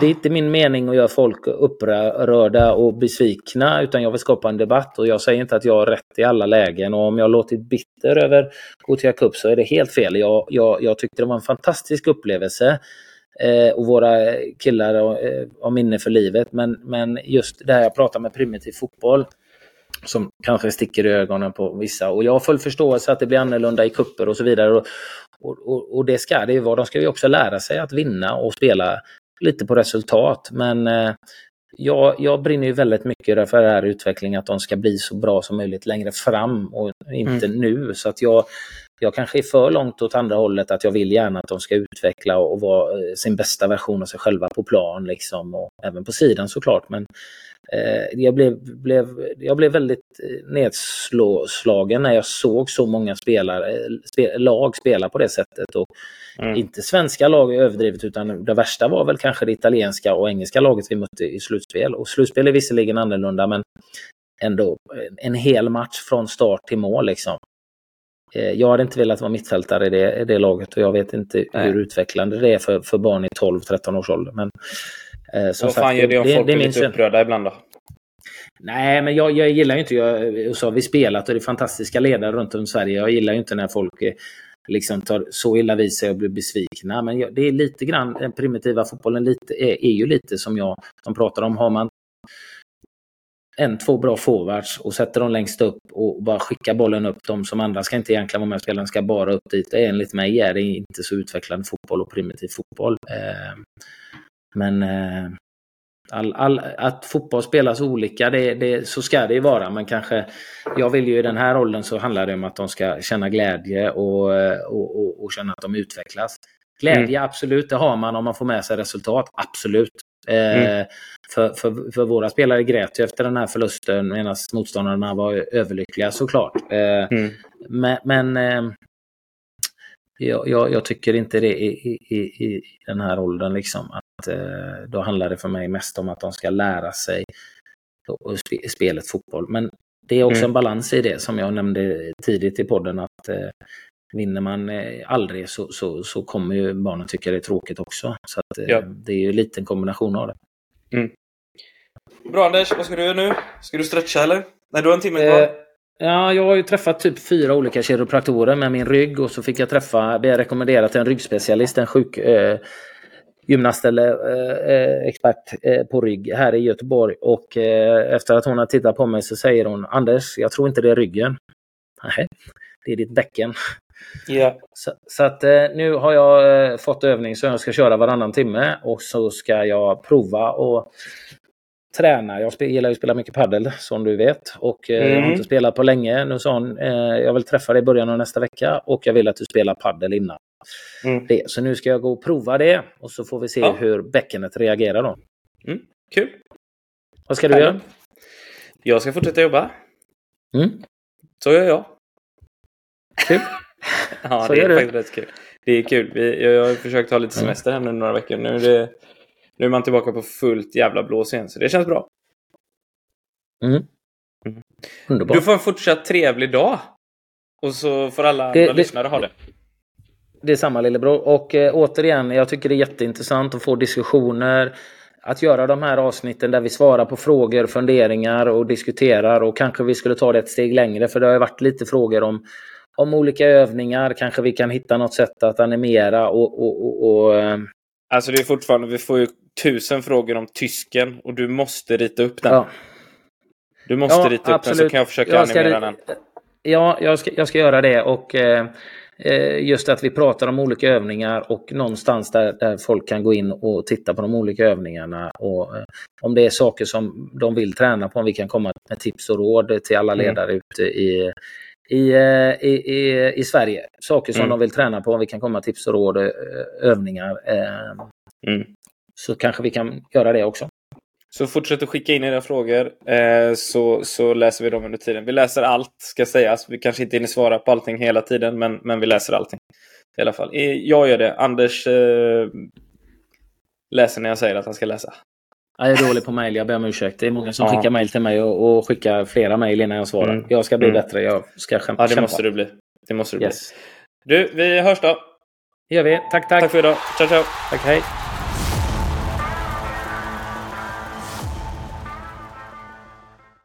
det 0.00 0.06
är 0.06 0.10
inte 0.10 0.30
min 0.30 0.50
mening 0.50 0.88
att 0.88 0.96
göra 0.96 1.08
folk 1.08 1.46
upprörda 1.46 2.72
och 2.72 2.98
besvikna 2.98 3.82
utan 3.82 4.02
jag 4.02 4.10
vill 4.10 4.20
skapa 4.20 4.48
en 4.48 4.56
debatt 4.56 4.98
och 4.98 5.06
jag 5.06 5.20
säger 5.20 5.40
inte 5.40 5.56
att 5.56 5.64
jag 5.64 5.74
har 5.74 5.86
rätt 5.86 6.18
i 6.18 6.24
alla 6.24 6.46
lägen 6.46 6.94
och 6.94 7.06
om 7.06 7.18
jag 7.18 7.30
låtit 7.30 7.60
bitter 7.68 8.24
över 8.24 8.48
Gothia 8.82 9.12
Cup 9.12 9.36
så 9.36 9.48
är 9.48 9.56
det 9.56 9.62
helt 9.62 9.92
fel. 9.92 10.16
Jag, 10.16 10.46
jag, 10.48 10.82
jag 10.82 10.98
tyckte 10.98 11.22
det 11.22 11.26
var 11.26 11.34
en 11.34 11.40
fantastisk 11.40 12.06
upplevelse 12.06 12.78
eh, 13.42 13.74
och 13.74 13.86
våra 13.86 14.34
killar 14.58 14.94
eh, 14.94 15.46
har 15.60 15.70
minne 15.70 15.98
för 15.98 16.10
livet 16.10 16.52
men, 16.52 16.80
men 16.84 17.18
just 17.24 17.66
det 17.66 17.72
här 17.72 17.82
jag 17.82 17.94
pratar 17.94 18.20
med 18.20 18.34
primitiv 18.34 18.72
fotboll 18.72 19.26
som 20.04 20.30
kanske 20.42 20.70
sticker 20.70 21.06
i 21.06 21.10
ögonen 21.10 21.52
på 21.52 21.74
vissa. 21.74 22.10
Och 22.10 22.24
jag 22.24 22.32
har 22.32 22.40
full 22.40 22.58
förståelse 22.58 23.12
att 23.12 23.20
det 23.20 23.26
blir 23.26 23.38
annorlunda 23.38 23.84
i 23.84 23.90
kupper 23.90 24.28
och 24.28 24.36
så 24.36 24.44
vidare. 24.44 24.72
Och, 24.72 24.86
och, 25.40 25.96
och 25.96 26.04
det 26.04 26.18
ska 26.18 26.46
det 26.46 26.52
ju 26.52 26.60
vara. 26.60 26.76
De 26.76 26.86
ska 26.86 27.00
ju 27.00 27.06
också 27.06 27.28
lära 27.28 27.60
sig 27.60 27.78
att 27.78 27.92
vinna 27.92 28.34
och 28.34 28.54
spela 28.54 29.00
lite 29.40 29.66
på 29.66 29.74
resultat. 29.74 30.48
Men 30.52 30.86
eh, 30.86 31.12
jag, 31.76 32.14
jag 32.18 32.42
brinner 32.42 32.66
ju 32.66 32.72
väldigt 32.72 33.04
mycket 33.04 33.50
för 33.50 33.62
den 33.62 33.70
här 33.70 33.82
utvecklingen, 33.82 34.38
att 34.38 34.46
de 34.46 34.60
ska 34.60 34.76
bli 34.76 34.98
så 34.98 35.14
bra 35.14 35.42
som 35.42 35.56
möjligt 35.56 35.86
längre 35.86 36.12
fram 36.12 36.74
och 36.74 36.92
inte 37.12 37.46
mm. 37.46 37.60
nu. 37.60 37.94
Så 37.94 38.08
att 38.08 38.22
jag, 38.22 38.44
jag 39.00 39.14
kanske 39.14 39.38
är 39.38 39.42
för 39.42 39.70
långt 39.70 40.02
åt 40.02 40.14
andra 40.14 40.36
hållet, 40.36 40.70
att 40.70 40.84
jag 40.84 40.90
vill 40.90 41.12
gärna 41.12 41.40
att 41.40 41.48
de 41.48 41.60
ska 41.60 41.74
utveckla 41.74 42.38
och 42.38 42.60
vara 42.60 42.92
eh, 42.92 43.14
sin 43.14 43.36
bästa 43.36 43.66
version 43.66 44.02
av 44.02 44.06
sig 44.06 44.20
själva 44.20 44.48
på 44.48 44.62
plan 44.62 45.04
liksom 45.04 45.54
och 45.54 45.70
även 45.82 46.04
på 46.04 46.12
sidan 46.12 46.48
såklart. 46.48 46.88
Men 46.88 47.06
Eh, 47.72 48.20
jag, 48.20 48.34
blev, 48.34 48.58
blev, 48.62 49.06
jag 49.38 49.56
blev 49.56 49.72
väldigt 49.72 50.20
eh, 50.22 50.52
nedslagen 50.52 52.02
när 52.02 52.12
jag 52.12 52.24
såg 52.24 52.70
så 52.70 52.86
många 52.86 53.16
spelare, 53.16 53.74
spe, 54.12 54.38
lag 54.38 54.76
spela 54.76 55.08
på 55.08 55.18
det 55.18 55.28
sättet. 55.28 55.74
Och 55.74 55.86
mm. 56.38 56.56
Inte 56.56 56.82
svenska 56.82 57.28
lag 57.28 57.54
överdrivet 57.54 58.04
utan 58.04 58.44
det 58.44 58.54
värsta 58.54 58.88
var 58.88 59.04
väl 59.04 59.18
kanske 59.18 59.46
det 59.46 59.52
italienska 59.52 60.14
och 60.14 60.30
engelska 60.30 60.60
laget 60.60 60.86
vi 60.90 60.96
mötte 60.96 61.24
i 61.24 61.40
slutspel. 61.40 61.94
Och 61.94 62.08
slutspel 62.08 62.46
är 62.46 62.52
visserligen 62.52 62.98
annorlunda 62.98 63.46
men 63.46 63.62
ändå 64.42 64.76
en 65.16 65.34
hel 65.34 65.68
match 65.68 65.98
från 66.08 66.28
start 66.28 66.60
till 66.68 66.78
mål 66.78 67.06
liksom. 67.06 67.38
Eh, 68.34 68.50
jag 68.50 68.70
hade 68.70 68.82
inte 68.82 68.98
velat 68.98 69.20
vara 69.20 69.30
mittfältare 69.30 69.86
i 69.86 69.90
det, 69.90 70.20
i 70.20 70.24
det 70.24 70.38
laget 70.38 70.74
och 70.74 70.82
jag 70.82 70.92
vet 70.92 71.12
inte 71.12 71.44
Nej. 71.54 71.66
hur 71.66 71.80
utvecklande 71.80 72.38
det 72.38 72.54
är 72.54 72.58
för, 72.58 72.80
för 72.80 72.98
barn 72.98 73.24
i 73.24 73.28
12-13 73.28 73.98
års 73.98 74.10
ålder. 74.10 74.32
Men 74.32 74.50
Eh, 75.32 75.52
Vad 75.62 75.74
fan 75.74 75.96
gör 75.96 76.06
det 76.06 76.18
om 76.18 76.26
det, 76.26 76.34
folk 76.34 76.46
det, 76.46 76.56
blir 76.56 76.66
lite 76.66 76.86
upprörda 76.86 77.20
ibland 77.20 77.44
då? 77.44 77.54
Nej, 78.60 79.02
men 79.02 79.14
jag, 79.14 79.30
jag 79.30 79.50
gillar 79.50 79.74
ju 79.74 79.80
inte... 79.80 79.94
Jag, 79.94 80.56
så 80.56 80.66
har 80.66 80.72
vi 80.72 80.82
spelat 80.82 81.28
och 81.28 81.34
det 81.34 81.38
är 81.38 81.42
fantastiska 81.42 82.00
ledare 82.00 82.32
runt 82.32 82.54
om 82.54 82.62
i 82.62 82.66
Sverige. 82.66 82.96
Jag 82.96 83.10
gillar 83.10 83.32
ju 83.32 83.38
inte 83.38 83.54
när 83.54 83.68
folk 83.68 84.02
eh, 84.02 84.12
liksom 84.68 85.00
tar 85.00 85.26
så 85.30 85.56
illa 85.56 85.74
vid 85.74 85.92
sig 85.92 86.10
och 86.10 86.16
blir 86.16 86.28
besvikna. 86.28 87.02
Men 87.02 87.18
jag, 87.18 87.34
det 87.34 87.48
är 87.48 87.52
lite 87.52 87.84
grann, 87.84 88.12
den 88.12 88.32
primitiva 88.32 88.84
fotbollen 88.84 89.24
lite, 89.24 89.54
är, 89.54 89.84
är 89.84 89.92
ju 89.92 90.06
lite 90.06 90.38
som 90.38 90.56
jag 90.56 90.76
som 91.04 91.14
pratar 91.14 91.42
om. 91.42 91.56
Har 91.56 91.70
man 91.70 91.88
en, 93.60 93.78
två 93.78 93.98
bra 93.98 94.16
forwards 94.16 94.78
och 94.78 94.94
sätter 94.94 95.20
dem 95.20 95.30
längst 95.30 95.60
upp 95.60 95.78
och 95.92 96.22
bara 96.22 96.38
skickar 96.38 96.74
bollen 96.74 97.06
upp. 97.06 97.18
De 97.26 97.44
som 97.44 97.60
andra 97.60 97.82
ska 97.82 97.96
inte 97.96 98.12
egentligen 98.12 98.40
vara 98.40 98.48
med 98.48 98.56
och 98.56 98.62
spela, 98.62 98.86
ska 98.86 99.02
bara 99.02 99.32
upp 99.32 99.50
dit. 99.50 99.74
Enligt 99.74 100.14
mig 100.14 100.40
är 100.40 100.54
det 100.54 100.60
inte 100.60 101.02
så 101.02 101.14
utvecklande 101.14 101.64
fotboll 101.64 102.02
och 102.02 102.10
primitiv 102.10 102.48
fotboll. 102.48 102.96
Eh, 103.10 103.58
men 104.54 104.82
eh, 104.82 105.30
all, 106.10 106.32
all, 106.32 106.58
att 106.78 107.04
fotboll 107.04 107.42
spelas 107.42 107.80
olika, 107.80 108.30
det, 108.30 108.54
det, 108.54 108.88
så 108.88 109.02
ska 109.02 109.26
det 109.26 109.34
ju 109.34 109.40
vara. 109.40 109.70
Men 109.70 109.84
kanske, 109.84 110.26
jag 110.76 110.90
vill 110.90 111.08
ju 111.08 111.18
i 111.18 111.22
den 111.22 111.36
här 111.36 111.54
rollen 111.54 111.82
så 111.82 111.98
handlar 111.98 112.26
det 112.26 112.34
om 112.34 112.44
att 112.44 112.56
de 112.56 112.68
ska 112.68 113.00
känna 113.00 113.28
glädje 113.28 113.90
och, 113.90 114.30
och, 114.66 114.96
och, 115.00 115.24
och 115.24 115.32
känna 115.32 115.52
att 115.52 115.62
de 115.62 115.74
utvecklas. 115.74 116.36
Glädje, 116.80 117.18
mm. 117.18 117.24
absolut, 117.24 117.68
det 117.68 117.76
har 117.76 117.96
man 117.96 118.16
om 118.16 118.24
man 118.24 118.34
får 118.34 118.44
med 118.44 118.64
sig 118.64 118.76
resultat. 118.76 119.28
Absolut. 119.32 120.09
Eh, 120.28 120.62
mm. 120.62 120.86
för, 121.34 121.48
för, 121.54 121.90
för 121.90 122.04
våra 122.04 122.30
spelare 122.30 122.62
grät 122.62 123.00
ju 123.00 123.04
efter 123.04 123.24
den 123.24 123.36
här 123.36 123.46
förlusten 123.46 124.08
medan 124.08 124.36
motståndarna 124.52 125.14
var 125.14 125.34
överlyckliga 125.52 126.10
såklart. 126.10 126.72
Eh, 126.72 127.18
mm. 127.18 127.30
Men, 127.68 127.98
men 128.04 128.36
eh, 128.36 128.72
jag, 130.18 130.48
jag, 130.48 130.72
jag, 130.72 130.84
tycker 130.84 131.14
inte 131.14 131.40
det 131.40 131.62
i, 131.62 131.96
i, 132.10 132.16
i, 132.16 132.62
den 132.86 133.00
här 133.00 133.18
åldern. 133.18 133.52
Liksom, 133.52 133.90
att, 133.90 134.28
eh, 134.28 134.88
då 134.88 135.00
handlar 135.00 135.30
det 135.30 135.36
för 135.36 135.48
mig 135.48 135.68
mest 135.68 135.98
om 135.98 136.08
att 136.08 136.20
de 136.20 136.32
ska 136.32 136.50
lära 136.50 136.92
sig 136.92 137.24
spelet 138.68 139.08
fotboll. 139.08 139.48
Men 139.48 139.70
det 140.06 140.16
är 140.16 140.24
också 140.24 140.38
mm. 140.38 140.48
en 140.48 140.52
balans 140.52 140.92
i 140.92 141.02
det 141.02 141.20
som 141.20 141.38
jag 141.38 141.54
nämnde 141.54 142.12
tidigt 142.22 142.58
i 142.58 142.64
podden. 142.64 142.98
att 142.98 143.28
eh, 143.28 143.48
Vinner 144.12 144.40
man 144.40 144.68
eh, 144.68 145.12
aldrig 145.12 145.48
så, 145.48 145.68
så, 145.72 146.02
så 146.02 146.22
kommer 146.22 146.54
ju 146.54 146.74
barnen 146.74 147.06
tycka 147.06 147.30
det 147.30 147.36
är 147.36 147.40
tråkigt 147.40 147.78
också. 147.78 148.16
Så 148.28 148.40
att, 148.40 148.58
eh, 148.58 148.64
ja. 148.68 148.80
det 148.80 149.12
är 149.12 149.32
ju 149.32 149.46
en 149.56 149.64
kombination 149.64 150.16
av 150.16 150.26
det. 150.26 150.34
Mm. 150.96 151.10
Bra 152.32 152.46
Anders, 152.46 152.72
vad 152.76 152.86
ska 152.86 152.96
du 152.96 153.02
göra 153.02 153.14
nu? 153.14 153.32
Ska 153.62 153.78
du 153.78 153.84
stretcha 153.84 154.22
eller? 154.22 154.44
Nej, 154.72 154.82
du 154.82 154.88
har 154.88 154.94
en 154.94 155.00
timme 155.00 155.20
kvar. 155.20 155.42
Eh, 155.42 155.48
Ja, 156.02 156.32
jag 156.32 156.44
har 156.44 156.54
ju 156.54 156.62
träffat 156.62 157.00
typ 157.00 157.18
fyra 157.18 157.54
olika 157.54 157.82
kiropraktorer 157.82 158.56
med 158.56 158.72
min 158.72 158.86
rygg 158.86 159.20
och 159.20 159.30
så 159.30 159.42
fick 159.42 159.58
jag 159.58 159.68
träffa, 159.68 160.18
blev 160.18 160.36
rekommenderat 160.36 160.96
en 160.96 161.06
ryggspecialist, 161.06 161.78
en 161.78 161.86
sjuk 161.86 162.18
eh, 162.18 162.58
gymnast 163.46 163.84
eller 163.84 164.08
eh, 164.08 164.74
eh, 164.74 165.08
expert 165.08 165.54
eh, 165.62 165.84
på 165.86 166.00
rygg 166.00 166.32
här 166.34 166.54
i 166.54 166.58
Göteborg. 166.58 167.16
Och 167.20 167.56
eh, 167.56 168.14
efter 168.14 168.34
att 168.34 168.44
hon 168.44 168.58
har 168.58 168.66
tittat 168.66 168.96
på 168.96 169.06
mig 169.06 169.22
så 169.22 169.36
säger 169.36 169.64
hon 169.64 169.86
Anders, 169.86 170.38
jag 170.38 170.52
tror 170.52 170.68
inte 170.68 170.80
det 170.80 170.90
är 170.90 170.96
ryggen. 170.96 171.36
Nej, 172.02 172.26
det 172.84 172.92
är 172.92 172.96
ditt 172.96 173.14
bäcken. 173.14 173.54
Yeah. 174.28 174.56
Så, 174.72 174.92
så, 175.06 175.24
att 175.24 175.44
eh, 175.44 175.50
nu 175.74 175.92
har 175.92 176.12
jag 176.12 176.70
eh, 176.72 176.76
fått 176.76 177.04
övning 177.04 177.36
så 177.36 177.46
jag 177.46 177.60
ska 177.60 177.72
köra 177.72 177.96
varannan 177.96 178.32
timme 178.32 178.76
och 178.84 179.02
så 179.02 179.30
ska 179.30 179.64
jag 179.64 180.02
prova 180.02 180.52
och 180.52 180.92
träna. 181.96 182.40
Jag 182.40 182.52
gillar 182.58 182.88
ju 182.88 182.92
att 182.92 182.98
spela 182.98 183.14
mycket 183.14 183.34
padel 183.34 183.70
som 183.78 184.04
du 184.04 184.16
vet. 184.16 184.54
Och 184.58 184.90
mm. 184.90 185.12
jag 185.12 185.22
har 185.22 185.30
inte 185.30 185.44
spelat 185.44 185.74
på 185.74 185.82
länge. 185.82 186.24
Nu 186.24 186.38
sa 186.38 186.52
hon, 186.52 186.78
eh, 186.78 186.88
jag 187.18 187.34
vill 187.34 187.44
träffa 187.44 187.72
dig 187.72 187.82
i 187.82 187.84
början 187.84 188.08
av 188.08 188.18
nästa 188.18 188.40
vecka 188.40 188.78
och 188.78 189.06
jag 189.06 189.12
vill 189.12 189.28
att 189.28 189.36
du 189.36 189.44
spelar 189.44 189.74
padel 189.74 190.12
innan. 190.12 190.38
Mm. 191.04 191.26
Det. 191.26 191.50
Så 191.50 191.60
nu 191.60 191.76
ska 191.76 191.88
jag 191.88 192.00
gå 192.00 192.12
och 192.12 192.24
prova 192.24 192.58
det 192.58 192.84
och 193.00 193.10
så 193.10 193.24
får 193.24 193.40
vi 193.40 193.48
se 193.48 193.60
ja. 193.60 193.76
hur 193.78 194.02
bäckenet 194.02 194.56
reagerar 194.56 195.02
då. 195.02 195.16
Mm. 195.66 195.80
Kul! 196.14 196.28
Vad 197.28 197.36
ska 197.36 197.48
du 197.48 197.54
Härligt. 197.54 197.68
göra? 197.68 197.80
Jag 198.82 199.02
ska 199.02 199.12
fortsätta 199.12 199.42
jobba. 199.42 199.70
Mm. 200.54 200.70
Så 201.44 201.52
gör 201.52 201.64
jag. 201.64 201.84
Kul! 203.28 203.40
ja, 204.22 204.46
så 204.46 204.54
det 204.54 204.60
är 204.60 204.74
faktiskt 204.74 204.94
rätt 204.94 205.12
kul. 205.12 205.26
Det 205.64 205.72
är 205.72 205.82
kul. 205.82 206.10
Vi, 206.14 206.44
jag 206.44 206.66
har 206.66 206.74
försökt 206.74 207.10
ha 207.10 207.18
lite 207.18 207.34
semester 207.34 207.72
här 207.72 207.80
nu 207.80 207.92
några 207.92 208.12
veckor. 208.12 208.36
Nu 208.36 208.48
är 208.48 208.60
det 208.60 208.88
nu 209.58 209.66
är 209.66 209.70
man 209.70 209.82
tillbaka 209.82 210.12
på 210.12 210.22
fullt 210.22 210.74
jävla 210.74 211.02
blås 211.02 211.34
igen, 211.34 211.48
så 211.48 211.58
det 211.58 211.68
känns 211.68 211.86
bra. 211.86 212.08
Mm. 213.64 213.82
Mm. 214.46 214.62
Underbart. 215.08 215.36
Du 215.36 215.42
får 215.42 215.52
en 215.52 215.58
fortsatt 215.58 216.04
trevlig 216.04 216.52
dag. 216.52 216.78
Och 217.62 217.74
så 217.74 218.10
får 218.10 218.24
alla 218.24 218.52
det, 218.52 218.60
andra 218.60 218.72
det, 218.72 218.76
lyssnare 218.76 219.08
ha 219.08 219.20
det. 219.20 219.30
Det 220.42 220.52
är 220.52 220.56
samma 220.56 220.80
lillebror. 220.80 221.28
Och 221.28 221.54
eh, 221.54 221.74
återigen, 221.74 222.30
jag 222.30 222.48
tycker 222.48 222.68
det 222.68 222.74
är 222.74 222.76
jätteintressant 222.76 223.54
att 223.54 223.62
få 223.62 223.76
diskussioner 223.76 224.74
att 225.22 225.42
göra 225.42 225.66
de 225.66 225.82
här 225.82 225.96
avsnitten 225.96 226.50
där 226.50 226.60
vi 226.60 226.68
svarar 226.68 227.04
på 227.04 227.16
frågor, 227.16 227.66
funderingar 227.66 228.46
och 228.46 228.66
diskuterar 228.66 229.40
och 229.40 229.56
kanske 229.56 229.84
vi 229.84 229.94
skulle 229.94 230.14
ta 230.14 230.32
det 230.32 230.38
ett 230.38 230.48
steg 230.48 230.74
längre 230.74 231.08
för 231.08 231.20
det 231.20 231.26
har 231.26 231.32
ju 231.32 231.38
varit 231.38 231.60
lite 231.60 231.86
frågor 231.86 232.22
om, 232.22 232.44
om 232.96 233.14
olika 233.14 233.46
övningar. 233.46 234.12
Kanske 234.18 234.42
vi 234.42 234.52
kan 234.52 234.70
hitta 234.70 234.96
något 234.96 235.14
sätt 235.14 235.42
att 235.42 235.60
animera 235.60 236.28
och, 236.30 236.62
och, 236.62 236.84
och, 236.86 237.24
och 237.26 237.34
eh, 237.40 237.58
Alltså 238.14 238.32
det 238.32 238.38
är 238.38 238.44
fortfarande, 238.44 238.86
vi 238.86 238.98
får 238.98 239.18
ju 239.18 239.26
tusen 239.62 240.02
frågor 240.02 240.36
om 240.36 240.46
tysken 240.46 241.20
och 241.24 241.34
du 241.34 241.48
måste 241.48 241.96
rita 241.96 242.22
upp 242.22 242.42
den. 242.42 242.52
ja, 242.52 242.66
Du 243.88 243.96
måste 243.96 244.20
Ja, 244.20 244.28
rita 244.28 244.54
upp 244.56 244.62
den 244.62 244.76
så 244.76 244.88
kan 244.88 244.98
jag 244.98 245.08
försöka 245.08 245.30
Jag 245.34 245.48
ska- 245.48 245.60
animera 245.60 245.80
den. 245.80 245.96
Ja, 246.62 246.98
jag 247.00 247.18
ska, 247.18 247.30
jag 247.36 247.48
ska 247.48 247.58
göra 247.58 247.80
det 247.80 248.02
och 248.02 248.34
eh, 248.34 248.66
eh, 249.18 249.58
just 249.68 249.88
att 249.88 250.04
vi 250.04 250.10
pratar 250.10 250.46
om 250.46 250.58
olika 250.58 250.88
övningar 250.88 251.52
och 251.52 251.72
någonstans 251.72 252.30
där, 252.30 252.52
där 252.52 252.76
folk 252.76 253.08
kan 253.08 253.22
gå 253.22 253.34
in 253.34 253.52
och 253.52 253.86
titta 253.86 254.14
på 254.14 254.22
de 254.22 254.34
olika 254.34 254.64
övningarna 254.64 255.30
och 255.38 255.76
eh, 255.76 255.84
om 256.22 256.34
det 256.34 256.46
är 256.46 256.50
saker 256.50 256.84
som 256.84 257.30
de 257.40 257.54
vill 257.54 257.72
träna 257.72 258.08
på, 258.08 258.18
om 258.18 258.24
vi 258.24 258.32
kan 258.32 258.48
komma 258.48 258.72
med 258.88 258.98
tips 258.98 259.30
och 259.30 259.36
råd 259.36 259.84
till 259.84 259.96
alla 259.96 260.12
Mm. 260.12 260.26
ledare 260.26 260.52
ute 260.52 260.82
i, 260.82 261.32
i, 261.90 262.10
eh, 262.12 262.64
i, 262.68 262.82
i, 262.86 263.32
i 263.36 263.44
Sverige. 263.44 263.86
Saker 264.00 264.32
som 264.32 264.40
Mm. 264.40 264.50
de 264.50 264.58
vill 264.60 264.70
träna 264.70 265.00
på, 265.00 265.12
om 265.12 265.20
vi 265.20 265.26
kan 265.26 265.40
komma 265.40 265.52
med 265.52 265.62
tips 265.62 265.86
och 265.86 265.92
råd, 265.92 266.16
eh, 266.16 266.30
övningar. 266.82 267.30
Eh, 267.46 268.06
Mm. 268.46 268.66
så 269.14 269.34
kanske 269.34 269.62
vi 269.62 269.70
kan 269.70 270.02
göra 270.14 270.32
det 270.32 270.44
också. 270.44 270.68
Så 271.30 271.46
fortsätt 271.46 271.82
att 271.82 271.88
skicka 271.88 272.12
in 272.12 272.24
era 272.24 272.40
frågor 272.40 272.92
eh, 273.06 273.54
så, 273.54 274.04
så 274.04 274.34
läser 274.34 274.64
vi 274.64 274.70
dem 274.70 274.84
under 274.84 274.98
tiden. 274.98 275.24
Vi 275.24 275.32
läser 275.32 275.62
allt 275.62 275.94
ska 276.02 276.26
sägas. 276.26 276.66
Vi 276.70 276.78
kanske 276.78 277.02
inte 277.02 277.16
hinner 277.16 277.26
svara 277.28 277.58
på 277.58 277.70
allting 277.70 277.98
hela 277.98 278.22
tiden 278.22 278.58
men, 278.58 278.80
men 278.82 279.00
vi 279.00 279.06
läser 279.06 279.32
allting. 279.32 279.58
I 280.18 280.20
alla 280.20 280.32
fall. 280.32 280.50
Jag 280.82 281.08
gör 281.08 281.18
det. 281.18 281.34
Anders 281.34 281.86
eh, 281.86 282.48
läser 283.90 284.20
när 284.20 284.28
jag 284.28 284.38
säger 284.38 284.54
att 284.54 284.64
han 284.64 284.74
ska 284.74 284.86
läsa. 284.86 285.14
Jag 285.82 285.90
är 285.90 286.08
dålig 286.08 286.24
på 286.24 286.32
mejl, 286.32 286.56
jag 286.56 286.66
ber 286.66 286.76
om 286.76 286.84
ursäkt. 286.84 287.20
Det 287.20 287.26
är 287.26 287.30
många 287.30 287.52
som 287.52 287.66
Ja. 287.66 287.76
skickar 287.76 287.90
mejl 287.90 288.08
till 288.08 288.20
mig 288.20 288.42
och, 288.42 288.78
och 288.78 288.88
skickar 288.88 289.24
flera 289.24 289.56
mejl 289.56 289.80
innan 289.80 289.98
jag 289.98 290.08
svarar. 290.08 290.32
Mm. 290.32 290.44
Jag 290.48 290.64
ska 290.64 290.78
bli 290.78 290.88
Mm. 290.88 291.02
bättre, 291.02 291.22
jag 291.22 291.44
ska 291.56 291.78
kämpa. 291.78 292.02
Ja, 292.08 292.14
det 292.14 292.20
måste 292.20 292.42
du 292.42 292.50
bli. 292.50 292.66
Det 293.08 293.14
måste 293.14 293.36
du 293.36 293.38
bli. 293.38 293.46
Yes. 293.46 293.74
Du, 294.24 294.50
vi 294.54 294.80
hörs 294.80 295.00
då. 295.00 295.18
Det 295.88 295.94
gör 295.94 296.02
vi. 296.02 296.20
Tack, 296.30 296.48
tack. 296.48 296.60
Tack 296.60 296.70
för 296.70 296.78
idag. 296.78 296.96
Ciao, 297.18 297.28
ciao. 297.28 297.42
Tack, 297.70 297.80
hej. 297.80 298.00